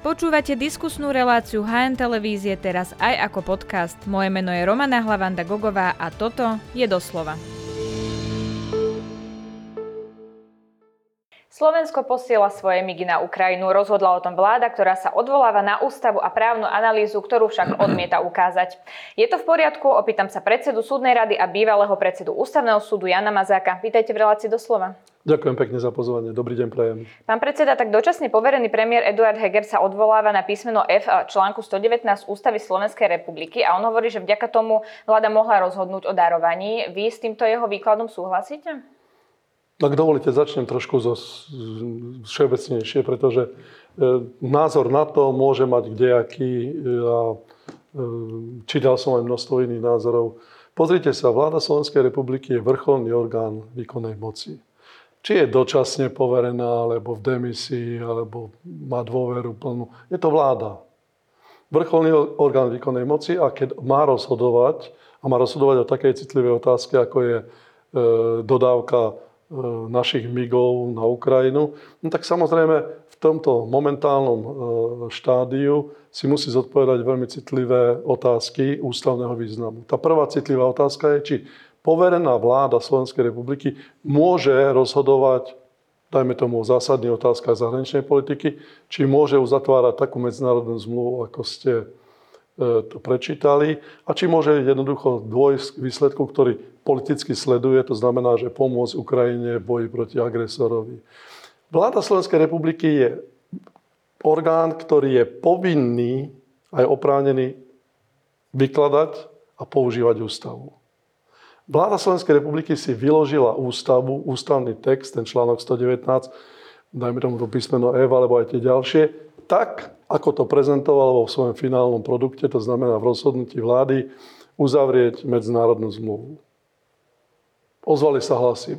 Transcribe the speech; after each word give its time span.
Počúvate 0.00 0.56
diskusnú 0.56 1.12
reláciu 1.12 1.60
HN 1.60 1.92
Televízie 1.92 2.56
teraz 2.56 2.96
aj 2.96 3.20
ako 3.28 3.52
podcast. 3.52 4.00
Moje 4.08 4.32
meno 4.32 4.48
je 4.48 4.64
Romana 4.64 5.04
Hlavanda 5.04 5.44
Gogová 5.44 5.92
a 6.00 6.08
toto 6.08 6.56
je 6.72 6.88
doslova. 6.88 7.36
Slovensko 11.52 12.08
posiela 12.08 12.48
svoje 12.48 12.80
migy 12.80 13.04
na 13.04 13.20
Ukrajinu. 13.20 13.68
Rozhodla 13.68 14.16
o 14.16 14.24
tom 14.24 14.40
vláda, 14.40 14.72
ktorá 14.72 14.96
sa 14.96 15.12
odvoláva 15.12 15.60
na 15.60 15.84
ústavu 15.84 16.16
a 16.16 16.32
právnu 16.32 16.64
analýzu, 16.64 17.20
ktorú 17.20 17.52
však 17.52 17.76
odmieta 17.76 18.24
ukázať. 18.24 18.80
Je 19.20 19.28
to 19.28 19.36
v 19.36 19.44
poriadku? 19.44 19.84
Opýtam 19.84 20.32
sa 20.32 20.40
predsedu 20.40 20.80
súdnej 20.80 21.12
rady 21.12 21.36
a 21.36 21.44
bývalého 21.44 21.92
predsedu 22.00 22.32
ústavného 22.32 22.80
súdu 22.80 23.04
Jana 23.04 23.28
Mazáka. 23.28 23.76
Vítajte 23.84 24.16
v 24.16 24.24
relácii 24.24 24.48
doslova. 24.48 24.96
Ďakujem 25.20 25.52
pekne 25.52 25.76
za 25.76 25.92
pozvanie. 25.92 26.32
Dobrý 26.32 26.56
deň, 26.56 26.68
prajem. 26.72 27.04
Pán 27.28 27.44
predseda, 27.44 27.76
tak 27.76 27.92
dočasne 27.92 28.32
poverený 28.32 28.72
premiér 28.72 29.04
Eduard 29.04 29.36
Heger 29.36 29.68
sa 29.68 29.84
odvoláva 29.84 30.32
na 30.32 30.40
písmeno 30.40 30.80
F 30.88 31.04
článku 31.04 31.60
119 31.60 32.08
Ústavy 32.24 32.56
Slovenskej 32.56 33.20
republiky 33.20 33.60
a 33.60 33.76
on 33.76 33.84
hovorí, 33.84 34.08
že 34.08 34.24
vďaka 34.24 34.48
tomu 34.48 34.80
vláda 35.04 35.28
mohla 35.28 35.60
rozhodnúť 35.68 36.08
o 36.08 36.16
darovaní. 36.16 36.88
Vy 36.96 37.12
s 37.12 37.20
týmto 37.20 37.44
jeho 37.44 37.68
výkladom 37.68 38.08
súhlasíte? 38.08 38.80
Ak 39.80 39.92
dovolíte, 39.92 40.32
začnem 40.32 40.64
trošku 40.64 41.04
zo 41.04 41.16
všeobecnejšie, 42.24 43.04
pretože 43.04 43.48
e, 43.48 43.50
názor 44.40 44.88
na 44.88 45.04
to 45.04 45.36
môže 45.36 45.68
mať 45.68 45.96
kdejaký 45.96 46.52
e, 46.64 46.70
a 47.00 47.20
e, 47.32 47.36
čítal 48.64 48.96
som 48.96 49.20
aj 49.20 49.24
množstvo 49.24 49.68
iných 49.68 49.84
názorov. 49.84 50.40
Pozrite 50.72 51.12
sa, 51.12 51.28
vláda 51.28 51.60
Slovenskej 51.60 52.08
republiky 52.08 52.56
je 52.56 52.64
vrcholný 52.64 53.12
orgán 53.12 53.68
výkonnej 53.76 54.20
moci. 54.20 54.60
Či 55.20 55.44
je 55.44 55.52
dočasne 55.52 56.08
poverená, 56.08 56.88
alebo 56.88 57.16
v 57.16 57.24
demisii, 57.24 58.00
alebo 58.00 58.56
má 58.64 59.04
dôveru 59.04 59.52
plnú. 59.52 59.92
Je 60.08 60.16
to 60.16 60.32
vláda. 60.32 60.80
Vrcholný 61.70 62.10
orgán 62.40 62.72
výkonnej 62.72 63.04
moci 63.04 63.36
a 63.36 63.52
keď 63.52 63.78
má 63.84 64.08
rozhodovať, 64.08 64.90
a 65.20 65.28
má 65.28 65.36
rozhodovať 65.36 65.84
o 65.84 65.90
takej 65.90 66.24
citlivej 66.24 66.56
otázke, 66.56 66.96
ako 66.96 67.18
je 67.20 67.36
dodávka 68.48 69.20
E, 69.50 69.54
našich 69.90 70.30
migov 70.30 70.94
na 70.94 71.02
Ukrajinu, 71.02 71.74
no 71.74 72.06
tak 72.06 72.22
samozrejme 72.22 72.86
v 72.86 73.16
tomto 73.18 73.66
momentálnom 73.66 74.40
e, 74.40 74.50
štádiu 75.10 75.90
si 76.14 76.30
musí 76.30 76.54
zodpovedať 76.54 77.02
veľmi 77.02 77.26
citlivé 77.26 77.98
otázky 77.98 78.78
ústavného 78.78 79.34
významu. 79.34 79.82
Tá 79.90 79.98
prvá 79.98 80.30
citlivá 80.30 80.70
otázka 80.70 81.18
je, 81.18 81.20
či 81.26 81.36
poverená 81.80 82.36
vláda 82.36 82.78
Slovenskej 82.78 83.32
republiky 83.32 83.76
môže 84.04 84.52
rozhodovať, 84.52 85.56
dajme 86.10 86.34
tomu 86.34 86.60
o 86.60 86.68
zásadných 86.68 87.16
otázkach 87.16 87.56
zahraničnej 87.56 88.02
politiky, 88.02 88.60
či 88.90 89.06
môže 89.06 89.38
uzatvárať 89.38 89.96
takú 89.96 90.18
medzinárodnú 90.18 90.76
zmluvu, 90.76 91.30
ako 91.30 91.40
ste 91.46 91.72
E, 92.60 92.84
to 92.84 93.00
prečítali 93.00 93.80
a 94.04 94.12
či 94.12 94.28
môže 94.28 94.52
jednoducho 94.60 95.24
dôjsť 95.24 95.68
k 95.70 95.78
výsledku, 95.80 96.22
ktorý 96.28 96.60
politicky 96.84 97.32
sleduje, 97.32 97.80
to 97.80 97.96
znamená, 97.96 98.36
že 98.36 98.52
pomôcť 98.52 99.00
Ukrajine 99.00 99.56
v 99.56 99.64
boji 99.64 99.86
proti 99.88 100.16
agresorovi. 100.20 101.00
Vláda 101.72 102.04
Slovenskej 102.04 102.44
republiky 102.44 102.88
je 102.90 103.08
orgán, 104.20 104.76
ktorý 104.76 105.22
je 105.22 105.24
povinný 105.24 106.28
aj 106.68 106.84
oprávnený 106.84 107.56
vykladať 108.52 109.30
a 109.56 109.64
používať 109.64 110.20
ústavu. 110.20 110.76
Vláda 111.70 112.02
Slovenskej 112.02 112.42
republiky 112.42 112.74
si 112.74 112.90
vyložila 112.90 113.54
ústavu, 113.54 114.26
ústavný 114.26 114.74
text, 114.74 115.14
ten 115.14 115.22
článok 115.22 115.62
119, 115.62 116.02
dajme 116.90 117.18
tomu 117.22 117.38
to 117.38 117.46
písmeno 117.46 117.94
E, 117.94 118.02
alebo 118.02 118.42
aj 118.42 118.50
tie 118.50 118.58
ďalšie, 118.58 119.02
tak, 119.46 119.94
ako 120.10 120.34
to 120.34 120.44
prezentoval 120.50 121.22
vo 121.22 121.30
svojom 121.30 121.54
finálnom 121.54 122.02
produkte, 122.02 122.50
to 122.50 122.58
znamená 122.58 122.98
v 122.98 123.14
rozhodnutí 123.14 123.62
vlády, 123.62 124.10
uzavrieť 124.58 125.22
medzinárodnú 125.22 125.94
zmluvu. 125.94 126.42
Ozvali 127.86 128.18
sa 128.18 128.34
hlasy 128.34 128.76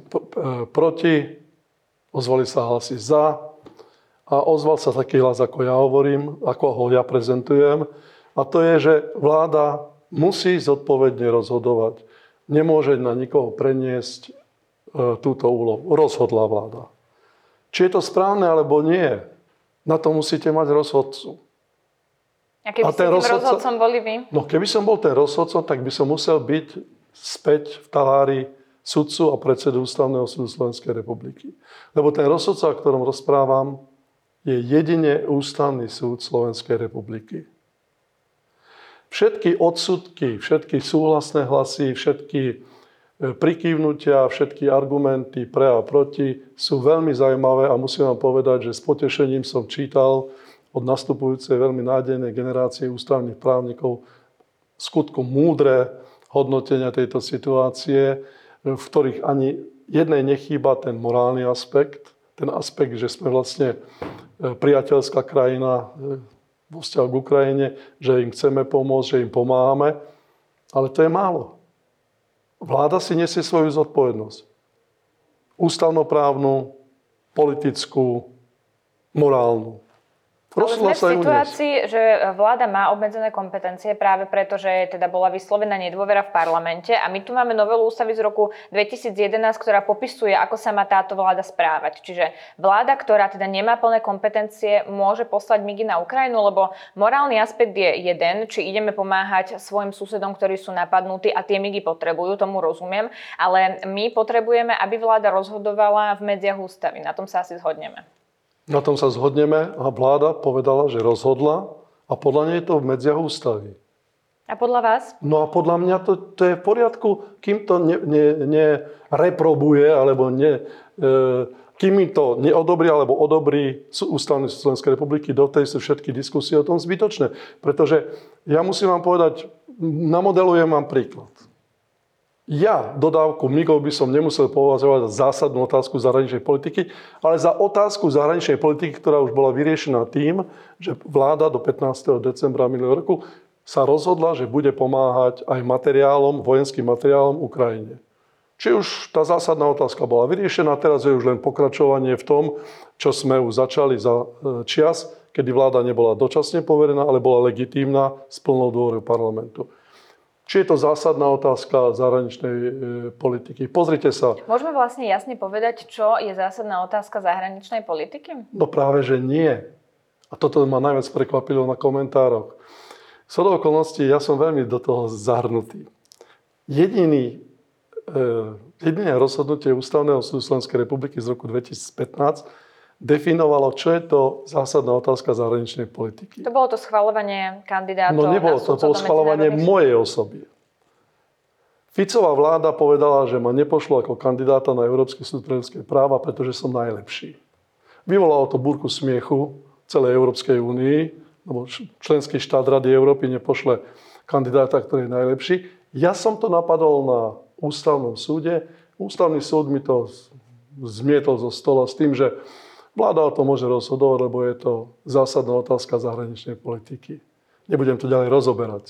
proti, 0.75 1.39
ozvali 2.11 2.43
sa 2.43 2.67
hlasy 2.67 2.99
za 2.99 3.39
a 4.27 4.35
ozval 4.43 4.75
sa 4.75 4.91
taký 4.91 5.23
hlas, 5.23 5.39
ako 5.39 5.63
ja 5.63 5.75
hovorím, 5.79 6.43
ako 6.43 6.65
ho 6.75 6.83
ja 6.91 7.07
prezentujem. 7.07 7.87
A 8.35 8.41
to 8.43 8.59
je, 8.59 8.75
že 8.83 8.93
vláda 9.15 9.87
musí 10.11 10.59
zodpovedne 10.59 11.31
rozhodovať. 11.31 12.03
Nemôže 12.51 12.99
na 12.99 13.15
nikoho 13.15 13.55
preniesť 13.55 14.29
e, 14.29 14.31
túto 15.23 15.47
úlohu. 15.47 15.95
Rozhodla 15.95 16.45
vláda. 16.51 16.91
Či 17.71 17.87
je 17.87 17.91
to 17.95 18.01
správne 18.03 18.43
alebo 18.43 18.83
nie, 18.83 19.23
na 19.87 19.95
to 19.95 20.11
musíte 20.11 20.51
mať 20.51 20.67
rozhodcu. 20.75 21.39
A 22.61 22.69
keby 22.75 22.85
a 22.85 22.91
ste 22.93 23.07
tým 23.07 23.15
rozhodca, 23.15 23.35
rozhodcom 23.41 23.75
boli 23.79 23.99
vy? 24.03 24.15
No 24.29 24.45
keby 24.45 24.67
som 24.69 24.85
bol 24.85 25.01
ten 25.01 25.15
rozhodcom, 25.17 25.65
tak 25.65 25.81
by 25.81 25.89
som 25.89 26.05
musel 26.05 26.37
byť 26.37 26.67
späť 27.15 27.81
v 27.81 27.87
talári 27.89 28.39
sudcu 28.85 29.33
a 29.33 29.35
predsedu 29.41 29.81
Ústavného 29.81 30.29
súdu 30.29 30.49
Slovenskej 30.49 30.93
republiky. 30.93 31.53
Lebo 31.97 32.13
ten 32.13 32.29
rozhodca, 32.29 32.69
o 32.69 32.77
ktorom 32.77 33.01
rozprávam, 33.01 33.81
je 34.45 34.57
jedine 34.57 35.25
Ústavný 35.25 35.85
súd 35.89 36.21
Slovenskej 36.21 36.77
republiky. 36.77 37.45
Všetky 39.11 39.59
odsudky, 39.59 40.39
všetky 40.39 40.79
súhlasné 40.79 41.43
hlasy, 41.43 41.91
všetky 41.91 42.63
prikývnutia, 43.21 44.25
všetky 44.25 44.65
argumenty 44.65 45.45
pre 45.45 45.69
a 45.69 45.85
proti 45.85 46.41
sú 46.57 46.81
veľmi 46.81 47.13
zaujímavé 47.13 47.69
a 47.69 47.77
musím 47.77 48.09
vám 48.09 48.17
povedať, 48.17 48.71
že 48.71 48.79
s 48.79 48.81
potešením 48.81 49.45
som 49.45 49.69
čítal 49.69 50.33
od 50.73 50.83
nastupujúcej 50.87 51.59
veľmi 51.59 51.85
nádejnej 51.85 52.33
generácie 52.33 52.89
ústavných 52.89 53.37
právnikov 53.37 54.01
skutku 54.81 55.21
múdre 55.21 55.93
hodnotenia 56.33 56.89
tejto 56.89 57.21
situácie, 57.21 58.25
v 58.65 58.81
ktorých 58.81 59.21
ani 59.21 59.61
jednej 59.85 60.25
nechýba 60.25 60.79
ten 60.81 60.97
morálny 60.97 61.45
aspekt, 61.45 62.15
ten 62.39 62.49
aspekt, 62.49 62.97
že 62.97 63.11
sme 63.11 63.29
vlastne 63.29 63.75
e, 63.75 63.77
priateľská 64.55 65.21
krajina 65.21 65.91
e, 65.93 66.17
vo 66.71 66.79
vzťahu 66.79 67.07
k 67.11 67.19
Ukrajine, 67.19 67.67
že 67.99 68.23
im 68.23 68.31
chceme 68.31 68.63
pomôcť, 68.63 69.07
že 69.19 69.21
im 69.27 69.31
pomáhame, 69.31 69.99
ale 70.71 70.87
to 70.87 71.03
je 71.03 71.11
málo. 71.11 71.59
Vláda 72.63 73.03
si 73.03 73.11
nesie 73.19 73.43
svoju 73.43 73.67
zodpovednosť. 73.75 74.47
Ústavnoprávnu, 75.59 76.71
politickú, 77.35 78.31
morálnu. 79.11 79.83
Ale 80.51 80.67
sme 80.67 80.91
v 80.91 81.15
situácii, 81.15 81.87
že 81.87 82.01
vláda 82.35 82.67
má 82.67 82.91
obmedzené 82.91 83.31
kompetencie 83.31 83.95
práve 83.95 84.27
preto, 84.27 84.59
že 84.59 84.91
teda 84.91 85.07
bola 85.07 85.31
vyslovená 85.31 85.79
nedôvera 85.79 86.27
v 86.27 86.35
parlamente 86.35 86.91
a 86.91 87.07
my 87.07 87.23
tu 87.23 87.31
máme 87.31 87.55
novelu 87.55 87.87
ústavy 87.87 88.11
z 88.11 88.19
roku 88.19 88.51
2011, 88.75 89.15
ktorá 89.55 89.79
popisuje, 89.79 90.35
ako 90.35 90.59
sa 90.59 90.75
má 90.75 90.83
táto 90.83 91.15
vláda 91.15 91.39
správať. 91.39 92.03
Čiže 92.03 92.35
vláda, 92.59 92.99
ktorá 92.99 93.31
teda 93.31 93.47
nemá 93.47 93.79
plné 93.79 94.03
kompetencie, 94.03 94.83
môže 94.91 95.23
poslať 95.23 95.63
migy 95.63 95.87
na 95.87 96.03
Ukrajinu, 96.03 96.43
lebo 96.43 96.75
morálny 96.99 97.39
aspekt 97.39 97.71
je 97.71 98.11
jeden, 98.11 98.51
či 98.51 98.67
ideme 98.67 98.91
pomáhať 98.91 99.55
svojim 99.55 99.95
susedom, 99.95 100.35
ktorí 100.35 100.59
sú 100.59 100.75
napadnutí 100.75 101.31
a 101.31 101.47
tie 101.47 101.63
migy 101.63 101.79
potrebujú, 101.79 102.35
tomu 102.35 102.59
rozumiem, 102.59 103.07
ale 103.39 103.79
my 103.87 104.11
potrebujeme, 104.11 104.75
aby 104.75 104.99
vláda 104.99 105.31
rozhodovala 105.31 106.19
v 106.19 106.27
medziach 106.27 106.59
ústavy. 106.59 106.99
Na 106.99 107.15
tom 107.15 107.23
sa 107.23 107.39
asi 107.39 107.55
zhodneme. 107.55 108.03
Na 108.69 108.81
tom 108.81 108.97
sa 108.97 109.09
zhodneme 109.09 109.73
a 109.73 109.85
vláda 109.89 110.37
povedala, 110.37 110.89
že 110.89 111.01
rozhodla 111.01 111.73
a 112.05 112.13
podľa 112.13 112.43
nej 112.51 112.57
je 112.61 112.65
to 112.67 112.73
v 112.77 112.87
medziach 112.93 113.17
ústavy. 113.17 113.73
A 114.51 114.59
podľa 114.59 114.81
vás? 114.83 115.03
No 115.23 115.41
a 115.43 115.47
podľa 115.47 115.79
mňa 115.79 115.97
to, 116.03 116.13
to 116.35 116.41
je 116.43 116.59
v 116.59 116.63
poriadku, 116.65 117.39
kým 117.39 117.63
to 117.63 117.79
nereprobuje, 119.07 119.87
ne, 119.87 119.95
ne 119.95 119.99
alebo 120.03 120.23
ne, 120.27 120.53
e, 120.99 121.11
kým 121.79 121.93
mi 121.97 122.11
to 122.11 122.35
neodobrí 122.37 122.91
alebo 122.91 123.17
odobrí 123.17 123.89
Ústavný 123.89 124.51
Slovenskej 124.51 124.93
republiky, 124.93 125.33
dotej 125.33 125.65
sú 125.65 125.81
všetky 125.81 126.13
diskusie 126.13 126.59
o 126.59 126.67
tom 126.67 126.77
zbytočné. 126.77 127.33
Pretože 127.63 128.11
ja 128.45 128.61
musím 128.61 128.93
vám 128.93 129.01
povedať, 129.01 129.49
namodelujem 129.89 130.69
vám 130.69 130.85
príklad. 130.85 131.31
Ja 132.51 132.91
dodávku 132.99 133.47
MIGov 133.47 133.79
by 133.79 133.95
som 133.95 134.11
nemusel 134.11 134.51
považovať 134.51 135.07
za 135.07 135.31
zásadnú 135.31 135.63
otázku 135.63 135.95
zahraničnej 135.95 136.43
politiky, 136.43 136.91
ale 137.23 137.39
za 137.39 137.55
otázku 137.55 138.11
zahraničnej 138.11 138.59
politiky, 138.59 138.99
ktorá 138.99 139.23
už 139.23 139.31
bola 139.31 139.55
vyriešená 139.55 140.03
tým, 140.11 140.43
že 140.75 140.99
vláda 141.07 141.47
do 141.47 141.63
15. 141.63 142.19
decembra 142.19 142.67
minulého 142.67 142.99
roku 142.99 143.23
sa 143.63 143.87
rozhodla, 143.87 144.35
že 144.35 144.51
bude 144.51 144.67
pomáhať 144.75 145.47
aj 145.47 145.63
materiálom, 145.63 146.43
vojenským 146.43 146.83
materiálom 146.83 147.39
Ukrajine. 147.39 148.03
Či 148.59 148.75
už 148.75 149.15
tá 149.15 149.23
zásadná 149.23 149.71
otázka 149.71 150.03
bola 150.03 150.27
vyriešená, 150.27 150.75
teraz 150.75 151.07
je 151.07 151.15
už 151.15 151.23
len 151.23 151.39
pokračovanie 151.39 152.19
v 152.19 152.27
tom, 152.27 152.43
čo 152.99 153.15
sme 153.15 153.39
už 153.39 153.63
začali 153.63 153.95
za 153.95 154.27
e, 154.27 154.67
čias, 154.67 155.07
kedy 155.31 155.55
vláda 155.55 155.87
nebola 155.87 156.19
dočasne 156.19 156.67
poverená, 156.67 157.07
ale 157.07 157.23
bola 157.23 157.47
legitímna 157.47 158.11
s 158.27 158.43
plnou 158.43 158.75
dôverou 158.75 158.99
parlamentu. 158.99 159.71
Či 160.51 160.67
je 160.67 160.75
to 160.75 160.75
zásadná 160.75 161.31
otázka 161.31 161.95
zahraničnej 161.95 162.51
e, 162.51 162.71
politiky. 163.15 163.71
Pozrite 163.71 164.11
sa. 164.11 164.35
Môžeme 164.51 164.75
vlastne 164.75 165.07
jasne 165.07 165.39
povedať, 165.39 165.87
čo 165.87 166.19
je 166.19 166.35
zásadná 166.35 166.83
otázka 166.83 167.23
zahraničnej 167.23 167.87
politiky? 167.87 168.51
No 168.51 168.67
práve, 168.67 168.99
že 168.99 169.15
nie. 169.15 169.47
A 170.27 170.35
toto 170.35 170.67
ma 170.67 170.83
najviac 170.83 171.07
prekvapilo 171.07 171.63
na 171.63 171.79
komentároch. 171.79 172.59
do 173.31 173.63
okolností, 173.63 174.03
ja 174.03 174.19
som 174.19 174.35
veľmi 174.35 174.67
do 174.67 174.75
toho 174.83 175.07
zahrnutý. 175.07 175.87
Jediný, 176.67 177.39
e, 178.11 178.23
jediné 178.83 179.15
rozhodnutie 179.15 179.71
Ústavného 179.71 180.19
súdu 180.19 180.43
Slovenskej 180.43 180.83
republiky 180.83 181.23
z 181.23 181.31
roku 181.31 181.47
2015 181.47 182.43
definovalo, 183.01 183.73
čo 183.73 183.97
je 183.97 184.01
to 184.05 184.21
zásadná 184.45 184.93
otázka 184.93 185.33
zahraničnej 185.33 185.89
politiky. 185.89 186.45
To 186.45 186.53
bolo 186.53 186.69
to 186.69 186.77
schvalovanie 186.77 187.65
kandidátov 187.65 188.13
No 188.13 188.29
nebolo 188.29 188.61
to, 188.61 188.77
to 188.77 188.85
bolo 188.85 188.93
schvalovanie 188.93 189.49
mojej 189.49 189.97
osoby. 189.97 190.45
Ficová 191.91 192.31
vláda 192.37 192.71
povedala, 192.71 193.27
že 193.27 193.41
ma 193.41 193.51
nepošlo 193.51 193.99
ako 194.05 194.15
kandidáta 194.15 194.71
na 194.71 194.87
Európsky 194.87 195.27
súd 195.27 195.43
pre 195.43 195.59
ľudské 195.59 195.83
práva, 195.83 196.21
pretože 196.23 196.55
som 196.55 196.71
najlepší. 196.71 197.35
Vyvolalo 198.07 198.47
to 198.47 198.61
búrku 198.61 198.87
smiechu 198.87 199.59
celej 199.89 200.15
Európskej 200.15 200.61
únii, 200.61 200.99
lebo 201.43 201.67
členský 201.99 202.39
štát 202.39 202.63
Rady 202.63 202.95
Európy 202.95 203.27
nepošle 203.27 203.83
kandidáta, 204.23 204.79
ktorý 204.79 205.09
je 205.09 205.11
najlepší. 205.11 205.55
Ja 205.91 206.15
som 206.15 206.39
to 206.39 206.47
napadol 206.47 206.95
na 207.03 207.21
ústavnom 207.59 208.15
súde. 208.15 208.71
Ústavný 208.95 209.43
súd 209.43 209.67
mi 209.67 209.83
to 209.83 210.07
zmietol 210.79 211.35
zo 211.43 211.51
stola 211.51 211.83
s 211.89 211.97
tým, 211.99 212.15
že 212.15 212.31
vláda 212.93 213.21
o 213.23 213.31
tom 213.31 213.47
môže 213.49 213.67
rozhodovať, 213.67 214.19
lebo 214.27 214.37
je 214.43 214.55
to 214.55 214.73
zásadná 215.07 215.53
otázka 215.59 215.99
zahraničnej 216.01 216.59
politiky. 216.59 217.23
Nebudem 217.71 217.95
to 217.95 218.09
ďalej 218.09 218.27
rozoberať 218.27 218.85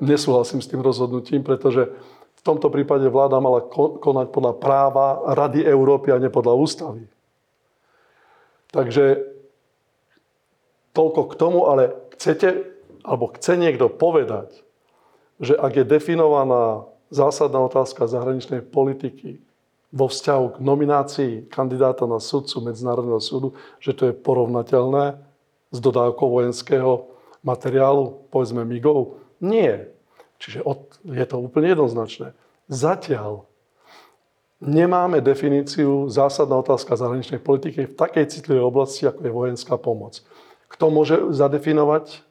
nesúhlasím 0.00 0.60
s 0.62 0.70
tým 0.70 0.80
rozhodnutím, 0.80 1.42
pretože 1.42 1.88
v 2.40 2.42
tomto 2.42 2.72
prípade 2.72 3.04
vláda 3.08 3.36
mala 3.40 3.60
konať 4.00 4.26
podľa 4.32 4.52
práva 4.56 5.20
Rady 5.36 5.64
Európy 5.64 6.12
a 6.12 6.20
nie 6.20 6.32
podľa 6.32 6.54
ústavy. 6.56 7.04
Takže 8.72 9.28
toľko 10.96 11.20
k 11.28 11.34
tomu, 11.36 11.68
ale 11.68 11.92
chcete, 12.16 12.64
alebo 13.04 13.34
chce 13.34 13.60
niekto 13.60 13.92
povedať, 13.92 14.62
že 15.40 15.56
ak 15.56 15.84
je 15.84 15.84
definovaná 15.84 16.88
zásadná 17.12 17.60
otázka 17.60 18.08
zahraničnej 18.08 18.64
politiky 18.64 19.42
vo 19.90 20.06
vzťahu 20.06 20.46
k 20.54 20.62
nominácii 20.62 21.32
kandidáta 21.50 22.06
na 22.06 22.22
sudcu 22.22 22.62
Medzinárodného 22.62 23.18
súdu, 23.18 23.58
že 23.82 23.90
to 23.90 24.10
je 24.10 24.14
porovnateľné 24.14 25.18
s 25.70 25.78
dodávkou 25.78 26.26
vojenského 26.30 27.10
materiálu, 27.42 28.26
povedzme 28.30 28.62
MIGov, 28.62 29.18
nie. 29.42 29.86
Čiže 30.38 30.62
od, 30.62 30.94
je 31.04 31.26
to 31.26 31.36
úplne 31.42 31.74
jednoznačné. 31.74 32.32
Zatiaľ 32.70 33.50
nemáme 34.62 35.18
definíciu 35.24 36.06
zásadná 36.06 36.60
otázka 36.60 36.94
zahraničnej 36.94 37.42
politiky 37.42 37.90
v 37.90 37.96
takej 37.96 38.30
citlivej 38.30 38.64
oblasti, 38.64 39.08
ako 39.08 39.20
je 39.26 39.32
vojenská 39.32 39.74
pomoc. 39.80 40.22
Kto 40.70 40.92
môže 40.92 41.16
zadefinovať? 41.34 42.22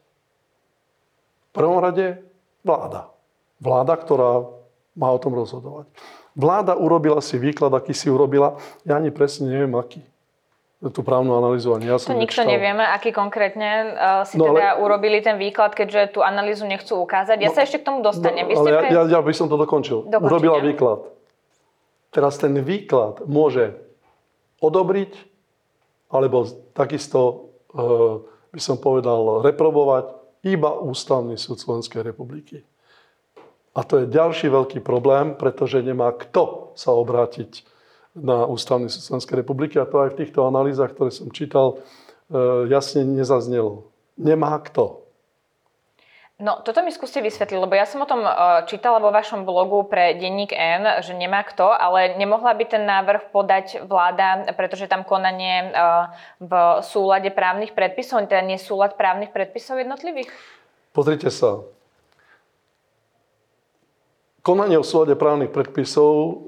V 1.49 1.51
prvom 1.51 1.81
rade 1.81 2.23
vláda. 2.63 3.11
Vláda, 3.59 3.97
ktorá 3.99 4.47
má 4.95 5.09
o 5.11 5.19
tom 5.19 5.35
rozhodovať. 5.35 5.89
Vláda 6.39 6.79
urobila 6.79 7.19
si 7.19 7.35
výklad, 7.35 7.75
aký 7.75 7.91
si 7.91 8.07
urobila. 8.07 8.55
Ja 8.87 8.95
ani 8.95 9.11
presne 9.11 9.51
neviem, 9.51 9.75
aký 9.75 9.99
tú 10.79 11.03
právnu 11.03 11.35
analýzu 11.35 11.75
ani 11.75 11.91
ja 11.91 11.99
som 11.99 12.15
To 12.15 12.23
nikto 12.23 12.47
nevieme, 12.47 12.87
aký 12.87 13.11
konkrétne 13.11 13.99
uh, 13.99 14.23
si 14.23 14.39
no, 14.39 14.55
teda 14.55 14.79
ale... 14.79 14.87
urobili 14.87 15.19
ten 15.19 15.35
výklad, 15.35 15.75
keďže 15.75 16.15
tú 16.15 16.23
analýzu 16.23 16.63
nechcú 16.63 17.03
ukázať. 17.03 17.35
Ja 17.43 17.51
no, 17.51 17.55
sa 17.59 17.67
ešte 17.67 17.83
k 17.83 17.91
tomu 17.91 17.99
dostanem. 17.99 18.47
No, 18.47 18.63
ale 18.63 18.87
pre... 18.87 18.87
ja, 18.87 19.03
ja, 19.03 19.11
ja 19.11 19.19
by 19.19 19.33
som 19.35 19.51
to 19.51 19.59
dokončil. 19.59 20.07
Dokončite. 20.07 20.31
Urobila 20.31 20.63
výklad. 20.63 20.99
Teraz 22.15 22.39
ten 22.39 22.55
výklad 22.63 23.27
môže 23.27 23.75
odobriť, 24.63 25.19
alebo 26.07 26.47
takisto, 26.71 27.51
uh, 27.75 28.23
by 28.55 28.61
som 28.63 28.79
povedal, 28.79 29.43
reprobovať 29.43 30.15
iba 30.47 30.79
Ústavný 30.79 31.35
súd 31.35 31.59
Slovenskej 31.59 32.07
republiky. 32.07 32.63
A 33.77 33.85
to 33.85 34.01
je 34.01 34.11
ďalší 34.11 34.49
veľký 34.49 34.79
problém, 34.81 35.37
pretože 35.37 35.85
nemá 35.85 36.09
kto 36.11 36.73
sa 36.73 36.91
obrátiť 36.95 37.63
na 38.17 38.49
Ústavný 38.49 38.89
súd 38.89 39.05
Slovenskej 39.05 39.45
republiky 39.45 39.77
a 39.77 39.85
to 39.85 40.01
aj 40.01 40.17
v 40.17 40.19
týchto 40.25 40.49
analýzach, 40.49 40.91
ktoré 40.97 41.13
som 41.13 41.29
čítal, 41.29 41.77
e, 42.33 42.67
jasne 42.67 43.05
nezaznelo. 43.05 43.87
Nemá 44.17 44.57
kto. 44.65 45.05
No, 46.39 46.63
toto 46.63 46.79
mi 46.79 46.87
skúste 46.87 47.19
vysvetliť, 47.19 47.59
lebo 47.59 47.75
ja 47.75 47.83
som 47.83 47.99
o 47.99 48.07
tom 48.07 48.23
e, 48.23 48.31
čítala 48.71 49.03
vo 49.03 49.11
vašom 49.11 49.43
blogu 49.43 49.85
pre 49.85 50.15
denník 50.15 50.55
N, 50.55 51.03
že 51.03 51.11
nemá 51.11 51.43
kto, 51.43 51.67
ale 51.67 52.15
nemohla 52.15 52.55
by 52.55 52.63
ten 52.63 52.83
návrh 52.87 53.29
podať 53.35 53.83
vláda, 53.83 54.47
pretože 54.55 54.87
tam 54.87 55.03
konanie 55.03 55.67
e, 55.67 55.69
v 56.41 56.51
súlade 56.81 57.29
právnych 57.35 57.75
predpisov, 57.75 58.25
teda 58.25 58.41
nie 58.41 58.57
súlad 58.57 58.95
právnych 58.95 59.35
predpisov 59.35 59.83
jednotlivých? 59.83 60.31
Pozrite 60.95 61.27
sa. 61.27 61.61
Konanie 64.49 64.81
o 64.81 64.85
súlade 64.87 65.13
právnych 65.13 65.53
predpisov 65.53 66.41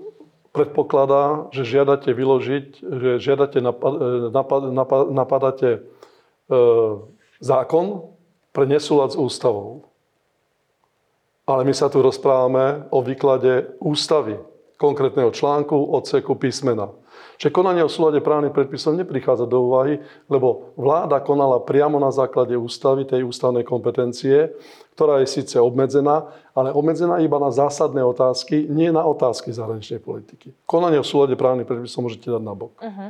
predpokladá, 0.49 1.53
že 1.53 1.61
žiadate 1.61 2.09
vyložiť, 2.09 2.81
že 2.81 3.09
žiadate, 3.21 3.61
napad, 3.61 3.93
napad, 4.73 5.13
napadáte 5.13 5.69
e, 5.69 5.79
zákon 7.37 8.09
pre 8.49 8.65
nesúlad 8.65 9.13
s 9.13 9.21
ústavou. 9.21 9.85
Ale 11.45 11.61
my 11.61 11.77
sa 11.77 11.93
tu 11.93 12.01
rozprávame 12.01 12.89
o 12.89 13.05
výklade 13.05 13.69
ústavy, 13.77 14.41
konkrétneho 14.81 15.29
článku, 15.29 15.77
odseku 15.93 16.33
písmena. 16.33 16.89
Čiže 17.41 17.57
konanie 17.57 17.81
o 17.81 17.89
súlade 17.89 18.21
právnych 18.21 18.53
predpisov 18.53 18.93
neprichádza 18.93 19.49
do 19.49 19.65
úvahy, 19.65 19.97
lebo 20.29 20.77
vláda 20.77 21.17
konala 21.25 21.57
priamo 21.57 21.97
na 21.97 22.13
základe 22.13 22.53
ústavy, 22.53 23.01
tej 23.01 23.25
ústavnej 23.25 23.65
kompetencie, 23.65 24.53
ktorá 24.93 25.25
je 25.25 25.41
síce 25.41 25.57
obmedzená, 25.57 26.29
ale 26.53 26.69
obmedzená 26.69 27.17
iba 27.17 27.41
na 27.41 27.49
zásadné 27.49 28.05
otázky, 28.05 28.69
nie 28.69 28.93
na 28.93 29.01
otázky 29.09 29.49
zahraničnej 29.49 29.97
politiky. 29.97 30.53
Konanie 30.69 31.01
o 31.01 31.07
súlade 31.07 31.33
právnych 31.33 31.65
predpisov 31.65 32.05
môžete 32.05 32.29
dať 32.29 32.43
na 32.45 32.53
bok. 32.53 32.77
Uh-huh. 32.77 33.09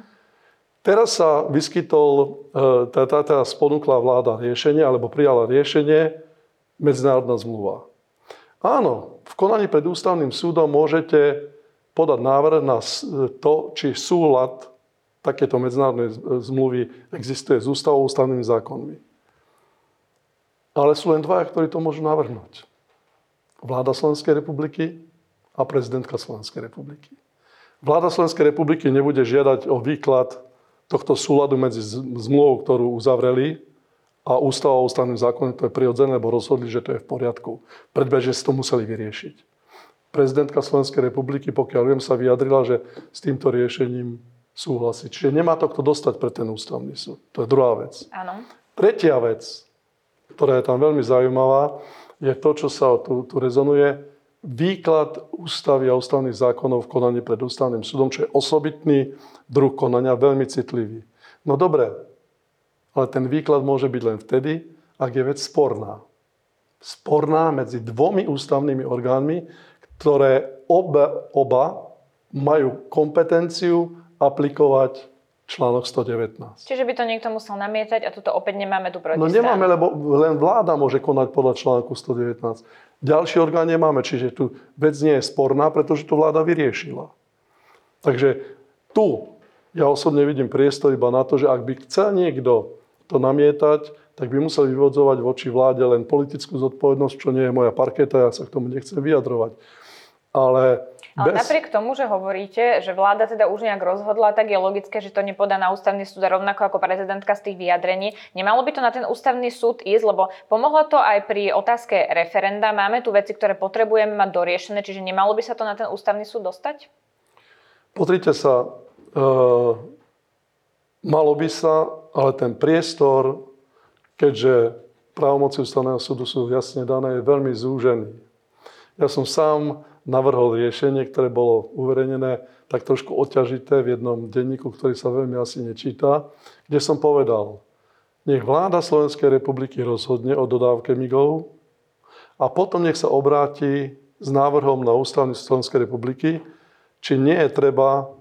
Teraz 0.80 1.20
sa 1.20 1.44
vyskytol, 1.52 2.40
e, 2.56 3.04
teraz 3.04 3.52
ponúkla 3.60 4.00
vláda 4.00 4.40
riešenie, 4.40 4.80
alebo 4.80 5.12
prijala 5.12 5.44
riešenie, 5.44 6.16
medzinárodná 6.80 7.36
zmluva. 7.36 7.84
Áno, 8.64 9.20
v 9.28 9.34
konaní 9.36 9.68
pred 9.68 9.84
ústavným 9.84 10.32
súdom 10.32 10.72
môžete 10.72 11.51
podať 11.92 12.20
návrh 12.24 12.62
na 12.64 12.80
to, 13.40 13.76
či 13.76 13.92
súlad 13.92 14.72
takéto 15.22 15.62
medzinárodnej 15.62 16.18
zmluvy 16.42 16.90
existuje 17.14 17.62
s 17.62 17.70
ústavou 17.70 18.08
ústavnými 18.10 18.42
zákonmi. 18.42 18.96
Ale 20.72 20.96
sú 20.96 21.14
len 21.14 21.22
dvaja, 21.22 21.52
ktorí 21.52 21.68
to 21.68 21.84
môžu 21.84 22.02
navrhnúť. 22.02 22.66
Vláda 23.62 23.94
Slovenskej 23.94 24.42
republiky 24.42 25.04
a 25.54 25.68
prezidentka 25.68 26.18
Slovenskej 26.18 26.66
republiky. 26.66 27.14
Vláda 27.84 28.10
Slovenskej 28.10 28.50
republiky 28.50 28.90
nebude 28.90 29.22
žiadať 29.22 29.70
o 29.70 29.78
výklad 29.78 30.42
tohto 30.90 31.14
súladu 31.14 31.60
medzi 31.60 31.84
zmluvou, 32.02 32.64
ktorú 32.66 32.88
uzavreli 32.98 33.62
a 34.26 34.38
ústavou 34.42 34.82
a 34.82 34.88
ústavným 34.88 35.18
zákonom, 35.18 35.58
to 35.58 35.68
je 35.70 35.74
prirodzené, 35.74 36.18
lebo 36.18 36.34
rozhodli, 36.34 36.70
že 36.72 36.82
to 36.82 36.98
je 36.98 37.02
v 37.02 37.10
poriadku. 37.10 37.62
Predbežne 37.94 38.34
si 38.34 38.42
to 38.42 38.54
museli 38.54 38.86
vyriešiť 38.86 39.51
prezidentka 40.12 40.60
Slovenskej 40.60 41.08
republiky, 41.08 41.50
pokiaľ 41.56 41.84
viem, 41.88 42.02
sa 42.04 42.20
vyjadrila, 42.20 42.68
že 42.68 42.76
s 43.10 43.20
týmto 43.24 43.50
riešením 43.50 44.20
súhlasí. 44.52 45.08
Čiže 45.08 45.32
nemá 45.32 45.56
to 45.56 45.72
kto 45.72 45.82
dostať 45.82 46.20
pre 46.20 46.30
ten 46.30 46.48
ústavný 46.52 46.94
súd. 46.94 47.24
To 47.32 47.44
je 47.44 47.48
druhá 47.48 47.80
vec. 47.88 48.06
Áno. 48.12 48.44
Tretia 48.76 49.16
vec, 49.24 49.44
ktorá 50.36 50.60
je 50.60 50.68
tam 50.68 50.78
veľmi 50.80 51.02
zaujímavá, 51.04 51.80
je 52.22 52.34
to, 52.38 52.50
čo 52.54 52.68
sa 52.70 53.00
tu, 53.02 53.26
tu 53.26 53.42
rezonuje. 53.42 53.98
Výklad 54.42 55.32
ústavy 55.34 55.90
a 55.90 55.98
ústavných 55.98 56.34
zákonov 56.34 56.86
v 56.86 56.92
konaní 56.92 57.22
pred 57.22 57.38
ústavným 57.38 57.86
súdom, 57.86 58.10
čo 58.10 58.26
je 58.26 58.34
osobitný 58.34 59.14
druh 59.46 59.74
konania, 59.74 60.18
veľmi 60.18 60.46
citlivý. 60.50 61.06
No 61.46 61.58
dobre, 61.58 61.94
ale 62.94 63.06
ten 63.10 63.26
výklad 63.30 63.62
môže 63.62 63.90
byť 63.90 64.02
len 64.06 64.18
vtedy, 64.18 64.66
ak 64.98 65.12
je 65.14 65.24
vec 65.26 65.40
sporná. 65.42 66.02
Sporná 66.82 67.54
medzi 67.54 67.78
dvomi 67.78 68.26
ústavnými 68.26 68.82
orgánmi, 68.82 69.46
ktoré 70.02 70.50
oba, 70.66 71.30
oba 71.30 71.94
majú 72.34 72.90
kompetenciu 72.90 74.02
aplikovať 74.18 75.06
článok 75.46 75.86
119. 75.86 76.66
Čiže 76.66 76.88
by 76.88 76.94
to 76.98 77.04
niekto 77.06 77.28
musel 77.30 77.60
namietať 77.60 78.08
a 78.08 78.10
tuto 78.10 78.34
opäť 78.34 78.58
nemáme 78.58 78.90
tu 78.90 78.98
proti. 78.98 79.20
No 79.20 79.30
nemáme, 79.30 79.68
lebo 79.68 79.94
len 80.18 80.42
vláda 80.42 80.74
môže 80.74 80.98
konať 80.98 81.30
podľa 81.30 81.54
článku 81.54 81.94
119. 81.94 82.66
Ďalší 83.04 83.38
orgán 83.38 83.70
nemáme, 83.70 84.02
čiže 84.02 84.34
tu 84.34 84.58
vec 84.80 84.98
nie 85.04 85.20
je 85.20 85.28
sporná, 85.28 85.70
pretože 85.70 86.08
to 86.08 86.18
vláda 86.18 86.42
vyriešila. 86.42 87.12
Takže 88.02 88.42
tu 88.96 89.38
ja 89.72 89.88
osobne 89.88 90.28
vidím 90.28 90.52
priestor 90.52 90.92
iba 90.92 91.08
na 91.12 91.24
to, 91.24 91.40
že 91.40 91.48
ak 91.48 91.64
by 91.64 91.74
chcel 91.88 92.12
niekto 92.12 92.76
to 93.08 93.20
namietať, 93.20 93.92
tak 94.20 94.28
by 94.28 94.44
musel 94.44 94.68
vyvodzovať 94.68 95.18
voči 95.24 95.48
vláde 95.48 95.84
len 95.84 96.04
politickú 96.04 96.60
zodpovednosť, 96.60 97.16
čo 97.16 97.32
nie 97.32 97.48
je 97.48 97.56
moja 97.56 97.72
parketa, 97.72 98.28
ja 98.28 98.32
sa 98.36 98.44
k 98.44 98.52
tomu 98.52 98.68
nechcem 98.68 99.00
vyjadrovať 99.00 99.56
ale 100.32 100.92
Ale 101.12 101.36
Bez... 101.36 101.44
napriek 101.44 101.68
tomu, 101.68 101.92
že 101.92 102.08
hovoríte, 102.08 102.80
že 102.80 102.96
vláda 102.96 103.28
teda 103.28 103.52
už 103.52 103.68
nejak 103.68 103.84
rozhodla, 103.84 104.32
tak 104.32 104.48
je 104.48 104.56
logické, 104.56 105.04
že 105.04 105.12
to 105.12 105.20
nepodá 105.20 105.60
na 105.60 105.76
ústavný 105.76 106.08
súd 106.08 106.24
rovnako 106.24 106.72
ako 106.72 106.80
prezidentka 106.80 107.36
z 107.36 107.52
tých 107.52 107.58
vyjadrení. 107.60 108.16
Nemalo 108.32 108.64
by 108.64 108.72
to 108.72 108.80
na 108.80 108.96
ten 108.96 109.04
ústavný 109.04 109.52
súd 109.52 109.84
ísť, 109.84 110.08
lebo 110.08 110.32
pomohlo 110.48 110.88
to 110.88 110.96
aj 110.96 111.28
pri 111.28 111.52
otázke 111.52 112.08
referenda. 112.16 112.72
Máme 112.72 113.04
tu 113.04 113.12
veci, 113.12 113.36
ktoré 113.36 113.60
potrebujeme 113.60 114.16
mať 114.16 114.30
doriešené, 114.32 114.80
čiže 114.88 115.04
nemalo 115.04 115.36
by 115.36 115.44
sa 115.44 115.52
to 115.52 115.68
na 115.68 115.76
ten 115.76 115.92
ústavný 115.92 116.24
súd 116.24 116.48
dostať? 116.48 116.88
Pozrite 117.92 118.32
sa, 118.32 118.72
e, 119.12 119.28
malo 121.04 121.34
by 121.36 121.50
sa, 121.52 121.92
ale 122.16 122.32
ten 122.40 122.56
priestor, 122.56 123.52
keďže 124.16 124.80
právomoci 125.12 125.60
ústavného 125.60 126.00
súdu 126.00 126.24
sú 126.24 126.48
jasne 126.48 126.88
dané, 126.88 127.20
je 127.20 127.28
veľmi 127.28 127.52
zúžený. 127.52 128.16
Ja 128.96 129.12
som 129.12 129.28
sám 129.28 129.91
navrhol 130.06 130.58
riešenie, 130.58 131.06
ktoré 131.10 131.30
bolo 131.30 131.70
uverejnené 131.78 132.42
tak 132.72 132.88
trošku 132.88 133.14
oťažité 133.14 133.84
v 133.84 133.98
jednom 133.98 134.32
denníku, 134.32 134.72
ktorý 134.72 134.96
sa 134.96 135.12
veľmi 135.12 135.36
asi 135.38 135.62
nečíta, 135.62 136.32
kde 136.66 136.80
som 136.80 136.98
povedal, 136.98 137.60
nech 138.24 138.46
vláda 138.46 138.80
Slovenskej 138.86 139.34
republiky 139.34 139.82
rozhodne 139.82 140.38
o 140.38 140.46
dodávke 140.46 140.94
migov 140.94 141.52
a 142.38 142.48
potom 142.48 142.86
nech 142.86 142.98
sa 142.98 143.10
obráti 143.10 143.98
s 144.22 144.30
návrhom 144.30 144.86
na 144.86 144.94
ústavný 144.94 145.34
Slovenskej 145.34 145.90
republiky, 145.90 146.40
či 147.02 147.18
nie 147.18 147.34
je 147.34 147.50
treba 147.50 148.14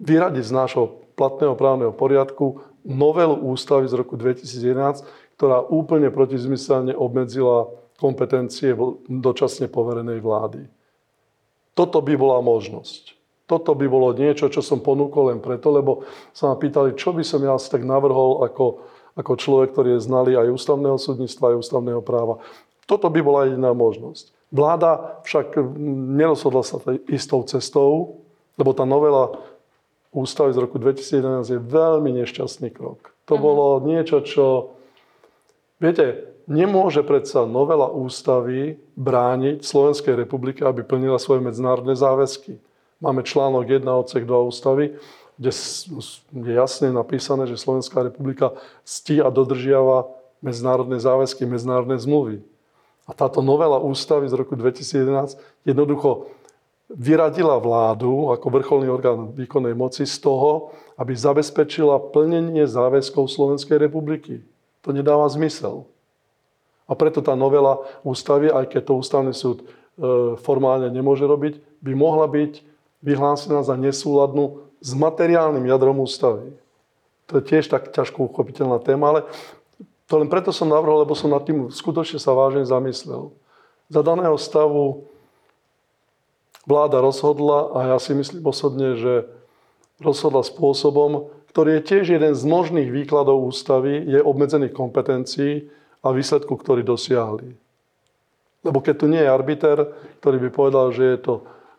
vyradiť 0.00 0.44
z 0.48 0.52
nášho 0.52 0.84
platného 1.14 1.54
právneho 1.54 1.92
poriadku 1.92 2.64
novelu 2.82 3.36
ústavy 3.36 3.86
z 3.88 3.94
roku 3.94 4.16
2011, 4.16 5.04
ktorá 5.36 5.64
úplne 5.68 6.08
protizmyselne 6.08 6.96
obmedzila 6.96 7.68
kompetencie 7.98 8.74
dočasne 9.06 9.70
poverenej 9.70 10.18
vlády. 10.18 10.66
Toto 11.74 11.98
by 12.02 12.14
bola 12.14 12.38
možnosť. 12.42 13.14
Toto 13.44 13.76
by 13.76 13.86
bolo 13.90 14.16
niečo, 14.16 14.48
čo 14.48 14.64
som 14.64 14.80
ponúkol 14.80 15.34
len 15.34 15.40
preto, 15.42 15.68
lebo 15.68 16.08
sa 16.32 16.48
ma 16.48 16.56
pýtali, 16.56 16.96
čo 16.96 17.12
by 17.12 17.20
som 17.20 17.44
ja 17.44 17.52
asi 17.52 17.68
tak 17.68 17.84
navrhol 17.84 18.46
ako, 18.46 18.80
ako 19.20 19.32
človek, 19.36 19.76
ktorý 19.76 19.98
je 19.98 20.06
znalý 20.08 20.32
aj 20.40 20.54
ústavného 20.54 20.96
súdnictva, 20.96 21.52
aj 21.52 21.60
ústavného 21.60 22.00
práva. 22.00 22.40
Toto 22.88 23.12
by 23.12 23.20
bola 23.20 23.44
jediná 23.44 23.76
možnosť. 23.76 24.32
Vláda 24.48 25.20
však 25.28 25.60
nerozhodla 26.14 26.62
sa 26.64 26.78
istou 27.10 27.44
cestou, 27.44 28.22
lebo 28.56 28.72
tá 28.72 28.86
novela 28.88 29.34
ústavy 30.14 30.54
z 30.54 30.62
roku 30.62 30.78
2011 30.78 31.44
je 31.44 31.58
veľmi 31.58 32.14
nešťastný 32.22 32.70
krok. 32.70 33.12
To 33.28 33.34
uh-huh. 33.34 33.44
bolo 33.44 33.66
niečo, 33.82 34.22
čo... 34.22 34.76
Viete, 35.82 36.33
nemôže 36.44 37.02
predsa 37.04 37.48
novela 37.48 37.88
ústavy 37.88 38.76
brániť 38.96 39.64
Slovenskej 39.64 40.14
republike, 40.16 40.64
aby 40.64 40.84
plnila 40.84 41.20
svoje 41.20 41.44
medzinárodné 41.44 41.96
záväzky. 41.96 42.60
Máme 43.00 43.24
článok 43.26 43.68
1 43.68 43.84
odsek 43.84 44.24
2 44.24 44.48
ústavy, 44.48 44.96
kde 45.34 45.50
je 46.30 46.54
jasne 46.54 46.94
napísané, 46.94 47.50
že 47.50 47.58
Slovenská 47.58 48.06
republika 48.06 48.54
stí 48.86 49.18
a 49.18 49.28
dodržiava 49.28 50.06
medzinárodné 50.38 51.02
záväzky, 51.02 51.42
medzinárodné 51.42 51.98
zmluvy. 51.98 52.38
A 53.04 53.12
táto 53.12 53.44
novela 53.44 53.76
ústavy 53.82 54.30
z 54.30 54.34
roku 54.38 54.56
2011 54.56 55.36
jednoducho 55.68 56.32
vyradila 56.88 57.58
vládu 57.58 58.30
ako 58.32 58.46
vrcholný 58.48 58.88
orgán 58.88 59.32
výkonnej 59.34 59.74
moci 59.76 60.04
z 60.06 60.20
toho, 60.20 60.72
aby 60.96 61.16
zabezpečila 61.16 62.12
plnenie 62.12 62.64
záväzkov 62.68 63.28
Slovenskej 63.28 63.80
republiky. 63.80 64.44
To 64.84 64.92
nedáva 64.92 65.28
zmysel. 65.28 65.88
A 66.84 66.92
preto 66.92 67.24
tá 67.24 67.32
novela 67.32 67.80
ústavy, 68.04 68.52
aj 68.52 68.68
keď 68.68 68.82
to 68.84 69.00
ústavný 69.00 69.32
súd 69.32 69.64
e, 69.64 69.66
formálne 70.40 70.92
nemôže 70.92 71.24
robiť, 71.24 71.80
by 71.80 71.92
mohla 71.96 72.28
byť 72.28 72.60
vyhlásená 73.00 73.64
za 73.64 73.76
nesúladnú 73.76 74.64
s 74.84 74.92
materiálnym 74.92 75.64
jadrom 75.64 76.04
ústavy. 76.04 76.52
To 77.32 77.40
je 77.40 77.42
tiež 77.44 77.72
tak 77.72 77.88
ťažko 77.88 78.28
uchopiteľná 78.28 78.80
téma, 78.84 79.16
ale 79.16 79.20
to 80.04 80.20
len 80.20 80.28
preto 80.28 80.52
som 80.52 80.68
navrhol, 80.68 81.08
lebo 81.08 81.16
som 81.16 81.32
nad 81.32 81.40
tým 81.40 81.72
skutočne 81.72 82.20
sa 82.20 82.36
vážne 82.36 82.68
zamyslel. 82.68 83.32
Za 83.88 84.04
daného 84.04 84.36
stavu 84.36 85.08
vláda 86.68 87.00
rozhodla 87.00 87.72
a 87.72 87.96
ja 87.96 87.98
si 88.00 88.12
myslím 88.12 88.44
osobne, 88.44 89.00
že 89.00 89.24
rozhodla 90.00 90.44
spôsobom, 90.44 91.32
ktorý 91.52 91.80
je 91.80 91.86
tiež 91.86 92.04
jeden 92.20 92.32
z 92.36 92.42
možných 92.44 92.92
výkladov 92.92 93.48
ústavy, 93.48 94.04
je 94.04 94.20
obmedzených 94.20 94.76
kompetencií 94.76 95.72
a 96.04 96.12
výsledku, 96.12 96.52
ktorý 96.60 96.84
dosiahli. 96.84 97.56
Lebo 98.64 98.78
keď 98.84 98.94
tu 99.00 99.06
nie 99.08 99.20
je 99.20 99.28
arbiter, 99.28 99.76
ktorý 100.20 100.36
by 100.48 100.50
povedal, 100.52 100.86
že 100.92 101.04
je 101.16 101.18
to 101.20 101.34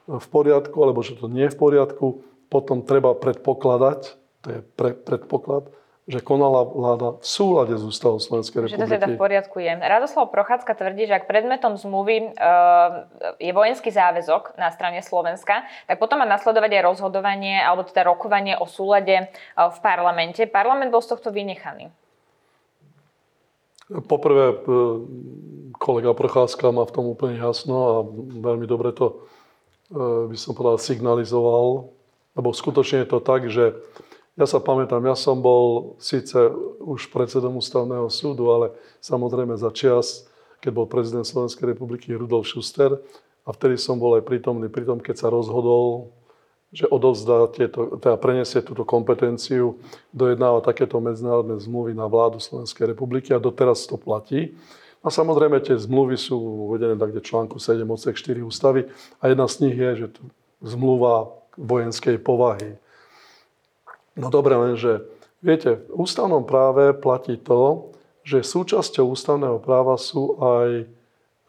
v 0.05 0.27
poriadku, 0.29 0.77
alebo 0.81 1.01
že 1.01 1.17
to 1.17 1.29
nie 1.29 1.49
je 1.49 1.53
v 1.53 1.59
poriadku, 1.61 2.05
potom 2.49 2.85
treba 2.85 3.13
predpokladať, 3.17 3.99
to 4.45 4.47
je 4.49 4.59
pre, 4.77 4.93
predpoklad, 4.93 5.69
že 6.05 6.21
konala 6.21 6.61
vláda 6.61 7.17
v 7.17 7.25
súlade 7.25 7.73
s 7.73 7.81
ústavou 7.81 8.21
Slovenskej 8.21 8.69
republiky. 8.69 8.77
Že 8.77 8.85
to 8.85 8.95
teda 9.01 9.07
v 9.09 9.17
poriadku 9.17 9.57
je. 9.57 9.73
Radoslav 9.73 10.29
Prochádzka 10.29 10.77
tvrdí, 10.77 11.09
že 11.09 11.17
ak 11.17 11.25
predmetom 11.25 11.81
zmluvy 11.81 12.15
e, 12.21 12.27
je 13.41 13.49
vojenský 13.49 13.89
záväzok 13.89 14.53
na 14.61 14.69
strane 14.69 15.01
Slovenska, 15.01 15.65
tak 15.89 15.97
potom 15.97 16.21
má 16.21 16.29
nasledovať 16.29 16.77
aj 16.77 16.83
rozhodovanie 16.85 17.57
alebo 17.57 17.89
teda 17.89 18.05
rokovanie 18.05 18.53
o 18.53 18.69
súlade 18.69 19.17
e, 19.17 19.25
v 19.57 19.77
parlamente. 19.81 20.45
Parlament 20.45 20.93
bol 20.93 21.01
z 21.01 21.17
tohto 21.17 21.33
vynechaný. 21.33 21.89
Poprvé, 23.85 24.45
e, 24.49 24.55
kolega 25.77 26.17
Procházka 26.17 26.73
má 26.73 26.85
v 26.85 26.95
tom 26.95 27.05
úplne 27.11 27.37
jasno 27.37 27.75
a 27.77 27.93
veľmi 28.41 28.65
dobre 28.65 28.89
to, 28.95 29.21
by 30.29 30.33
som 30.33 30.57
povedal, 30.57 30.81
signalizoval. 30.81 31.93
Lebo 32.35 32.49
skutočne 32.51 33.05
je 33.05 33.09
to 33.09 33.19
tak, 33.21 33.47
že 33.47 33.77
ja 34.35 34.43
sa 34.43 34.59
pamätám, 34.59 34.99
ja 35.07 35.15
som 35.15 35.39
bol 35.39 35.95
síce 35.95 36.35
už 36.83 37.07
predsedom 37.07 37.55
ústavného 37.55 38.11
súdu, 38.11 38.51
ale 38.51 38.75
samozrejme 38.99 39.55
za 39.55 39.71
čas, 39.71 40.27
keď 40.59 40.71
bol 40.75 40.91
prezident 40.91 41.23
Slovenskej 41.23 41.71
republiky 41.71 42.11
Rudolf 42.11 42.51
Schuster 42.51 42.99
a 43.47 43.49
vtedy 43.55 43.79
som 43.79 43.95
bol 43.95 44.19
aj 44.19 44.27
prítomný 44.27 44.67
pri 44.67 44.83
tom, 44.83 44.99
keď 44.99 45.15
sa 45.23 45.27
rozhodol, 45.31 46.11
že 46.73 46.89
odovzdá 46.89 47.47
tieto, 47.53 48.01
teda 48.01 48.17
preniesie 48.17 48.59
túto 48.65 48.83
kompetenciu, 48.83 49.77
dojednáva 50.11 50.65
takéto 50.65 50.97
medzinárodné 50.99 51.61
zmluvy 51.61 51.93
na 51.93 52.09
vládu 52.09 52.41
Slovenskej 52.41 52.91
republiky 52.91 53.31
a 53.31 53.39
doteraz 53.39 53.85
to 53.85 53.95
platí. 53.95 54.57
A 55.05 55.13
samozrejme 55.13 55.61
tie 55.61 55.77
zmluvy 55.77 56.17
sú 56.17 56.35
uvedené 56.73 56.97
tak, 56.97 57.13
kde 57.13 57.21
článku 57.21 57.61
7 57.61 57.85
odsek 57.85 58.17
4 58.17 58.41
ústavy 58.41 58.89
a 59.21 59.29
jedna 59.29 59.45
z 59.45 59.55
nich 59.61 59.77
je, 59.77 59.91
že 59.95 60.07
zmluva 60.65 61.29
vojenskej 61.55 62.17
povahy. 62.19 62.75
No 64.17 64.33
dobre, 64.33 64.57
lenže 64.57 65.05
viete, 65.45 65.85
v 65.91 65.93
ústavnom 65.93 66.41
práve 66.43 66.95
platí 66.97 67.37
to, 67.37 67.93
že 68.25 68.41
súčasťou 68.41 69.13
ústavného 69.13 69.61
práva 69.61 70.01
sú 70.01 70.41
aj 70.41 70.89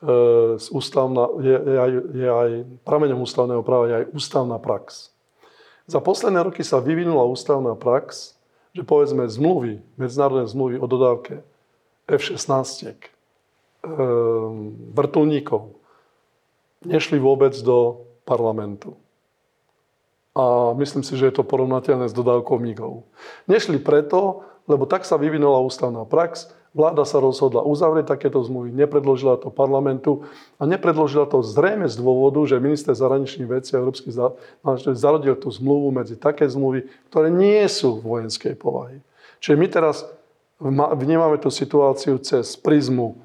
e, 0.02 0.56
ústavná, 0.72 1.28
je, 1.40 1.56
je, 1.56 1.76
aj, 1.78 1.90
je 2.12 2.28
aj 2.28 2.50
prameňom 2.84 3.20
ústavného 3.22 3.62
práva 3.62 3.84
je 3.88 3.94
aj 4.02 4.06
ústavná 4.12 4.56
prax. 4.60 5.10
Za 5.86 6.02
posledné 6.02 6.42
roky 6.42 6.66
sa 6.66 6.82
vyvinula 6.82 7.24
ústavná 7.30 7.78
prax, 7.78 8.34
že 8.74 8.82
povedzme 8.82 9.24
zmluvy, 9.30 9.80
medzinárodné 9.96 10.44
zmluvy 10.50 10.76
o 10.82 10.86
dodávke 10.90 11.40
F-16 12.10 12.86
e, 12.86 12.94
vrtulníkov 14.92 15.74
nešli 16.84 17.16
vôbec 17.18 17.56
do 17.62 18.04
parlamentu 18.26 18.94
a 20.36 20.76
myslím 20.76 21.00
si, 21.00 21.16
že 21.16 21.32
je 21.32 21.34
to 21.40 21.48
porovnateľné 21.48 22.12
s 22.12 22.14
dodávkou 22.14 22.60
migov. 22.60 23.08
Nešli 23.48 23.80
preto, 23.80 24.44
lebo 24.68 24.84
tak 24.84 25.08
sa 25.08 25.16
vyvinula 25.16 25.64
ústavná 25.64 26.04
prax, 26.04 26.52
vláda 26.76 27.08
sa 27.08 27.24
rozhodla 27.24 27.64
uzavrieť 27.64 28.12
takéto 28.12 28.44
zmluvy, 28.44 28.68
nepredložila 28.76 29.40
to 29.40 29.48
parlamentu 29.48 30.28
a 30.60 30.68
nepredložila 30.68 31.24
to 31.24 31.40
zrejme 31.40 31.88
z 31.88 31.96
dôvodu, 31.96 32.44
že 32.44 32.60
minister 32.60 32.92
zahraničných 32.92 33.48
vecí 33.48 33.72
a 33.72 33.80
európsky 33.80 34.12
zarodil 34.92 35.40
tú 35.40 35.48
zmluvu 35.48 35.96
medzi 35.96 36.20
také 36.20 36.44
zmluvy, 36.44 36.84
ktoré 37.08 37.32
nie 37.32 37.64
sú 37.72 38.04
vojenskej 38.04 38.60
povahy. 38.60 39.00
Čiže 39.40 39.56
my 39.56 39.66
teraz 39.72 40.04
vnímame 41.00 41.40
tú 41.40 41.48
situáciu 41.48 42.20
cez 42.20 42.60
prizmu 42.60 43.16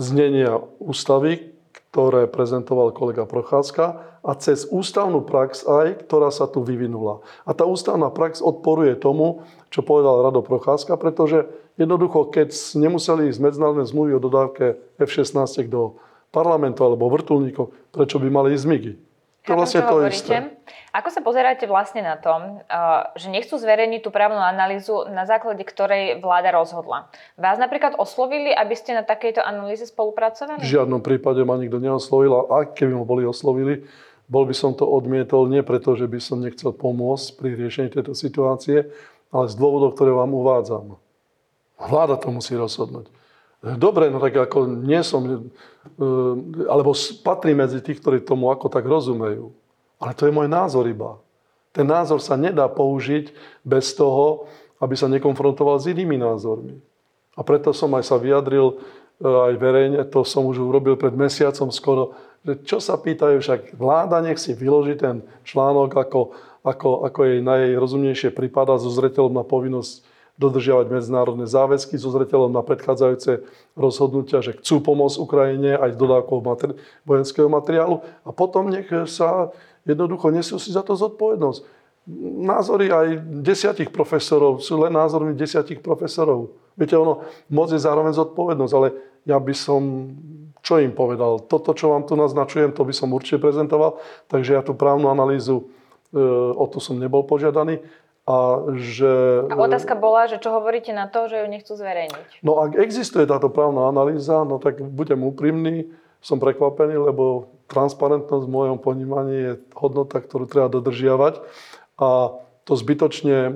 znenia 0.00 0.56
ústavy, 0.80 1.52
ktoré 1.92 2.24
prezentoval 2.26 2.96
kolega 2.96 3.28
Procházka 3.28 4.13
a 4.24 4.32
cez 4.40 4.64
ústavnú 4.72 5.20
prax 5.28 5.68
aj, 5.68 6.08
ktorá 6.08 6.32
sa 6.32 6.48
tu 6.48 6.64
vyvinula. 6.64 7.20
A 7.44 7.52
tá 7.52 7.68
ústavná 7.68 8.08
prax 8.08 8.40
odporuje 8.40 8.96
tomu, 8.96 9.44
čo 9.68 9.84
povedal 9.84 10.24
Rado 10.24 10.40
Procházka, 10.40 10.96
pretože 10.96 11.44
jednoducho, 11.76 12.32
keď 12.32 12.56
nemuseli 12.80 13.28
ísť 13.28 13.44
medzinárodné 13.44 13.84
zmluvy 13.84 14.16
o 14.16 14.24
dodávke 14.24 14.80
F-16 14.96 15.68
do 15.68 16.00
parlamentu 16.32 16.82
alebo 16.82 17.12
vrtulníkov, 17.12 17.70
prečo 17.92 18.16
by 18.16 18.32
mali 18.32 18.56
ísť 18.56 18.66
MIGI? 18.66 18.94
To 19.44 19.52
je 19.52 19.60
vlastne 19.60 19.84
to 19.84 20.00
isté. 20.08 20.56
Ako 20.96 21.12
sa 21.12 21.20
pozeráte 21.20 21.68
vlastne 21.68 22.00
na 22.00 22.16
to, 22.16 22.32
eh, 22.32 23.02
že 23.20 23.28
nechcú 23.28 23.60
zverejniť 23.60 24.00
tú 24.00 24.08
právnu 24.08 24.40
analýzu, 24.40 25.04
na 25.12 25.28
základe 25.28 25.60
ktorej 25.60 26.24
vláda 26.24 26.48
rozhodla? 26.48 27.12
Vás 27.36 27.60
napríklad 27.60 28.00
oslovili, 28.00 28.56
aby 28.56 28.72
ste 28.72 28.96
na 28.96 29.04
takejto 29.04 29.44
analýze 29.44 29.84
spolupracovali? 29.84 30.64
V 30.64 30.72
žiadnom 30.80 31.04
prípade 31.04 31.44
ma 31.44 31.60
nikto 31.60 31.76
neoslovil 31.76 32.32
a 32.32 32.64
ak 32.64 32.72
keby 32.72 32.96
ma 32.96 33.04
boli 33.04 33.28
oslovili, 33.28 33.84
bol 34.24 34.48
by 34.48 34.54
som 34.56 34.72
to 34.72 34.88
odmietol 34.88 35.44
nie 35.46 35.60
preto, 35.60 35.92
že 35.92 36.08
by 36.08 36.18
som 36.20 36.40
nechcel 36.40 36.72
pomôcť 36.72 37.26
pri 37.36 37.48
riešení 37.60 37.88
tejto 37.92 38.16
situácie, 38.16 38.88
ale 39.28 39.44
z 39.50 39.54
dôvodov, 39.58 39.98
ktoré 39.98 40.14
vám 40.14 40.32
uvádzam. 40.32 40.96
Vláda 41.76 42.16
to 42.16 42.32
musí 42.32 42.56
rozhodnúť. 42.56 43.10
Dobre, 43.64 44.12
no 44.12 44.20
tak 44.20 44.36
ako 44.36 44.68
nie 44.68 45.00
som, 45.00 45.24
e, 45.24 45.40
alebo 46.68 46.92
patrí 47.24 47.56
medzi 47.56 47.80
tých, 47.80 47.96
ktorí 48.04 48.20
tomu 48.20 48.52
ako 48.52 48.68
tak 48.68 48.84
rozumejú. 48.84 49.56
Ale 49.96 50.12
to 50.12 50.28
je 50.28 50.36
môj 50.36 50.48
názor 50.52 50.84
iba. 50.84 51.16
Ten 51.72 51.88
názor 51.88 52.20
sa 52.20 52.36
nedá 52.36 52.68
použiť 52.68 53.32
bez 53.64 53.96
toho, 53.96 54.46
aby 54.84 54.92
sa 55.00 55.08
nekonfrontoval 55.08 55.80
s 55.80 55.88
inými 55.88 56.20
názormi. 56.20 56.76
A 57.34 57.40
preto 57.40 57.72
som 57.72 57.88
aj 57.96 58.04
sa 58.04 58.20
vyjadril 58.20 58.76
e, 58.76 59.24
aj 59.24 59.54
verejne, 59.56 60.00
to 60.12 60.20
som 60.28 60.44
už 60.44 60.60
urobil 60.60 61.00
pred 61.00 61.16
mesiacom 61.16 61.72
skoro, 61.72 62.12
že 62.44 62.60
čo 62.62 62.78
sa 62.78 63.00
pýtajú, 63.00 63.40
však 63.40 63.60
vláda 63.80 64.20
nech 64.20 64.36
si 64.36 64.52
vyloží 64.52 65.00
ten 65.00 65.24
článok, 65.48 65.96
ako, 65.96 66.20
ako, 66.60 67.08
ako 67.08 67.20
jej 67.24 67.40
najrozumnejšie 67.40 68.30
prípada 68.36 68.76
so 68.76 68.92
zreteľom 68.92 69.32
na 69.32 69.44
povinnosť 69.44 70.04
dodržiavať 70.34 70.86
medzinárodné 70.90 71.46
záväzky 71.46 71.94
so 71.94 72.10
zreteľom 72.10 72.50
na 72.50 72.60
predchádzajúce 72.66 73.46
rozhodnutia, 73.78 74.42
že 74.42 74.58
chcú 74.58 74.82
pomôcť 74.82 75.22
Ukrajine 75.22 75.78
aj 75.78 75.94
dodávkou 75.94 76.42
materi- 76.42 76.76
vojenského 77.06 77.46
materiálu 77.46 78.02
a 78.26 78.30
potom 78.34 78.66
nech 78.66 78.90
sa 79.06 79.54
jednoducho 79.86 80.34
nesú 80.34 80.58
si 80.58 80.74
za 80.74 80.82
to 80.82 80.98
zodpovednosť. 80.98 81.60
Názory 82.44 82.92
aj 82.92 83.08
desiatich 83.40 83.88
profesorov 83.88 84.60
sú 84.60 84.76
len 84.76 84.92
názormi 84.92 85.32
desiatich 85.32 85.80
profesorov. 85.80 86.52
Viete, 86.76 86.98
ono, 86.98 87.24
moc 87.48 87.72
je 87.72 87.80
zároveň 87.80 88.12
zodpovednosť, 88.12 88.74
ale 88.76 88.88
ja 89.24 89.40
by 89.40 89.54
som, 89.56 90.12
čo 90.64 90.80
im 90.80 90.96
povedal? 90.96 91.44
Toto, 91.44 91.76
čo 91.76 91.92
vám 91.92 92.08
tu 92.08 92.16
naznačujem, 92.16 92.72
to 92.72 92.88
by 92.88 92.94
som 92.96 93.12
určite 93.12 93.44
prezentoval, 93.44 94.00
takže 94.32 94.56
ja 94.56 94.64
tú 94.64 94.72
právnu 94.72 95.12
analýzu, 95.12 95.68
e, 96.10 96.24
o 96.56 96.64
to 96.64 96.80
som 96.80 96.96
nebol 96.96 97.20
požiadaný. 97.28 97.84
A, 98.24 98.56
že... 98.80 99.44
a 99.52 99.54
otázka 99.60 99.92
bola, 100.00 100.24
že 100.24 100.40
čo 100.40 100.48
hovoríte 100.56 100.96
na 100.96 101.04
to, 101.12 101.28
že 101.28 101.44
ju 101.44 101.46
nechcú 101.52 101.76
zverejniť? 101.76 102.40
No 102.40 102.56
ak 102.64 102.80
existuje 102.80 103.28
táto 103.28 103.52
právna 103.52 103.92
analýza, 103.92 104.40
no 104.48 104.56
tak 104.56 104.80
budem 104.80 105.20
úprimný, 105.20 105.92
som 106.24 106.40
prekvapený, 106.40 106.96
lebo 106.96 107.52
transparentnosť 107.68 108.48
v 108.48 108.54
mojom 108.56 108.78
ponímaní 108.80 109.36
je 109.36 109.52
hodnota, 109.76 110.24
ktorú 110.24 110.48
treba 110.48 110.72
dodržiavať. 110.72 111.44
A 112.00 112.40
to 112.64 112.72
zbytočne, 112.72 113.36
e, 113.36 113.52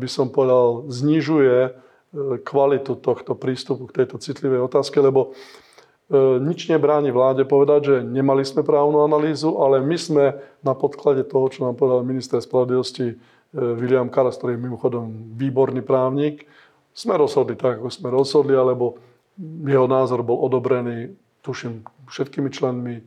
by 0.00 0.08
som 0.08 0.32
povedal, 0.32 0.88
znižuje 0.88 1.56
e, 1.68 1.70
kvalitu 2.40 2.96
tohto 2.96 3.36
prístupu 3.36 3.92
k 3.92 4.00
tejto 4.00 4.16
citlivej 4.16 4.64
otázke, 4.64 4.96
lebo 4.96 5.36
nič 6.42 6.70
nebráni 6.70 7.10
vláde 7.10 7.42
povedať, 7.42 7.80
že 7.82 7.96
nemali 8.06 8.46
sme 8.46 8.62
právnu 8.62 9.02
analýzu, 9.02 9.58
ale 9.58 9.82
my 9.82 9.96
sme 9.98 10.24
na 10.62 10.70
podklade 10.70 11.26
toho, 11.26 11.50
čo 11.50 11.66
nám 11.66 11.74
povedal 11.74 12.06
minister 12.06 12.38
spravodlivosti 12.38 13.18
E, 13.56 13.60
William 13.74 14.12
Karas, 14.12 14.36
ktorý 14.36 14.58
je 14.58 14.66
mimochodom 14.68 15.04
výborný 15.38 15.80
právnik, 15.80 16.44
sme 16.96 17.16
rozhodli 17.16 17.56
tak, 17.56 17.80
ako 17.80 17.88
sme 17.92 18.08
rozhodli, 18.12 18.56
alebo 18.56 19.00
jeho 19.64 19.88
názor 19.88 20.24
bol 20.24 20.40
odobrený, 20.44 21.12
tuším, 21.44 21.84
všetkými 22.08 22.48
členmi 22.52 23.04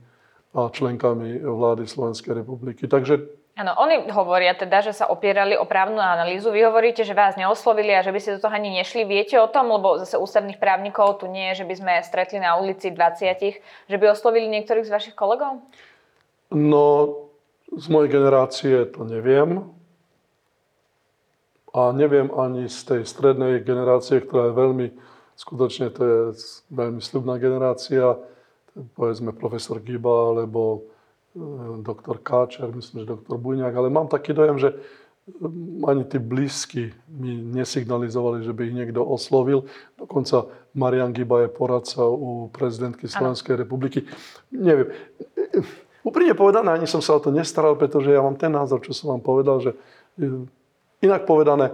a 0.54 0.70
členkami 0.70 1.42
vlády 1.42 1.86
Slovenskej 1.86 2.42
republiky. 2.42 2.86
Takže 2.90 3.22
Áno, 3.60 3.76
oni 3.76 4.08
hovoria 4.08 4.56
teda, 4.56 4.80
že 4.80 4.96
sa 4.96 5.12
opierali 5.12 5.60
o 5.60 5.68
právnu 5.68 6.00
analýzu. 6.00 6.48
Vy 6.48 6.64
hovoríte, 6.64 7.04
že 7.04 7.12
vás 7.12 7.36
neoslovili 7.36 7.92
a 7.92 8.00
že 8.00 8.16
by 8.16 8.20
ste 8.24 8.40
do 8.40 8.48
toho 8.48 8.56
ani 8.56 8.72
nešli. 8.72 9.04
Viete 9.04 9.36
o 9.36 9.52
tom, 9.52 9.68
lebo 9.68 10.00
zase 10.00 10.16
ústavných 10.16 10.64
právnikov 10.64 11.20
tu 11.20 11.28
nie 11.28 11.52
je, 11.52 11.60
že 11.60 11.68
by 11.68 11.76
sme 11.76 11.94
stretli 12.08 12.40
na 12.40 12.56
ulici 12.56 12.88
20, 12.88 13.60
že 13.92 13.98
by 14.00 14.06
oslovili 14.16 14.48
niektorých 14.48 14.88
z 14.88 14.94
vašich 14.96 15.16
kolegov? 15.20 15.60
No, 16.56 17.12
z 17.76 17.86
mojej 17.92 18.16
generácie 18.16 18.88
to 18.96 19.04
neviem. 19.04 19.68
A 21.76 21.92
neviem 21.92 22.32
ani 22.32 22.72
z 22.72 22.80
tej 22.96 23.02
strednej 23.04 23.60
generácie, 23.60 24.24
ktorá 24.24 24.50
je 24.50 24.56
veľmi, 24.56 24.88
skutočne 25.36 25.92
to 25.92 26.02
je 26.02 26.20
veľmi 26.72 27.04
slubná 27.04 27.36
generácia, 27.36 28.16
povedzme 28.96 29.36
profesor 29.36 29.84
Giba 29.84 30.32
alebo 30.32 30.88
doktor 31.82 32.18
Káčer, 32.20 32.72
myslím, 32.76 33.04
že 33.04 33.14
doktor 33.16 33.38
Bujňák, 33.38 33.76
ale 33.76 33.90
mám 33.90 34.08
taký 34.08 34.34
dojem, 34.34 34.60
že 34.60 34.76
ani 35.86 36.04
tí 36.10 36.18
blízky 36.18 36.90
mi 37.06 37.38
nesignalizovali, 37.38 38.42
že 38.42 38.54
by 38.54 38.62
ich 38.66 38.78
niekto 38.82 39.06
oslovil. 39.06 39.70
Dokonca 39.94 40.50
Marian 40.74 41.14
Giba 41.14 41.46
je 41.46 41.50
poradca 41.54 42.02
u 42.02 42.50
prezidentky 42.50 43.06
Slovenskej 43.06 43.54
ano. 43.54 43.62
republiky. 43.62 44.10
Neviem. 44.50 44.90
Úprimne 46.02 46.34
povedané, 46.34 46.74
ani 46.74 46.88
som 46.90 47.04
sa 47.04 47.14
o 47.18 47.22
to 47.22 47.30
nestaral, 47.30 47.78
pretože 47.78 48.10
ja 48.10 48.24
mám 48.24 48.40
ten 48.40 48.50
názor, 48.50 48.82
čo 48.82 48.96
som 48.96 49.14
vám 49.14 49.22
povedal, 49.22 49.62
že 49.62 49.72
Inak 51.00 51.24
povedané, 51.24 51.72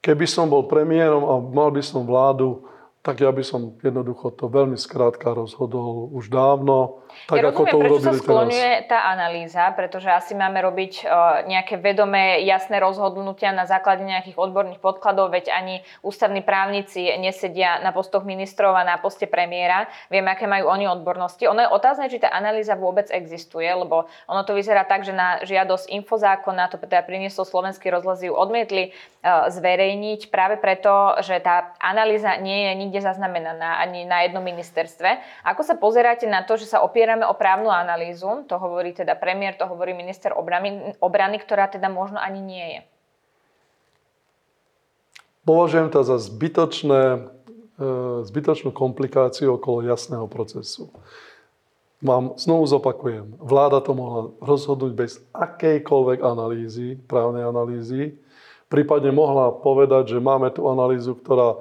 keby 0.00 0.24
som 0.24 0.48
bol 0.48 0.64
premiérom 0.64 1.24
a 1.24 1.34
mal 1.36 1.68
by 1.68 1.84
som 1.84 2.08
vládu, 2.08 2.64
tak 3.04 3.20
ja 3.20 3.28
by 3.28 3.44
som 3.44 3.76
jednoducho 3.84 4.32
to 4.32 4.48
veľmi 4.48 4.80
skrátka 4.80 5.36
rozhodol 5.36 6.08
už 6.16 6.32
dávno. 6.32 7.04
Tak 7.28 7.36
ja 7.36 7.52
ako 7.52 7.62
rozumiem, 7.68 7.68
to 7.68 7.78
prečo 7.78 8.00
sa 8.00 8.12
skloňuje 8.16 8.72
teraz. 8.80 8.88
tá 8.88 8.98
analýza, 9.12 9.62
pretože 9.76 10.08
asi 10.08 10.32
máme 10.32 10.64
robiť 10.64 11.04
nejaké 11.44 11.76
vedomé, 11.76 12.40
jasné 12.48 12.80
rozhodnutia 12.80 13.52
na 13.52 13.68
základe 13.68 14.08
nejakých 14.08 14.40
odborných 14.40 14.80
podkladov, 14.80 15.36
veď 15.36 15.52
ani 15.52 15.84
ústavní 16.00 16.40
právnici 16.40 17.12
nesedia 17.20 17.76
na 17.84 17.92
postoch 17.92 18.24
ministrov 18.24 18.72
a 18.72 18.88
na 18.88 18.96
poste 18.96 19.28
premiéra. 19.28 19.84
Vieme, 20.08 20.32
aké 20.32 20.48
majú 20.48 20.72
oni 20.72 20.88
odbornosti. 20.88 21.44
Ono 21.44 21.60
je 21.60 21.68
otázne, 21.68 22.08
či 22.08 22.24
tá 22.24 22.32
analýza 22.32 22.72
vôbec 22.72 23.12
existuje, 23.12 23.68
lebo 23.68 24.08
ono 24.24 24.42
to 24.48 24.56
vyzerá 24.56 24.88
tak, 24.88 25.04
že 25.04 25.12
na 25.12 25.44
žiadosť 25.44 25.92
infozákona, 25.92 26.72
to 26.72 26.80
teda 26.80 27.04
priniesol 27.04 27.44
slovenský 27.44 27.92
rozhlas, 27.92 28.24
ju 28.24 28.32
odmietli 28.32 28.96
uh, 28.96 29.52
zverejniť 29.52 30.32
práve 30.32 30.56
preto, 30.56 31.20
že 31.20 31.36
tá 31.44 31.76
analýza 31.84 32.40
nie 32.40 32.64
je 32.64 32.72
nikde 32.74 32.93
nikde 32.94 33.10
zaznamenaná 33.10 33.82
ani 33.82 34.06
na 34.06 34.22
jednom 34.22 34.46
ministerstve. 34.46 35.18
Ako 35.42 35.66
sa 35.66 35.74
pozeráte 35.74 36.30
na 36.30 36.46
to, 36.46 36.54
že 36.54 36.70
sa 36.70 36.78
opierame 36.86 37.26
o 37.26 37.34
právnu 37.34 37.66
analýzu, 37.66 38.46
to 38.46 38.54
hovorí 38.54 38.94
teda 38.94 39.18
premiér, 39.18 39.58
to 39.58 39.66
hovorí 39.66 39.90
minister 39.90 40.30
obrany, 40.30 40.94
obrany 41.02 41.42
ktorá 41.42 41.66
teda 41.66 41.90
možno 41.90 42.22
ani 42.22 42.38
nie 42.38 42.66
je? 42.70 42.80
Považujem 45.42 45.90
to 45.90 46.06
za 46.06 46.22
zbytočné, 46.22 47.02
e, 47.02 47.18
zbytočnú 48.30 48.70
komplikáciu 48.70 49.58
okolo 49.58 49.82
jasného 49.90 50.30
procesu. 50.30 50.94
Mám, 51.98 52.38
znovu 52.38 52.62
zopakujem, 52.70 53.42
vláda 53.42 53.82
to 53.82 53.90
mohla 53.90 54.30
rozhodnúť 54.38 54.92
bez 54.94 55.18
akejkoľvek 55.34 56.22
analýzy, 56.22 56.94
právnej 57.10 57.42
analýzy. 57.42 58.14
Prípadne 58.70 59.10
mohla 59.10 59.50
povedať, 59.50 60.14
že 60.14 60.18
máme 60.22 60.54
tu 60.54 60.70
analýzu, 60.70 61.18
ktorá 61.18 61.58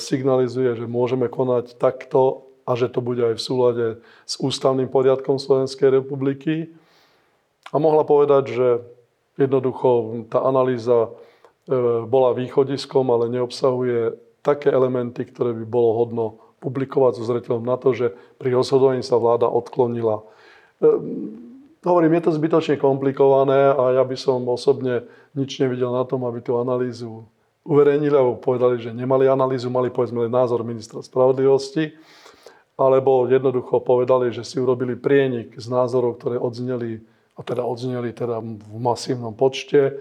signalizuje, 0.00 0.72
že 0.72 0.88
môžeme 0.88 1.28
konať 1.28 1.76
takto 1.76 2.48
a 2.64 2.72
že 2.72 2.88
to 2.88 3.04
bude 3.04 3.20
aj 3.20 3.36
v 3.36 3.44
súlade 3.44 3.86
s 4.24 4.34
ústavným 4.40 4.88
poriadkom 4.88 5.36
Slovenskej 5.36 6.00
republiky. 6.00 6.72
A 7.72 7.76
mohla 7.76 8.08
povedať, 8.08 8.56
že 8.56 8.68
jednoducho 9.36 10.24
tá 10.32 10.40
analýza 10.40 11.08
e, 11.08 11.08
bola 12.08 12.32
východiskom, 12.32 13.04
ale 13.12 13.28
neobsahuje 13.28 14.16
také 14.40 14.72
elementy, 14.72 15.28
ktoré 15.28 15.52
by 15.52 15.64
bolo 15.68 15.90
hodno 15.92 16.24
publikovať 16.64 17.20
so 17.20 17.24
zreteľom 17.28 17.64
na 17.68 17.76
to, 17.76 17.92
že 17.92 18.16
pri 18.40 18.56
rozhodovaní 18.56 19.04
sa 19.04 19.20
vláda 19.20 19.44
odklonila. 19.44 20.24
E, 20.80 20.88
hovorím, 21.84 22.16
je 22.16 22.22
to 22.24 22.36
zbytočne 22.40 22.80
komplikované 22.80 23.76
a 23.76 24.00
ja 24.00 24.04
by 24.08 24.16
som 24.16 24.40
osobne 24.48 25.04
nič 25.36 25.60
nevidel 25.60 25.92
na 25.92 26.08
tom, 26.08 26.24
aby 26.24 26.40
tú 26.40 26.56
analýzu 26.56 27.28
uverejnili 27.64 28.12
alebo 28.12 28.36
povedali, 28.36 28.76
že 28.76 28.92
nemali 28.92 29.24
analýzu, 29.24 29.72
mali 29.72 29.88
povedzme 29.88 30.28
názor 30.28 30.60
ministra 30.62 31.00
spravodlivosti, 31.00 31.96
alebo 32.76 33.24
jednoducho 33.26 33.80
povedali, 33.80 34.30
že 34.30 34.44
si 34.44 34.60
urobili 34.60 34.94
prienik 34.98 35.56
z 35.56 35.66
názorov, 35.72 36.20
ktoré 36.20 36.36
odzneli, 36.36 37.00
a 37.34 37.40
teda 37.40 37.64
odzneli 37.64 38.12
teda 38.12 38.38
v 38.44 38.78
masívnom 38.78 39.32
počte 39.32 39.80
e, 39.80 39.92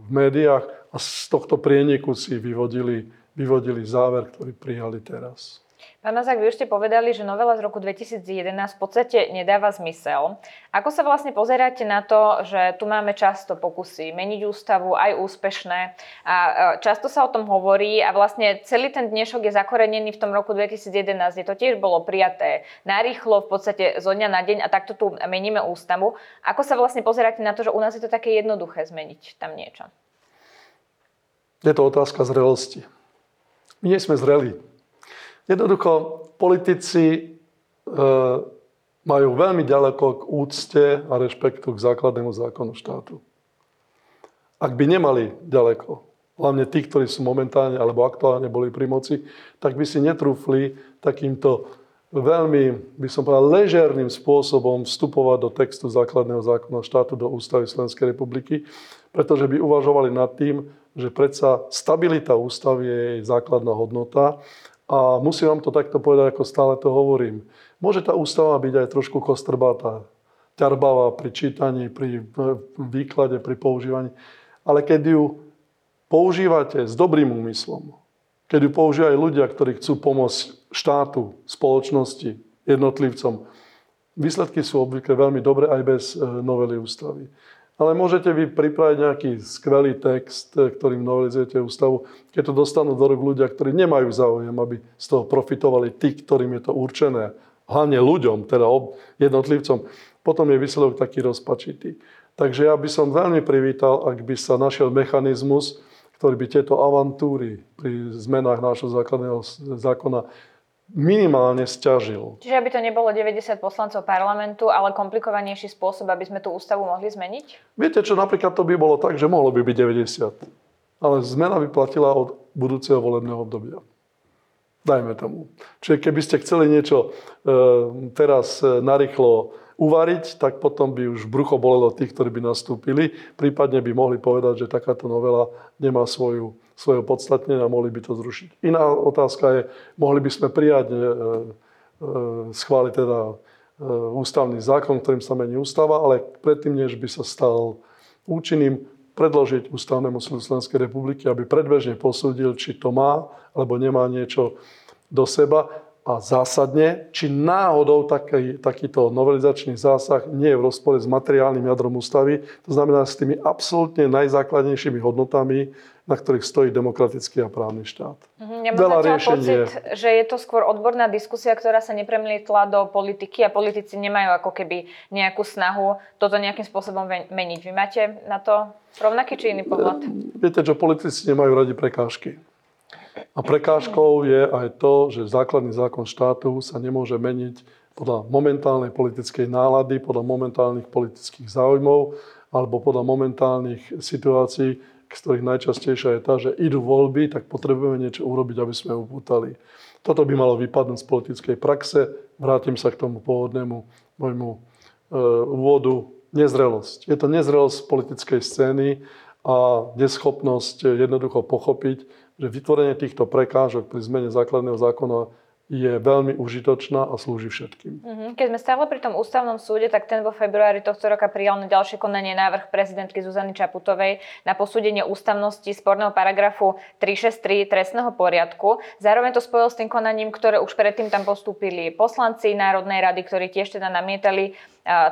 v 0.00 0.08
médiách 0.08 0.64
a 0.90 0.96
z 0.96 1.28
tohto 1.28 1.60
prieniku 1.60 2.16
si 2.16 2.40
vyvodili, 2.40 3.06
vyvodili 3.36 3.84
záver, 3.84 4.30
ktorý 4.32 4.56
prijali 4.56 4.98
teraz. 5.04 5.60
Pán 6.00 6.16
Mazák, 6.16 6.40
vy 6.40 6.48
už 6.48 6.56
ste 6.56 6.66
povedali, 6.66 7.12
že 7.12 7.28
novela 7.28 7.52
z 7.56 7.64
roku 7.66 7.76
2011 7.76 8.24
v 8.56 8.78
podstate 8.80 9.18
nedáva 9.36 9.68
zmysel. 9.68 10.40
Ako 10.72 10.88
sa 10.88 11.04
vlastne 11.04 11.36
pozeráte 11.36 11.84
na 11.84 12.00
to, 12.00 12.40
že 12.48 12.80
tu 12.80 12.88
máme 12.88 13.12
často 13.12 13.52
pokusy 13.52 14.16
meniť 14.16 14.40
ústavu, 14.48 14.96
aj 14.96 15.20
úspešné 15.20 15.80
a 16.24 16.36
často 16.80 17.12
sa 17.12 17.28
o 17.28 17.32
tom 17.32 17.44
hovorí 17.44 18.00
a 18.00 18.16
vlastne 18.16 18.64
celý 18.64 18.88
ten 18.88 19.12
dnešok 19.12 19.44
je 19.44 19.52
zakorenený 19.52 20.16
v 20.16 20.20
tom 20.20 20.32
roku 20.32 20.56
2011, 20.56 21.36
kde 21.36 21.44
to 21.44 21.54
tiež 21.58 21.76
bolo 21.76 22.00
prijaté 22.00 22.64
narýchlo, 22.88 23.44
v 23.44 23.48
podstate 23.52 23.84
zo 24.00 24.12
dňa 24.16 24.28
na 24.32 24.40
deň 24.40 24.58
a 24.64 24.68
takto 24.72 24.96
tu 24.96 25.12
meníme 25.20 25.60
ústavu. 25.60 26.16
Ako 26.46 26.64
sa 26.64 26.80
vlastne 26.80 27.04
pozeráte 27.04 27.44
na 27.44 27.52
to, 27.52 27.68
že 27.68 27.74
u 27.74 27.80
nás 27.80 27.92
je 27.92 28.00
to 28.00 28.08
také 28.08 28.32
jednoduché 28.40 28.88
zmeniť 28.88 29.36
tam 29.36 29.52
niečo? 29.52 29.90
Je 31.60 31.76
to 31.76 31.84
otázka 31.84 32.24
zrelosti. 32.24 32.88
My 33.84 33.92
nie 33.92 34.00
sme 34.00 34.16
zreli. 34.16 34.69
Jednoducho, 35.50 35.90
politici 36.38 37.06
e, 37.10 37.20
majú 39.02 39.28
veľmi 39.34 39.66
ďaleko 39.66 40.06
k 40.14 40.22
úcte 40.30 40.84
a 41.02 41.14
rešpektu 41.18 41.74
k 41.74 41.82
základnému 41.90 42.30
zákonu 42.30 42.78
štátu. 42.78 43.18
Ak 44.62 44.78
by 44.78 44.84
nemali 44.86 45.34
ďaleko, 45.42 46.06
hlavne 46.38 46.70
tí, 46.70 46.86
ktorí 46.86 47.10
sú 47.10 47.26
momentálne 47.26 47.82
alebo 47.82 48.06
aktuálne 48.06 48.46
boli 48.46 48.70
pri 48.70 48.86
moci, 48.86 49.26
tak 49.58 49.74
by 49.74 49.82
si 49.82 49.98
netrúfli 49.98 50.78
takýmto 51.02 51.66
veľmi, 52.14 52.94
by 52.94 53.08
som 53.10 53.26
povedal, 53.26 53.50
ležerným 53.50 54.06
spôsobom 54.06 54.86
vstupovať 54.86 55.38
do 55.42 55.50
textu 55.50 55.90
základného 55.90 56.46
zákona 56.46 56.86
štátu 56.86 57.18
do 57.18 57.26
Ústavy 57.26 57.66
Slovenskej 57.66 58.14
republiky, 58.14 58.62
pretože 59.10 59.50
by 59.50 59.58
uvažovali 59.58 60.14
nad 60.14 60.30
tým, 60.38 60.70
že 60.94 61.10
predsa 61.10 61.66
stabilita 61.70 62.34
ústavy 62.34 62.86
je 62.86 62.98
jej 63.14 63.20
základná 63.26 63.70
hodnota 63.74 64.42
a 64.90 65.22
musím 65.22 65.54
vám 65.54 65.62
to 65.62 65.70
takto 65.70 66.02
povedať, 66.02 66.34
ako 66.34 66.42
stále 66.42 66.74
to 66.74 66.90
hovorím. 66.90 67.46
Môže 67.78 68.02
tá 68.02 68.10
ústava 68.10 68.58
byť 68.58 68.74
aj 68.74 68.86
trošku 68.90 69.22
kostrbatá, 69.22 70.02
ťarbavá 70.58 71.14
pri 71.14 71.30
čítaní, 71.30 71.86
pri 71.86 72.26
výklade, 72.74 73.38
pri 73.38 73.54
používaní. 73.54 74.10
Ale 74.66 74.82
keď 74.82 75.14
ju 75.14 75.22
používate 76.10 76.90
s 76.90 76.98
dobrým 76.98 77.30
úmyslom, 77.30 77.94
keď 78.50 78.66
ju 78.66 78.70
používajú 78.74 79.16
ľudia, 79.16 79.46
ktorí 79.46 79.78
chcú 79.78 80.02
pomôcť 80.02 80.38
štátu, 80.74 81.38
spoločnosti, 81.46 82.34
jednotlivcom, 82.66 83.46
výsledky 84.18 84.66
sú 84.66 84.82
obvykle 84.82 85.14
veľmi 85.14 85.38
dobré 85.38 85.70
aj 85.70 85.82
bez 85.86 86.02
e, 86.18 86.26
novely 86.26 86.82
ústavy. 86.82 87.30
Ale 87.80 87.96
môžete 87.96 88.28
vy 88.28 88.52
pripraviť 88.52 88.96
nejaký 89.00 89.30
skvelý 89.40 89.96
text, 89.96 90.52
ktorým 90.52 91.00
novelizujete 91.00 91.56
ústavu, 91.64 92.04
keď 92.28 92.52
to 92.52 92.60
dostanú 92.60 92.92
do 92.92 93.08
rúk 93.08 93.32
ľudia, 93.32 93.48
ktorí 93.48 93.72
nemajú 93.72 94.12
záujem, 94.12 94.52
aby 94.52 94.84
z 95.00 95.06
toho 95.08 95.24
profitovali 95.24 95.88
tí, 95.96 96.12
ktorým 96.12 96.60
je 96.60 96.68
to 96.68 96.72
určené, 96.76 97.32
hlavne 97.64 97.96
ľuďom, 97.96 98.44
teda 98.44 98.68
jednotlivcom, 99.16 99.88
potom 100.20 100.46
je 100.52 100.60
výsledok 100.60 101.00
taký 101.00 101.24
rozpačitý. 101.24 101.96
Takže 102.36 102.68
ja 102.68 102.76
by 102.76 102.88
som 102.92 103.16
veľmi 103.16 103.40
privítal, 103.40 104.04
ak 104.12 104.28
by 104.28 104.36
sa 104.36 104.60
našiel 104.60 104.92
mechanizmus, 104.92 105.80
ktorý 106.20 106.36
by 106.36 106.46
tieto 106.52 106.76
avantúry 106.84 107.64
pri 107.80 108.12
zmenách 108.12 108.60
nášho 108.60 108.92
základného 108.92 109.40
zákona 109.80 110.28
minimálne 110.94 111.66
stiažil. 111.66 112.38
Čiže 112.42 112.58
aby 112.58 112.68
to 112.70 112.80
nebolo 112.82 113.14
90 113.14 113.62
poslancov 113.62 114.02
parlamentu, 114.02 114.68
ale 114.70 114.90
komplikovanejší 114.90 115.70
spôsob, 115.70 116.10
aby 116.10 116.26
sme 116.26 116.40
tú 116.42 116.50
ústavu 116.50 116.82
mohli 116.82 117.06
zmeniť? 117.06 117.78
Viete 117.78 118.02
čo, 118.02 118.18
napríklad 118.18 118.54
to 118.58 118.66
by 118.66 118.74
bolo 118.74 118.98
tak, 118.98 119.14
že 119.14 119.30
mohlo 119.30 119.54
by 119.54 119.62
byť 119.62 119.76
90. 119.76 121.00
Ale 121.00 121.16
zmena 121.24 121.56
by 121.62 121.68
platila 121.70 122.12
od 122.12 122.36
budúceho 122.52 122.98
volebného 122.98 123.38
obdobia. 123.40 123.78
Dajme 124.80 125.12
tomu. 125.12 125.52
Čiže 125.84 126.00
keby 126.00 126.20
ste 126.24 126.40
chceli 126.40 126.64
niečo 126.72 127.12
e, 127.44 127.52
teraz 128.16 128.64
e, 128.64 128.80
narýchlo 128.80 129.52
uvariť, 129.76 130.40
tak 130.40 130.60
potom 130.60 130.92
by 130.92 131.08
už 131.08 131.28
brucho 131.28 131.56
bolelo 131.56 131.92
tých, 131.92 132.12
ktorí 132.12 132.32
by 132.32 132.52
nastúpili. 132.52 133.12
Prípadne 133.36 133.80
by 133.80 133.92
mohli 133.92 134.16
povedať, 134.20 134.64
že 134.64 134.72
takáto 134.72 135.08
novela 135.08 135.52
nemá 135.76 136.04
svoju, 136.04 136.56
svoje 136.80 137.04
podstatnenie 137.04 137.60
a 137.60 137.68
mohli 137.68 137.92
by 137.92 138.00
to 138.00 138.16
zrušiť. 138.16 138.64
Iná 138.64 138.88
otázka 138.88 139.46
je, 139.52 139.60
mohli 140.00 140.24
by 140.24 140.30
sme 140.32 140.48
prijať, 140.48 140.88
e, 140.88 140.96
e, 140.96 141.04
schváliť 142.56 142.94
teda 142.96 143.20
e, 143.28 143.34
ústavný 144.16 144.56
zákon, 144.64 144.96
ktorým 144.96 145.20
sa 145.20 145.36
mení 145.36 145.60
ústava, 145.60 146.00
ale 146.00 146.24
predtým, 146.40 146.72
než 146.72 146.96
by 146.96 147.04
sa 147.04 147.20
stal 147.20 147.76
účinným, 148.24 148.80
predložiť 149.10 149.68
Ústavnému 149.68 150.16
súdu 150.16 150.40
Slovenskej 150.40 150.88
republiky, 150.88 151.28
aby 151.28 151.44
predbežne 151.44 151.92
posúdil, 151.92 152.56
či 152.56 152.72
to 152.72 152.88
má 152.88 153.28
alebo 153.52 153.76
nemá 153.76 154.08
niečo 154.08 154.56
do 155.12 155.28
seba 155.28 155.68
a 156.00 156.16
zásadne, 156.16 157.12
či 157.12 157.28
náhodou 157.28 158.08
taký, 158.08 158.56
takýto 158.56 159.12
novelizačný 159.12 159.76
zásah 159.76 160.24
nie 160.32 160.48
je 160.48 160.56
v 160.56 160.64
rozpore 160.64 160.96
s 160.96 161.04
materiálnym 161.04 161.68
jadrom 161.68 162.00
ústavy, 162.00 162.40
to 162.64 162.70
znamená 162.72 163.04
s 163.04 163.20
tými 163.20 163.36
absolútne 163.44 164.08
najzákladnejšími 164.08 164.96
hodnotami, 164.96 165.76
na 166.10 166.18
ktorých 166.18 166.42
stojí 166.42 166.74
demokratický 166.74 167.46
a 167.46 167.48
právny 167.48 167.86
štát. 167.86 168.18
Mhm, 168.42 168.56
ja 168.66 168.70
mám 168.74 168.98
pocit, 169.22 169.70
že 169.94 170.08
je 170.10 170.24
to 170.26 170.42
skôr 170.42 170.66
odborná 170.66 171.06
diskusia, 171.06 171.54
ktorá 171.54 171.78
sa 171.78 171.94
nepremlietla 171.94 172.66
do 172.66 172.90
politiky 172.90 173.46
a 173.46 173.54
politici 173.54 173.94
nemajú 173.94 174.34
ako 174.42 174.50
keby 174.50 174.90
nejakú 175.14 175.46
snahu 175.46 176.02
toto 176.18 176.34
nejakým 176.34 176.66
spôsobom 176.66 177.06
meniť. 177.30 177.60
Vy 177.62 177.72
máte 177.72 178.18
na 178.26 178.42
to 178.42 178.74
rovnaký 178.98 179.38
či 179.38 179.54
iný 179.54 179.62
pohľad? 179.62 180.02
Viete, 180.34 180.66
že 180.66 180.74
politici 180.74 181.30
nemajú 181.30 181.54
radi 181.54 181.78
prekážky. 181.78 182.42
A 183.30 183.46
prekážkou 183.46 184.26
je 184.26 184.42
aj 184.50 184.82
to, 184.82 185.14
že 185.14 185.30
základný 185.30 185.70
zákon 185.70 186.02
štátu 186.02 186.58
sa 186.58 186.82
nemôže 186.82 187.14
meniť 187.14 187.62
podľa 187.94 188.26
momentálnej 188.26 188.90
politickej 188.90 189.46
nálady, 189.46 190.02
podľa 190.02 190.26
momentálnych 190.26 190.90
politických 190.90 191.46
záujmov 191.46 192.18
alebo 192.50 192.82
podľa 192.82 193.06
momentálnych 193.06 194.02
situácií, 194.02 194.82
z 195.14 195.20
ktorých 195.20 195.44
najčastejšia 195.46 196.18
je 196.18 196.20
tá, 196.22 196.34
že 196.38 196.50
idú 196.56 196.80
voľby, 196.82 197.30
tak 197.30 197.50
potrebujeme 197.50 197.98
niečo 197.98 198.22
urobiť, 198.22 198.56
aby 198.62 198.74
sme 198.74 198.94
upútali. 198.94 199.58
Toto 200.00 200.24
by 200.24 200.32
malo 200.32 200.54
vypadnúť 200.56 201.02
z 201.02 201.06
politickej 201.06 201.56
praxe. 201.60 202.08
Vrátim 202.40 202.78
sa 202.78 202.88
k 202.88 203.00
tomu 203.00 203.20
pôvodnému 203.20 203.84
môjmu 204.16 204.50
e, 204.54 204.58
úvodu. 205.44 206.08
Nezrelosť. 206.30 207.10
Je 207.10 207.18
to 207.18 207.26
nezrelosť 207.26 207.90
politickej 207.90 208.38
scény 208.38 209.02
a 209.42 209.90
neschopnosť 209.98 210.94
jednoducho 210.94 211.42
pochopiť, 211.42 212.06
že 212.38 212.46
vytvorenie 212.46 212.94
týchto 212.94 213.26
prekážok 213.26 213.90
pri 213.90 214.00
zmene 214.00 214.30
základného 214.30 214.78
zákona 214.78 215.26
je 215.70 216.02
veľmi 216.02 216.34
užitočná 216.34 217.06
a 217.06 217.14
slúži 217.14 217.46
všetkým. 217.46 218.02
Mhm. 218.02 218.26
Keď 218.34 218.46
sme 218.50 218.58
stále 218.58 218.84
pri 218.90 218.98
tom 218.98 219.14
ústavnom 219.14 219.62
súde, 219.62 219.86
tak 219.86 220.10
ten 220.10 220.26
vo 220.26 220.34
februári 220.34 220.82
tohto 220.82 221.06
roka 221.06 221.30
prijal 221.30 221.62
na 221.62 221.70
ďalšie 221.70 221.94
konanie 221.94 222.34
návrh 222.34 222.74
prezidentky 222.74 223.22
Zuzany 223.22 223.54
Čaputovej 223.54 224.18
na 224.42 224.58
posúdenie 224.58 225.06
ústavnosti 225.06 225.70
sporného 225.70 226.10
paragrafu 226.10 226.74
363 226.98 227.70
trestného 227.70 228.10
poriadku. 228.18 228.82
Zároveň 228.98 229.30
to 229.30 229.40
spojil 229.40 229.70
s 229.70 229.78
tým 229.78 229.86
konaním, 229.86 230.34
ktoré 230.34 230.58
už 230.58 230.74
predtým 230.74 231.06
tam 231.06 231.22
postúpili 231.22 231.94
poslanci 231.94 232.50
Národnej 232.58 232.98
rady, 232.98 233.22
ktorí 233.22 233.46
tiež 233.54 233.78
teda 233.78 233.86
namietali 233.86 234.58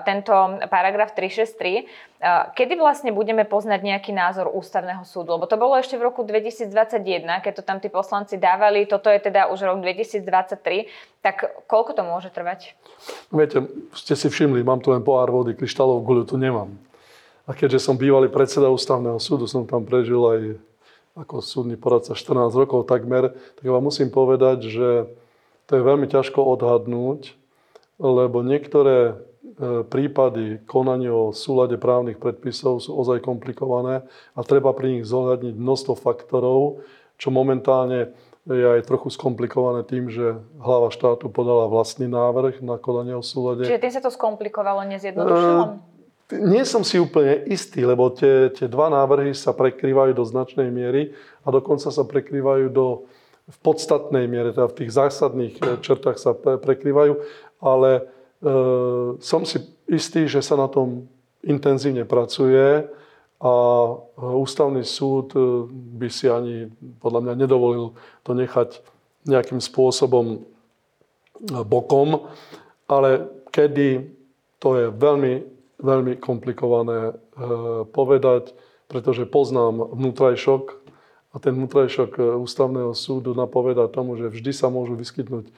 tento 0.02 0.34
paragraf 0.66 1.14
363. 1.14 1.86
Kedy 2.58 2.74
vlastne 2.74 3.14
budeme 3.14 3.46
poznať 3.46 3.80
nejaký 3.86 4.10
názor 4.10 4.50
ústavného 4.50 5.06
súdu? 5.06 5.38
Lebo 5.38 5.46
to 5.46 5.54
bolo 5.54 5.78
ešte 5.78 5.94
v 5.94 6.10
roku 6.10 6.26
2021, 6.26 7.44
keď 7.46 7.52
to 7.58 7.62
tam 7.62 7.78
tí 7.78 7.86
poslanci 7.86 8.34
dávali, 8.34 8.90
toto 8.90 9.06
je 9.06 9.22
teda 9.22 9.46
už 9.54 9.62
rok 9.70 9.78
2023, 9.78 10.90
tak 11.22 11.46
koľko 11.70 11.94
to 11.94 12.02
môže 12.02 12.34
trvať? 12.34 12.74
Viete, 13.30 13.70
ste 13.94 14.18
si 14.18 14.26
všimli, 14.26 14.66
mám 14.66 14.82
tu 14.82 14.90
len 14.90 15.06
pohár 15.06 15.30
vody, 15.30 15.54
kryštálovú 15.54 16.02
guľu 16.02 16.22
tu 16.26 16.34
nemám. 16.34 16.74
A 17.46 17.54
keďže 17.54 17.86
som 17.86 17.94
bývalý 17.94 18.26
predseda 18.28 18.68
ústavného 18.68 19.16
súdu, 19.22 19.46
som 19.46 19.62
tam 19.62 19.86
prežil 19.86 20.20
aj 20.20 20.40
ako 21.18 21.38
súdny 21.38 21.78
poradca 21.78 22.18
14 22.18 22.50
rokov 22.54 22.86
takmer, 22.86 23.30
tak 23.58 23.66
vám 23.66 23.82
musím 23.82 24.10
povedať, 24.10 24.70
že 24.70 24.88
to 25.70 25.72
je 25.78 25.82
veľmi 25.82 26.06
ťažko 26.10 26.38
odhadnúť, 26.42 27.34
lebo 27.98 28.46
niektoré 28.46 29.18
E, 29.58 29.82
prípady 29.82 30.62
konania 30.70 31.10
o 31.10 31.34
súlade 31.34 31.74
právnych 31.82 32.22
predpisov 32.22 32.78
sú 32.78 32.94
ozaj 32.94 33.18
komplikované 33.26 34.06
a 34.38 34.40
treba 34.46 34.70
pri 34.70 34.98
nich 34.98 35.04
zohľadniť 35.10 35.58
množstvo 35.58 35.98
faktorov, 35.98 36.86
čo 37.18 37.34
momentálne 37.34 38.14
je 38.46 38.62
aj 38.62 38.86
trochu 38.86 39.10
skomplikované 39.10 39.82
tým, 39.82 40.14
že 40.14 40.38
hlava 40.62 40.94
štátu 40.94 41.26
podala 41.26 41.66
vlastný 41.66 42.06
návrh 42.06 42.62
na 42.62 42.78
konanie 42.78 43.18
o 43.18 43.24
súlade. 43.24 43.66
Čiže 43.66 43.82
tým 43.82 43.92
sa 43.98 44.02
to 44.04 44.14
skomplikovalo, 44.14 44.86
nezjednodušilo? 44.94 45.64
E, 46.30 46.38
nie 46.38 46.62
som 46.62 46.86
si 46.86 47.02
úplne 47.02 47.42
istý, 47.50 47.82
lebo 47.82 48.14
tie, 48.14 48.54
tie 48.54 48.70
dva 48.70 48.86
návrhy 48.94 49.34
sa 49.34 49.50
prekrývajú 49.50 50.14
do 50.14 50.22
značnej 50.22 50.70
miery 50.70 51.18
a 51.42 51.50
dokonca 51.50 51.90
sa 51.90 52.06
prekrývajú 52.06 52.70
do, 52.70 53.10
v 53.48 53.58
podstatnej 53.64 54.28
miere, 54.28 54.52
teda 54.52 54.68
v 54.68 54.76
tých 54.76 54.90
zásadných 54.92 55.54
e, 55.56 55.80
črtách 55.80 56.20
sa 56.20 56.36
prekrývajú, 56.36 57.16
ale 57.58 58.08
Ehm, 58.38 59.18
som 59.18 59.42
si 59.42 59.58
istý, 59.90 60.30
že 60.30 60.38
sa 60.38 60.54
na 60.54 60.70
tom 60.70 61.10
intenzívne 61.42 62.06
pracuje 62.06 62.86
a 63.38 63.54
e, 63.82 63.94
ústavný 64.18 64.86
súd 64.86 65.34
e, 65.34 65.66
by 65.98 66.06
si 66.06 66.30
ani 66.30 66.70
podľa 67.02 67.20
mňa 67.26 67.34
nedovolil 67.34 67.98
to 68.22 68.38
nechať 68.38 68.78
nejakým 69.26 69.58
spôsobom 69.58 70.46
bokom, 71.66 72.30
ale 72.90 73.26
kedy 73.50 74.10
to 74.58 74.68
je 74.74 74.86
veľmi, 74.90 75.34
veľmi 75.78 76.18
komplikované 76.18 77.14
povedať, 77.94 78.58
pretože 78.90 79.28
poznám 79.28 79.94
vnútrajšok 79.94 80.62
a 81.30 81.36
ten 81.38 81.54
vnútrajšok 81.54 82.42
ústavného 82.42 82.90
súdu 82.90 83.38
napoveda 83.38 83.86
tomu, 83.86 84.18
že 84.18 84.32
vždy 84.32 84.50
sa 84.50 84.66
môžu 84.66 84.98
vyskytnúť 84.98 85.52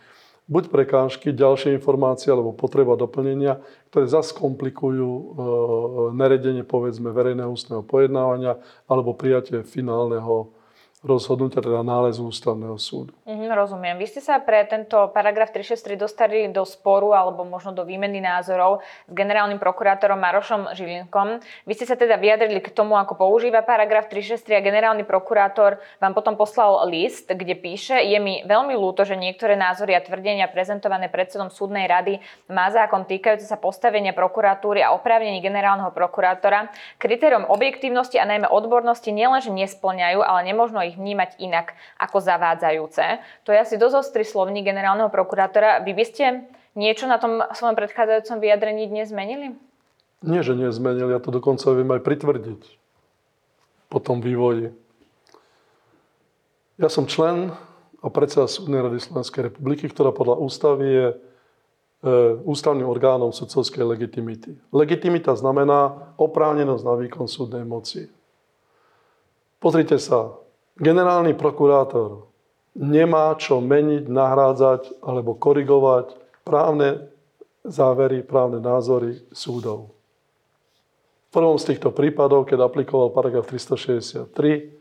buď 0.50 0.64
prekážky, 0.68 1.30
ďalšie 1.30 1.78
informácie 1.78 2.28
alebo 2.34 2.50
potreba 2.50 2.98
doplnenia, 2.98 3.62
ktoré 3.94 4.10
zase 4.10 4.34
komplikujú 4.34 5.08
e, 5.08 5.24
naredenie 6.18 6.66
povedzme 6.66 7.14
verejného 7.14 7.54
ústneho 7.54 7.86
pojednávania 7.86 8.58
alebo 8.90 9.14
prijatie 9.14 9.62
finálneho 9.62 10.50
rozhodnutia, 11.00 11.64
teda 11.64 11.80
nálezu 11.80 12.28
ústavného 12.28 12.76
súdu. 12.76 13.16
Mm, 13.24 13.48
rozumiem. 13.56 13.96
Vy 13.96 14.06
ste 14.12 14.20
sa 14.20 14.36
pre 14.36 14.68
tento 14.68 15.08
paragraf 15.16 15.48
363 15.48 15.96
dostali 15.96 16.44
do 16.52 16.68
sporu 16.68 17.16
alebo 17.16 17.40
možno 17.40 17.72
do 17.72 17.88
výmeny 17.88 18.20
názorov 18.20 18.84
s 19.08 19.12
generálnym 19.16 19.56
prokurátorom 19.56 20.20
Marošom 20.20 20.76
Žilinkom. 20.76 21.40
Vy 21.64 21.72
ste 21.72 21.88
sa 21.88 21.96
teda 21.96 22.20
vyjadrili 22.20 22.60
k 22.60 22.68
tomu, 22.68 23.00
ako 23.00 23.16
používa 23.16 23.64
paragraf 23.64 24.12
363 24.12 24.60
a 24.60 24.60
generálny 24.60 25.08
prokurátor 25.08 25.80
vám 26.04 26.12
potom 26.12 26.36
poslal 26.36 26.84
list, 26.84 27.32
kde 27.32 27.56
píše, 27.56 27.96
je 27.96 28.20
mi 28.20 28.44
veľmi 28.44 28.76
ľúto, 28.76 29.08
že 29.08 29.16
niektoré 29.16 29.56
názory 29.56 29.96
a 29.96 30.04
tvrdenia 30.04 30.52
prezentované 30.52 31.08
predsedom 31.08 31.48
súdnej 31.48 31.88
rady 31.88 32.20
má 32.52 32.68
zákon 32.68 33.08
týkajúce 33.08 33.48
sa 33.48 33.56
postavenia 33.56 34.12
prokuratúry 34.12 34.84
a 34.84 34.92
oprávnení 34.92 35.40
generálneho 35.40 35.96
prokurátora. 35.96 36.68
Kritérium 37.00 37.48
objektívnosti 37.48 38.20
a 38.20 38.28
najmä 38.28 38.52
odbornosti 38.52 39.16
nielenže 39.16 39.48
nesplňajú, 39.48 40.20
ale 40.20 40.44
nemožno 40.44 40.89
ich 40.90 40.98
vnímať 40.98 41.38
inak 41.38 41.79
ako 41.96 42.18
zavádzajúce. 42.18 43.22
To 43.46 43.55
je 43.55 43.59
asi 43.62 43.79
dosť 43.79 43.96
ostrý 44.03 44.24
slovník 44.26 44.66
generálneho 44.66 45.09
prokurátora. 45.09 45.87
Vy 45.87 45.92
by 45.94 46.05
ste 46.05 46.24
niečo 46.74 47.07
na 47.07 47.22
tom 47.22 47.40
svojom 47.55 47.79
predchádzajúcom 47.79 48.38
vyjadrení 48.42 48.90
dnes 48.90 49.14
zmenili? 49.14 49.55
Nie, 50.20 50.44
že 50.44 50.53
nezmenili, 50.53 51.16
ja 51.16 51.20
to 51.22 51.33
dokonca 51.33 51.64
viem 51.72 51.88
aj 51.96 52.05
pritvrdiť 52.05 52.62
po 53.88 53.98
tom 53.98 54.20
vývoji. 54.20 54.70
Ja 56.76 56.92
som 56.92 57.09
člen 57.09 57.53
a 58.00 58.07
predseda 58.09 58.48
Súdnej 58.48 58.81
rady 58.81 58.96
Slovenskej 59.00 59.53
republiky, 59.53 59.88
ktorá 59.88 60.16
podľa 60.16 60.40
ústavy 60.40 60.87
je 60.88 61.07
e, 61.12 61.16
ústavným 62.48 62.88
orgánom 62.88 63.29
sudcovskej 63.29 63.85
legitimity. 63.85 64.57
Legitimita 64.72 65.37
znamená 65.37 66.12
oprávnenosť 66.16 66.83
na 66.85 66.94
výkon 66.96 67.29
súdnej 67.29 67.68
moci. 67.68 68.09
Pozrite 69.61 70.00
sa, 70.00 70.39
generálny 70.80 71.36
prokurátor 71.36 72.30
nemá 72.74 73.36
čo 73.36 73.60
meniť, 73.60 74.08
nahrádzať 74.08 75.04
alebo 75.04 75.36
korigovať 75.36 76.16
právne 76.42 77.10
závery, 77.66 78.24
právne 78.24 78.58
názory 78.62 79.20
súdov. 79.30 79.92
V 81.30 81.38
prvom 81.38 81.60
z 81.60 81.74
týchto 81.74 81.94
prípadov, 81.94 82.48
keď 82.48 82.66
aplikoval 82.66 83.14
paragraf 83.14 83.46
363, 83.46 84.74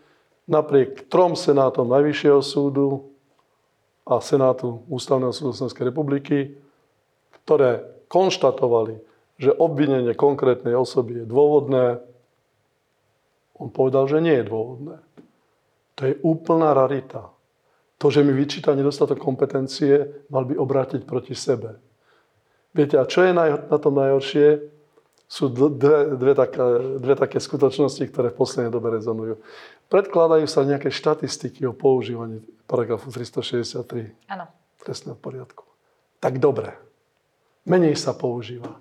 napriek 0.49 1.05
trom 1.05 1.37
senátom 1.37 1.85
Najvyššieho 1.85 2.41
súdu 2.41 3.13
a 4.09 4.17
Senátu 4.17 4.81
Ústavného 4.89 5.29
súdu 5.29 5.53
Slovenskej 5.53 5.93
republiky, 5.93 6.57
ktoré 7.45 7.85
konštatovali, 8.09 8.97
že 9.37 9.53
obvinenie 9.53 10.17
konkrétnej 10.17 10.73
osoby 10.73 11.21
je 11.21 11.25
dôvodné, 11.29 12.01
on 13.59 13.69
povedal, 13.69 14.09
že 14.09 14.23
nie 14.23 14.41
je 14.41 14.49
dôvodné. 14.49 14.97
To 15.99 16.07
je 16.07 16.15
úplná 16.23 16.71
rarita. 16.71 17.27
To, 17.99 18.07
že 18.07 18.23
mi 18.23 18.31
vyčíta 18.31 18.71
nedostatok 18.71 19.19
kompetencie, 19.19 20.23
mal 20.31 20.47
by 20.47 20.55
obrátiť 20.55 21.03
proti 21.03 21.35
sebe. 21.35 21.75
Viete, 22.71 22.95
a 22.95 23.03
čo 23.03 23.27
je 23.27 23.35
na, 23.35 23.59
tom 23.75 23.99
najhoršie? 23.99 24.79
Sú 25.29 25.51
dve, 25.51 26.15
dve, 26.15 26.33
také, 26.33 26.63
dve 27.03 27.13
také 27.19 27.37
skutočnosti, 27.37 28.01
ktoré 28.09 28.31
v 28.31 28.39
poslednej 28.39 28.71
dobe 28.71 28.95
rezonujú. 28.95 29.43
Predkladajú 29.91 30.47
sa 30.47 30.65
nejaké 30.65 30.89
štatistiky 30.89 31.67
o 31.67 31.75
používaní 31.75 32.41
paragrafu 32.65 33.11
363 33.11 34.31
Áno. 34.31 34.47
trestného 34.81 35.19
poriadku. 35.19 35.67
Tak 36.23 36.39
dobre. 36.41 36.73
Menej 37.67 37.99
sa 37.99 38.15
používa. 38.15 38.79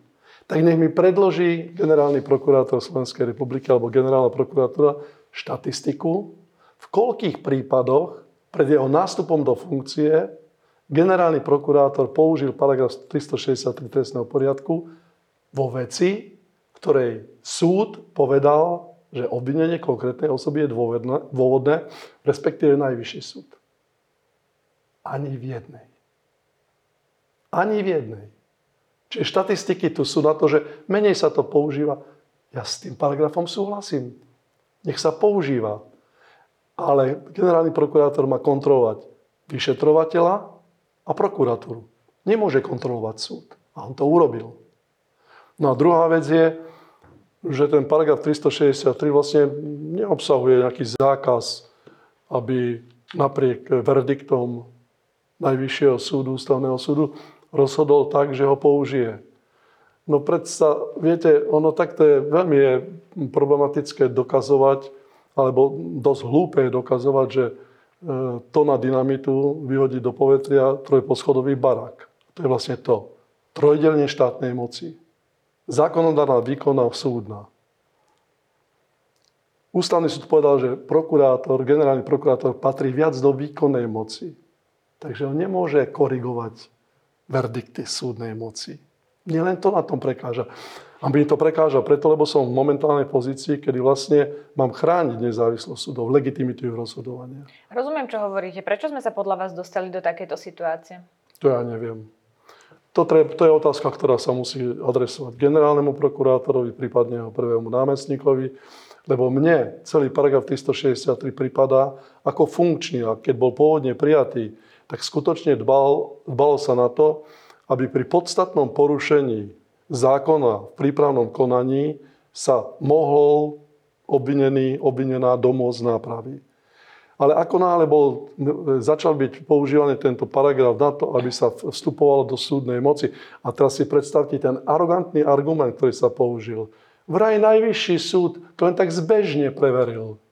Tak 0.48 0.64
nech 0.64 0.80
mi 0.80 0.88
predloží 0.88 1.74
generálny 1.76 2.24
prokurátor 2.24 2.80
Slovenskej 2.80 3.28
republiky 3.34 3.68
alebo 3.68 3.92
generálna 3.92 4.32
prokurátora 4.32 5.04
štatistiku, 5.34 6.32
v 6.78 6.86
koľkých 6.88 7.42
prípadoch 7.42 8.22
pred 8.54 8.70
jeho 8.70 8.86
nástupom 8.86 9.42
do 9.42 9.58
funkcie 9.58 10.30
generálny 10.88 11.44
prokurátor 11.44 12.10
použil 12.10 12.56
paragraf 12.56 12.96
363 13.12 13.92
trestného 13.92 14.24
poriadku 14.24 14.88
vo 15.52 15.66
veci, 15.74 16.38
ktorej 16.80 17.28
súd 17.44 18.14
povedal, 18.16 18.94
že 19.12 19.28
obvinenie 19.28 19.80
konkrétnej 19.80 20.28
osoby 20.28 20.64
je 20.64 20.72
dôvodné, 20.72 21.16
dôvodné 21.32 21.76
respektíve 22.24 22.76
najvyšší 22.76 23.20
súd. 23.24 23.48
Ani 25.04 25.32
v 25.36 25.44
jednej. 25.56 25.86
Ani 27.48 27.80
v 27.80 27.88
jednej. 27.96 28.26
Čiže 29.08 29.24
štatistiky 29.24 29.88
tu 29.88 30.04
sú 30.04 30.20
na 30.20 30.36
to, 30.36 30.52
že 30.52 30.60
menej 30.84 31.16
sa 31.16 31.32
to 31.32 31.40
používa. 31.40 32.04
Ja 32.52 32.60
s 32.60 32.84
tým 32.84 32.92
paragrafom 32.92 33.48
súhlasím. 33.48 34.20
Nech 34.84 35.00
sa 35.00 35.08
používa 35.08 35.80
ale 36.78 37.18
generálny 37.34 37.74
prokurátor 37.74 38.30
má 38.30 38.38
kontrolovať 38.38 39.02
vyšetrovateľa 39.50 40.34
a 41.02 41.10
prokuratúru. 41.10 41.82
Nemôže 42.22 42.62
kontrolovať 42.62 43.16
súd. 43.18 43.46
A 43.74 43.82
on 43.82 43.98
to 43.98 44.06
urobil. 44.06 44.54
No 45.58 45.74
a 45.74 45.78
druhá 45.78 46.06
vec 46.06 46.22
je, 46.30 46.54
že 47.42 47.66
ten 47.66 47.82
paragraf 47.82 48.22
363 48.22 48.94
vlastne 49.10 49.50
neobsahuje 49.98 50.62
nejaký 50.62 50.84
zákaz, 50.94 51.66
aby 52.30 52.86
napriek 53.18 53.66
verdiktom 53.82 54.70
Najvyššieho 55.38 56.02
súdu, 56.02 56.34
ústavného 56.34 56.74
súdu, 56.82 57.14
rozhodol 57.54 58.10
tak, 58.10 58.34
že 58.34 58.42
ho 58.42 58.58
použije. 58.58 59.22
No 60.02 60.18
predsa, 60.18 60.74
viete, 60.98 61.46
ono 61.46 61.70
takto 61.70 62.02
je 62.02 62.16
veľmi 62.26 62.56
je 62.58 62.72
problematické 63.30 64.10
dokazovať, 64.10 64.90
alebo 65.38 65.70
dosť 66.02 66.22
hlúpe 66.26 66.58
je 66.66 66.74
dokazovať, 66.74 67.28
že 67.30 67.44
e, 67.46 67.52
tona 68.50 68.76
dynamitu 68.76 69.62
vyhodí 69.62 70.02
do 70.02 70.10
povetria 70.10 70.76
trojposchodový 70.82 71.54
barák. 71.54 72.10
To 72.34 72.38
je 72.42 72.48
vlastne 72.50 72.76
to. 72.78 73.14
Trojdelne 73.54 74.10
štátnej 74.10 74.50
moci. 74.52 74.98
Zákonodárna, 75.70 76.42
výkonná, 76.42 76.90
súdna. 76.90 77.46
Ústavný 79.68 80.08
súd 80.08 80.26
povedal, 80.26 80.56
že 80.58 80.70
prokurátor, 80.80 81.60
generálny 81.62 82.02
prokurátor 82.02 82.56
patrí 82.56 82.88
viac 82.88 83.14
do 83.20 83.36
výkonnej 83.36 83.84
moci. 83.84 84.32
Takže 84.98 85.28
on 85.28 85.36
nemôže 85.38 85.84
korigovať 85.92 86.72
verdikty 87.28 87.84
súdnej 87.84 88.32
moci. 88.32 88.80
Nie 89.28 89.44
len 89.44 89.60
to 89.60 89.68
na 89.68 89.84
tom 89.84 90.00
prekáža. 90.00 90.48
A 90.98 91.06
mi 91.14 91.22
to 91.22 91.38
prekáža 91.38 91.78
preto, 91.86 92.10
lebo 92.10 92.26
som 92.26 92.42
v 92.42 92.58
momentálnej 92.58 93.06
pozícii, 93.06 93.62
kedy 93.62 93.78
vlastne 93.78 94.34
mám 94.58 94.74
chrániť 94.74 95.22
nezávislosť 95.22 95.78
súdov, 95.78 96.10
legitimitu 96.10 96.66
ich 96.66 96.74
rozhodovania. 96.74 97.46
Rozumiem, 97.70 98.10
čo 98.10 98.18
hovoríte. 98.18 98.66
Prečo 98.66 98.90
sme 98.90 98.98
sa 98.98 99.14
podľa 99.14 99.46
vás 99.46 99.52
dostali 99.54 99.94
do 99.94 100.02
takejto 100.02 100.34
situácie? 100.34 100.98
To 101.38 101.54
ja 101.54 101.62
neviem. 101.62 102.10
To, 102.98 103.06
treb, 103.06 103.38
to 103.38 103.46
je 103.46 103.52
otázka, 103.54 103.94
ktorá 103.94 104.18
sa 104.18 104.34
musí 104.34 104.58
adresovať 104.58 105.38
generálnemu 105.38 105.94
prokurátorovi, 105.94 106.74
prípadne 106.74 107.22
jeho 107.22 107.30
prvému 107.30 107.70
námestníkovi, 107.70 108.58
lebo 109.06 109.30
mne 109.30 109.78
celý 109.86 110.10
paragraf 110.10 110.50
363 110.50 111.30
prípada 111.30 111.94
ako 112.26 112.50
funkčný 112.50 113.06
a 113.06 113.14
keď 113.14 113.34
bol 113.38 113.54
pôvodne 113.54 113.94
prijatý, 113.94 114.58
tak 114.90 115.06
skutočne 115.06 115.54
dbal, 115.54 116.18
dbalo 116.26 116.58
sa 116.58 116.74
na 116.74 116.90
to, 116.90 117.22
aby 117.70 117.86
pri 117.86 118.08
podstatnom 118.08 118.72
porušení 118.72 119.52
zákona 119.88 120.72
v 120.72 120.72
prípravnom 120.76 121.32
konaní 121.32 122.00
sa 122.32 122.64
mohol 122.78 123.60
obvinený, 124.08 124.80
obvinená 124.80 125.36
domôcť 125.36 125.80
nápravy. 125.84 126.40
Ale 127.18 127.34
ako 127.34 127.56
náhle 127.58 127.84
bol, 127.90 128.30
začal 128.78 129.18
byť 129.18 129.42
používaný 129.42 129.98
tento 129.98 130.22
paragraf 130.22 130.78
na 130.78 130.94
to, 130.94 131.18
aby 131.18 131.34
sa 131.34 131.50
vstupovalo 131.50 132.30
do 132.30 132.38
súdnej 132.38 132.78
moci. 132.78 133.10
A 133.42 133.50
teraz 133.50 133.74
si 133.74 133.90
predstavte 133.90 134.38
ten 134.38 134.62
arogantný 134.62 135.26
argument, 135.26 135.74
ktorý 135.74 135.90
sa 135.90 136.14
použil. 136.14 136.70
Vraj 137.10 137.42
najvyšší 137.42 137.96
súd 137.98 138.38
to 138.54 138.70
len 138.70 138.78
tak 138.78 138.94
zbežne 138.94 139.50
preveril. 139.50 140.22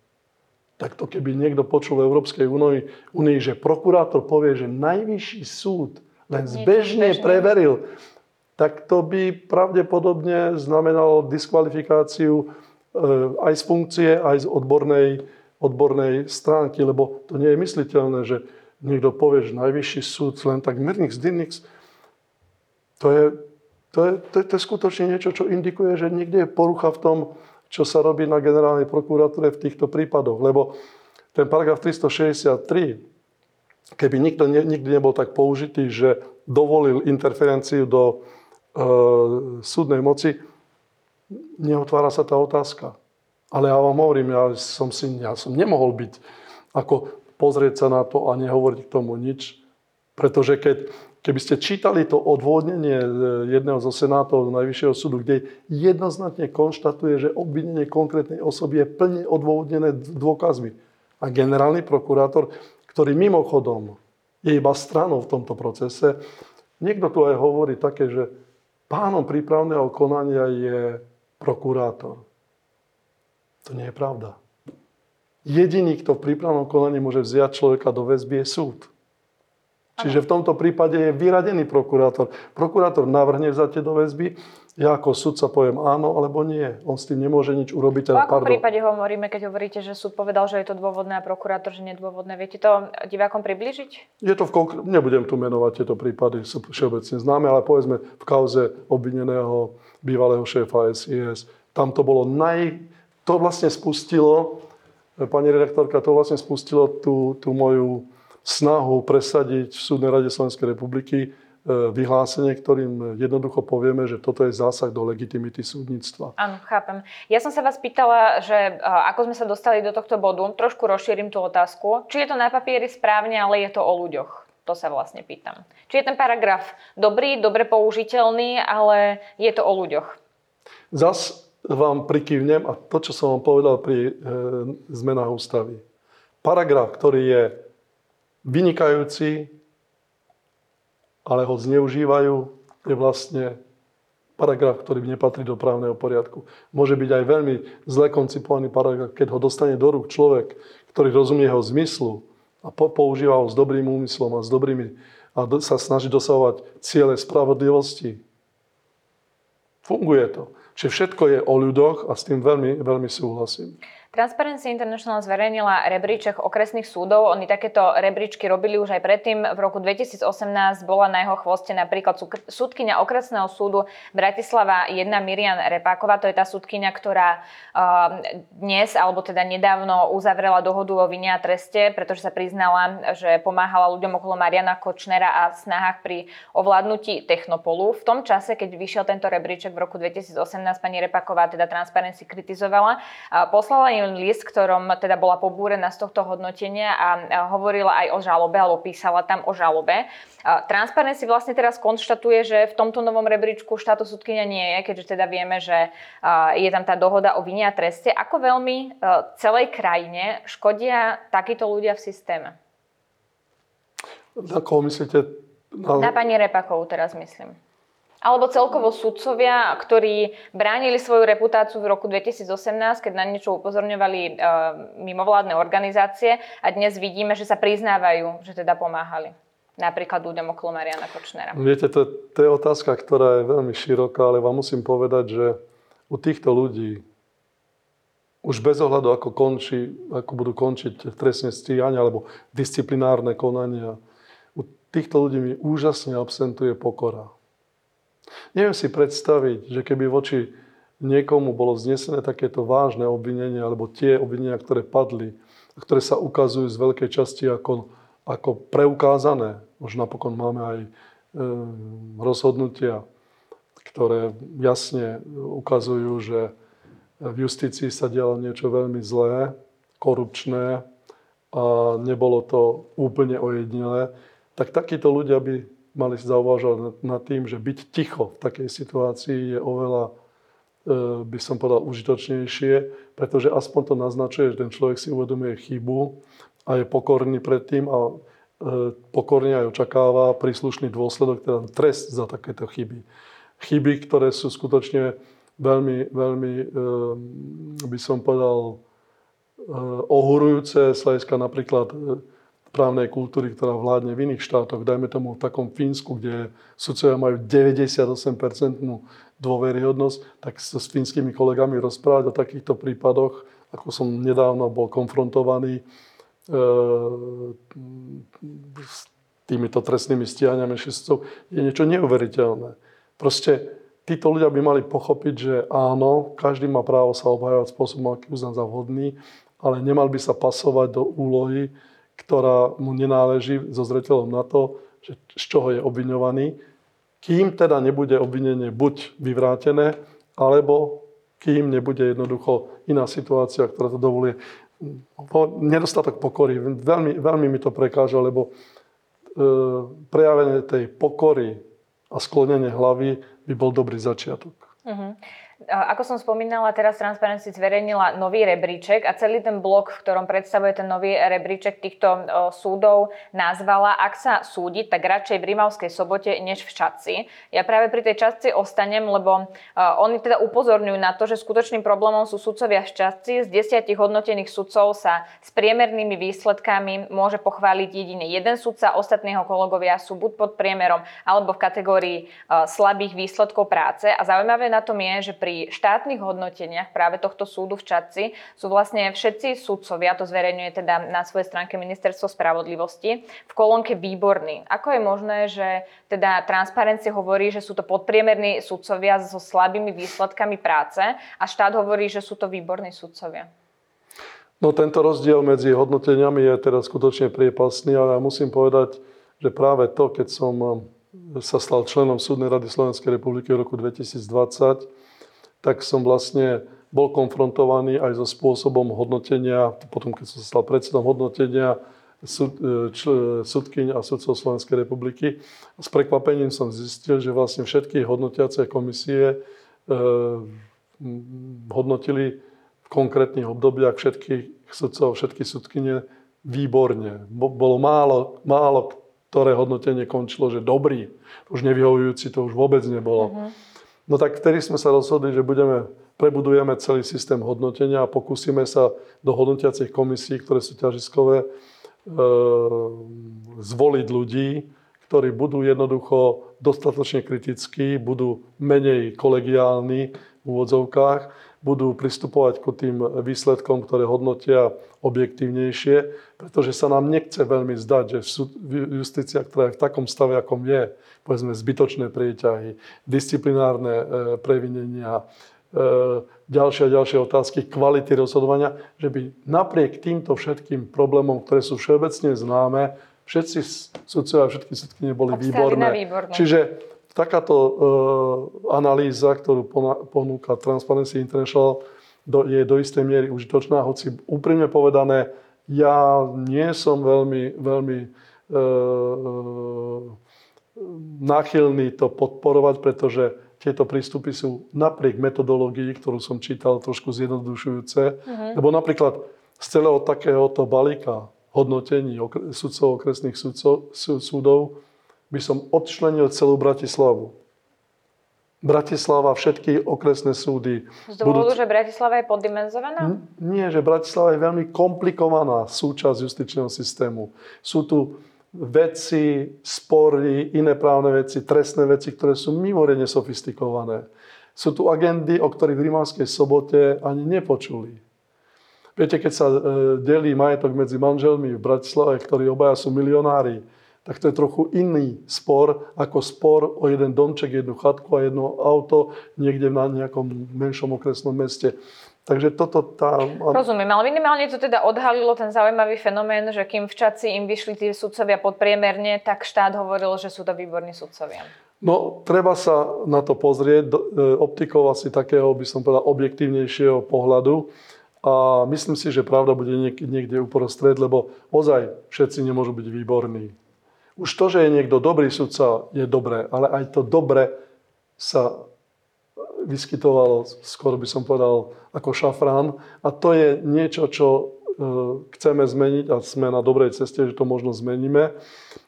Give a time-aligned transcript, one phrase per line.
[0.79, 2.47] Tak to keby niekto počul v Európskej
[3.11, 5.99] únii, že prokurátor povie, že najvyšší súd
[6.31, 7.83] len zbežne preveril,
[8.57, 12.45] tak to by pravdepodobne znamenalo diskvalifikáciu e,
[13.37, 15.09] aj z funkcie, aj z odbornej,
[15.61, 18.49] odbornej stránky, lebo to nie je mysliteľné, že
[18.81, 21.65] niekto povie, že najvyšší súd len tak mrnix, dynix,
[23.01, 23.25] To je,
[23.93, 27.01] to, je, to, je, to je skutočne niečo, čo indikuje, že niekde je porucha v
[27.05, 27.19] tom,
[27.69, 30.41] čo sa robí na generálnej prokuratúre v týchto prípadoch.
[30.41, 30.81] Lebo
[31.37, 38.25] ten paragraf 363, keby nikto ne, nikdy nebol tak použitý, že dovolil interferenciu do
[39.65, 40.37] súdnej moci,
[41.57, 42.95] neotvára sa tá otázka.
[43.49, 46.13] Ale ja vám hovorím, ja som, si, ja som nemohol byť,
[46.75, 47.09] ako
[47.39, 49.57] pozrieť sa na to a nehovoriť k tomu nič.
[50.19, 50.91] Pretože keď,
[51.23, 53.11] keby ste čítali to odvodnenie e,
[53.53, 59.93] jedného zo senátov Najvyššieho súdu, kde jednoznačne konštatuje, že obvinenie konkrétnej osoby je plne odvodnené
[59.95, 60.75] dôkazmi.
[61.21, 62.51] A generálny prokurátor,
[62.91, 64.01] ktorý mimochodom
[64.41, 66.19] je iba stranou v tomto procese,
[66.81, 68.33] niekto tu aj hovorí také, že
[68.87, 70.81] pánom prípravného konania je
[71.39, 72.23] prokurátor.
[73.67, 74.39] To nie je pravda.
[75.47, 78.79] Jediný, kto v prípravnom konaní môže vziať človeka do väzby, je súd.
[79.97, 82.29] Čiže v tomto prípade je vyradený prokurátor.
[82.53, 84.37] Prokurátor navrhne vzatie do väzby,
[84.77, 86.77] ja ako sudca poviem áno alebo nie.
[86.85, 88.13] On s tým nemôže nič urobiť.
[88.13, 88.53] V akom pardon.
[88.53, 92.37] prípade hovoríme, keď hovoríte, že súd povedal, že je to dôvodné a prokurátor, že nedôvodné?
[92.37, 94.21] Viete to divákom približiť?
[94.21, 98.25] Je to v konkr- Nebudem tu menovať tieto prípady, sú všeobecne známe, ale povedzme v
[98.29, 101.49] kauze obvineného bývalého šéfa SIS.
[101.73, 102.77] Tam to bolo naj...
[103.27, 104.63] To vlastne spustilo,
[105.19, 108.07] pani redaktorka, to vlastne spustilo tú, tú moju
[108.47, 111.35] snahu presadiť v Súdnej rade Slovenskej republiky
[111.67, 116.39] vyhlásenie, ktorým jednoducho povieme, že toto je zásah do legitimity súdnictva.
[116.39, 117.03] Áno, chápem.
[117.27, 120.87] Ja som sa vás pýtala, že e, ako sme sa dostali do tohto bodu, trošku
[120.87, 122.07] rozšírim tú otázku.
[122.07, 124.47] Či je to na papieri správne, ale je to o ľuďoch.
[124.71, 125.67] To sa vlastne pýtam.
[125.91, 126.63] Či je ten paragraf
[126.95, 130.07] dobrý, dobre použiteľný, ale je to o ľuďoch.
[130.95, 134.13] Zas vám prikývnem a to, čo som vám povedal pri e,
[134.95, 135.83] zmenách ústavy.
[136.47, 137.43] Paragraf, ktorý je
[138.47, 139.56] vynikajúci,
[141.27, 142.35] ale ho zneužívajú,
[142.87, 143.59] je vlastne
[144.39, 146.47] paragraf, ktorý nepatrí do právneho poriadku.
[146.71, 147.55] Môže byť aj veľmi
[147.91, 150.55] zle koncipovaný paragraf, keď ho dostane do rúk človek,
[150.95, 152.23] ktorý rozumie jeho zmyslu
[152.63, 154.95] a používa ho s dobrým úmyslom a s dobrými
[155.37, 158.17] a sa snaží dosahovať ciele spravodlivosti.
[159.85, 160.49] Funguje to.
[160.77, 163.77] Čiže všetko je o ľuďoch a s tým veľmi, veľmi súhlasím.
[164.17, 167.29] Transparency International zverejnila rebríček okresných súdov.
[167.37, 169.45] Oni takéto rebríčky robili už aj predtým.
[169.45, 170.25] V roku 2018
[170.89, 172.17] bola na jeho chvoste napríklad
[172.49, 173.85] súdkynia okresného súdu
[174.17, 176.17] Bratislava 1 Mirian Repáková.
[176.25, 177.45] To je tá súdkynia, ktorá
[178.57, 183.93] dnes, alebo teda nedávno uzavrela dohodu o vine a treste, pretože sa priznala, že pomáhala
[183.93, 187.93] ľuďom okolo Mariana Kočnera a snahách pri ovládnutí Technopolu.
[187.93, 190.41] V tom čase, keď vyšiel tento rebríček v roku 2018,
[190.81, 192.97] pani Repáková teda Transparency kritizovala.
[193.53, 197.09] Poslala im list, ktorom teda bola pobúrená z tohto hodnotenia a
[197.51, 200.07] hovorila aj o žalobe, alebo písala tam o žalobe.
[200.71, 205.27] Transparency vlastne teraz konštatuje, že v tomto novom rebríčku štátu súdkynia nie je, keďže teda
[205.27, 205.91] vieme, že
[206.55, 208.15] je tam tá dohoda o vine a treste.
[208.15, 209.03] Ako veľmi
[209.43, 212.49] celej krajine škodia takíto ľudia v systéme?
[214.39, 215.27] Na koho myslíte?
[215.75, 217.66] Na, na pani Repakovú teraz myslím
[218.27, 224.31] alebo celkovo sudcovia, ktorí bránili svoju reputáciu v roku 2018, keď na niečo upozorňovali e,
[224.99, 229.31] mimovládne organizácie a dnes vidíme, že sa priznávajú, že teda pomáhali.
[229.79, 231.55] Napríklad ľuďom okolo Mariana Kočnera.
[231.55, 235.47] Viete, to, to je otázka, ktorá je veľmi široká, ale vám musím povedať, že
[236.11, 237.07] u týchto ľudí
[238.43, 243.99] už bez ohľadu, ako, končí, ako budú končiť trestné stíhania alebo disciplinárne konania,
[244.59, 247.36] u týchto ľudí mi úžasne absentuje pokora.
[248.53, 250.51] Neviem si predstaviť, že keby voči
[250.99, 255.37] niekomu bolo znesené takéto vážne obvinenie, alebo tie obvinenia, ktoré padli,
[255.77, 257.93] ktoré sa ukazujú z veľkej časti ako,
[258.25, 259.61] ako preukázané.
[259.77, 260.89] Už napokon máme aj e,
[262.17, 263.05] rozhodnutia,
[263.93, 266.41] ktoré jasne ukazujú, že
[267.21, 269.57] v justícii sa dialo niečo veľmi zlé,
[270.01, 270.85] korupčné
[271.53, 271.63] a
[272.01, 274.13] nebolo to úplne ojedinelé,
[274.57, 275.65] tak takíto ľudia by
[275.97, 280.13] mali zauvažovať nad tým, že byť ticho v takej situácii je oveľa, e,
[281.25, 282.75] by som povedal, užitočnejšie,
[283.17, 286.21] pretože aspoň to naznačuje, že ten človek si uvedomuje chybu
[286.69, 288.13] a je pokorný pred tým a e,
[289.11, 293.01] pokorne aj očakáva príslušný dôsledok, teda trest za takéto chyby.
[293.65, 295.17] Chyby, ktoré sú skutočne
[295.57, 296.65] veľmi, veľmi, e,
[297.89, 298.85] by som povedal,
[300.07, 301.91] ohurujúce hľadiska napríklad
[302.77, 307.41] právnej kultúry, ktorá vládne v iných štátoch, dajme tomu v takom Fínsku, kde sudcovia majú
[307.41, 308.85] 98%
[309.41, 315.81] dôveryhodnosť, tak sa s fínskymi kolegami rozprávať o takýchto prípadoch, ako som nedávno bol konfrontovaný
[315.81, 315.83] e,
[318.85, 319.09] s
[319.49, 322.77] týmito trestnými stíhaniami šestcov, je niečo neuveriteľné.
[323.17, 328.31] Proste títo ľudia by mali pochopiť, že áno, každý má právo sa obhajovať spôsobom, aký
[328.31, 329.19] uzná za vhodný,
[329.61, 331.73] ale nemal by sa pasovať do úlohy,
[332.17, 336.59] ktorá mu nenáleží so zreteľom na to, že z čoho je obviňovaný,
[337.21, 339.99] kým teda nebude obvinenie buď vyvrátené,
[340.37, 341.07] alebo
[341.39, 344.35] kým nebude jednoducho iná situácia, ktorá to dovoluje.
[345.61, 348.51] Nedostatok pokory, veľmi, veľmi mi to prekáža, lebo e,
[350.13, 351.57] prejavenie tej pokory
[352.13, 354.53] a sklonenie hlavy by bol dobrý začiatok.
[354.85, 355.17] Uh-huh.
[355.65, 360.77] Ako som spomínala, teraz Transparency zverejnila nový rebríček a celý ten blok, v ktorom predstavuje
[360.77, 366.61] ten nový rebríček týchto súdov, nazvala Ak sa súdi, tak radšej v Rimavskej sobote, než
[366.61, 367.15] v Čadci.
[367.57, 369.49] Ja práve pri tej Čadci ostanem, lebo
[369.81, 373.33] oni teda upozorňujú na to, že skutočným problémom sú sudcovia v Čadci.
[373.45, 379.97] Z desiatich hodnotených sudcov sa s priemernými výsledkami môže pochváliť jedine jeden sudca, ostatného kolegovia
[379.97, 382.19] sú buď pod priemerom, alebo v kategórii
[382.69, 384.13] slabých výsledkov práce.
[384.13, 388.67] A zaujímavé na tom je, že pri štátnych hodnoteniach práve tohto súdu v Čadci sú
[388.67, 394.67] vlastne všetci súdcovia, to zverejňuje teda na svojej stránke Ministerstvo spravodlivosti, v kolónke výborný.
[394.67, 400.59] Ako je možné, že teda Transparency hovorí, že sú to podpriemerní súdcovia so slabými výsledkami
[400.59, 403.47] práce a štát hovorí, že sú to výborní súdcovia?
[404.59, 408.99] No tento rozdiel medzi hodnoteniami je teraz skutočne priepasný, ale ja musím povedať,
[409.39, 410.83] že práve to, keď som
[411.39, 415.06] sa stal členom Súdnej rady Slovenskej republiky v roku 2020,
[415.67, 416.63] tak som vlastne
[416.95, 421.83] bol konfrontovaný aj so spôsobom hodnotenia, potom keď som sa stal predsedom hodnotenia
[422.23, 425.43] súd, e, súdkyň a sudcov Slovenskej republiky.
[425.75, 429.37] S prekvapením som zistil, že vlastne všetky hodnotiace komisie e,
[431.75, 432.39] hodnotili
[432.87, 436.07] v konkrétnych obdobiach všetkých sudcov, všetky sudkyne
[436.47, 437.27] výborne.
[437.35, 439.03] Bolo málo, málo
[439.37, 441.13] ktoré hodnotenie končilo, že dobrý,
[441.53, 443.25] už nevyhovujúci to už vôbec nebolo.
[443.29, 443.51] Uh-huh.
[444.07, 448.95] No tak vtedy sme sa rozhodli, že budeme, prebudujeme celý systém hodnotenia a pokúsime sa
[449.27, 451.47] do hodnotiacich komisí, ktoré sú ťažiskové, e,
[453.59, 454.71] zvoliť ľudí,
[455.11, 463.83] ktorí budú jednoducho dostatočne kritickí, budú menej kolegiálni v úvodzovkách budú pristupovať ku tým výsledkom,
[463.83, 464.71] ktoré hodnotia
[465.03, 468.21] objektívnejšie, pretože sa nám nechce veľmi zdať, že
[469.03, 470.95] justícia, ktorá je v takom stave, akom je,
[471.27, 472.79] povedzme zbytočné prieťahy,
[473.11, 474.05] disciplinárne e,
[474.39, 475.27] previnenia,
[475.75, 481.75] e, ďalšie a ďalšie otázky kvality rozhodovania, že by napriek týmto všetkým problémom, ktoré sú
[481.83, 482.95] všeobecne známe,
[483.27, 483.59] všetci
[484.07, 486.07] sudcovia a všetky sudky neboli výborné.
[486.31, 486.59] Čiže
[487.17, 487.71] takáto e,
[488.77, 489.65] analýza, ktorú
[490.13, 491.81] ponúka Transparency International,
[492.29, 495.33] do, je do istej miery užitočná, hoci úprimne povedané,
[495.65, 498.61] ja nie som veľmi, veľmi e, e,
[501.25, 503.25] náchylný to podporovať, pretože
[503.57, 508.03] tieto prístupy sú napriek metodológii, ktorú som čítal, trošku zjednodušujúce.
[508.21, 508.53] Uh-huh.
[508.53, 509.25] Lebo napríklad
[509.57, 512.21] z celého takéhoto balíka hodnotení
[512.53, 514.85] sudcov okresných sudcov, súdov
[515.31, 517.35] by som odčlenil celú Bratislavu.
[518.65, 520.89] Bratislava, všetky okresné súdy.
[521.07, 521.61] Z dôvodu, budú...
[521.61, 523.21] že Bratislava je poddimenzovaná?
[523.39, 527.31] Nie, že Bratislava je veľmi komplikovaná súčasť justičného systému.
[527.61, 528.19] Sú tu
[528.57, 534.09] veci, spory, iné právne veci, trestné veci, ktoré sú mimoriadne sofistikované.
[534.57, 537.93] Sú tu agendy, o ktorých v Rimavskej sobote ani nepočuli.
[538.97, 539.59] Viete, keď sa e,
[540.01, 543.61] delí majetok medzi manželmi v Bratislave, ktorí obaja sú milionári,
[544.07, 548.55] tak to je trochu iný spor ako spor o jeden domček, jednu chatku a jedno
[548.63, 551.75] auto niekde na nejakom menšom okresnom meste.
[552.27, 553.23] Takže toto tá...
[553.39, 557.79] Rozumiem, ale minimálne to teda odhalilo ten zaujímavý fenomén, že kým v Čaci im vyšli
[557.79, 561.47] tí sudcovia podpriemerne, tak štát hovoril, že sú to výborní sudcovia.
[561.79, 563.99] No, treba sa na to pozrieť e,
[564.43, 567.71] optikou asi takého, by som povedal, objektívnejšieho pohľadu.
[568.27, 569.71] A myslím si, že pravda bude
[570.03, 573.55] niekde uprostred, lebo ozaj všetci nemôžu byť výborní.
[574.17, 577.53] Už to, že je niekto dobrý sudca, je dobré, ale aj to dobre
[578.17, 578.65] sa
[579.69, 582.67] vyskytovalo, skoro by som povedal, ako šafrán.
[583.05, 584.43] A to je niečo, čo e,
[585.37, 588.33] chceme zmeniť a sme na dobrej ceste, že to možno zmeníme.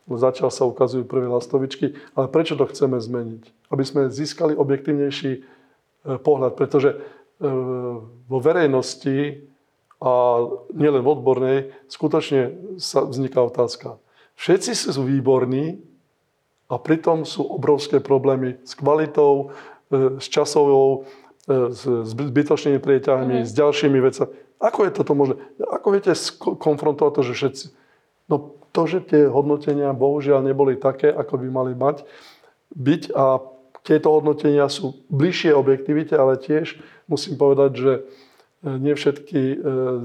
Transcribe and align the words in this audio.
Zatiaľ 0.09 0.49
sa 0.49 0.65
ukazujú 0.65 1.05
prvé 1.05 1.29
lastovičky. 1.29 1.93
Ale 2.17 2.33
prečo 2.33 2.57
to 2.57 2.65
chceme 2.71 2.97
zmeniť? 2.97 3.69
Aby 3.69 3.85
sme 3.85 4.03
získali 4.09 4.57
objektívnejší 4.57 5.33
e, 5.37 5.41
pohľad. 6.17 6.57
Pretože 6.57 6.95
e, 6.95 6.99
vo 8.25 8.39
verejnosti 8.41 9.45
a 9.99 10.47
nielen 10.79 11.03
v 11.03 11.11
odbornej 11.11 11.59
skutočne 11.91 12.55
sa 12.79 13.03
vzniká 13.03 13.43
otázka 13.43 13.99
Všetci 14.39 14.95
sú 14.95 15.03
výborní 15.03 15.83
a 16.71 16.79
pritom 16.79 17.27
sú 17.27 17.43
obrovské 17.43 17.99
problémy 17.99 18.63
s 18.63 18.79
kvalitou, 18.79 19.51
e, 19.91 20.23
s 20.23 20.31
časovou, 20.31 21.11
e, 21.51 21.75
s 21.75 21.83
zbytočnými 22.15 22.79
prieťahmi, 22.79 23.43
mm-hmm. 23.43 23.49
s 23.51 23.53
ďalšími 23.59 23.99
vecami. 23.99 24.31
Ako 24.63 24.87
je 24.87 24.93
toto 24.95 25.13
možné? 25.19 25.35
Ako 25.59 25.91
viete 25.91 26.15
konfrontovať 26.39 27.13
to, 27.19 27.23
že 27.27 27.35
všetci... 27.35 27.65
No 28.31 28.55
to, 28.71 28.83
že 28.87 29.11
tie 29.11 29.27
hodnotenia 29.27 29.91
bohužiaľ 29.97 30.45
neboli 30.45 30.79
také, 30.79 31.09
ako 31.11 31.41
by 31.41 31.49
mali 31.51 31.73
mať 31.75 32.05
byť 32.77 33.03
a 33.17 33.41
tieto 33.83 34.13
hodnotenia 34.13 34.69
sú 34.69 35.03
bližšie 35.09 35.57
objektivite, 35.57 36.13
ale 36.13 36.37
tiež 36.37 36.79
musím 37.09 37.41
povedať, 37.41 37.71
že 37.75 37.93
e, 37.97 38.01
nie 38.79 38.95
všetky 38.95 39.41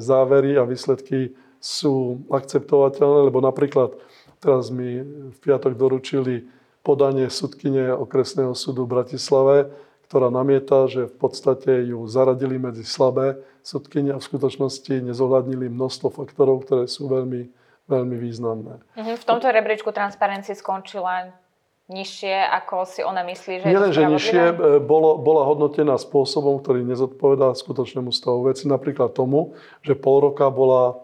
závery 0.01 0.57
a 0.57 0.65
výsledky 0.65 1.35
sú 1.59 2.23
akceptovateľné, 2.31 3.29
lebo 3.29 3.43
napríklad 3.43 3.99
teraz 4.43 4.67
mi 4.67 4.99
v 5.31 5.37
piatok 5.39 5.79
doručili 5.79 6.51
podanie 6.83 7.31
sudkyne 7.31 7.95
okresného 7.95 8.51
súdu 8.51 8.83
v 8.83 8.99
Bratislave, 8.99 9.71
ktorá 10.11 10.27
namieta, 10.27 10.91
že 10.91 11.07
v 11.07 11.15
podstate 11.15 11.87
ju 11.87 12.03
zaradili 12.11 12.59
medzi 12.59 12.83
slabé 12.83 13.39
sudkyne 13.63 14.13
a 14.13 14.19
v 14.19 14.27
skutočnosti 14.27 14.91
nezohľadnili 14.91 15.71
množstvo 15.71 16.11
faktorov, 16.11 16.67
ktoré 16.67 16.91
sú 16.91 17.07
veľmi, 17.07 17.47
veľmi 17.87 18.15
významné. 18.19 18.83
Mhm, 18.99 19.15
v 19.15 19.23
tomto 19.23 19.47
rebríčku 19.47 19.95
transparencie 19.95 20.53
skončila 20.59 21.31
nižšie, 21.87 22.35
ako 22.63 22.87
si 22.87 23.01
ona 23.03 23.23
myslí, 23.27 23.63
že 23.63 23.65
Nie 23.67 23.79
len, 23.79 23.91
že 23.91 24.03
nižšie, 24.07 24.43
e, 24.51 24.53
bolo, 24.83 25.19
bola 25.19 25.43
hodnotená 25.47 25.99
spôsobom, 25.99 26.59
ktorý 26.63 26.83
nezodpovedá 26.87 27.51
skutočnému 27.55 28.11
stavu 28.11 28.47
veci. 28.47 28.67
Napríklad 28.71 29.11
tomu, 29.11 29.55
že 29.83 29.95
pol 29.95 30.31
roka 30.31 30.47
bola 30.47 30.99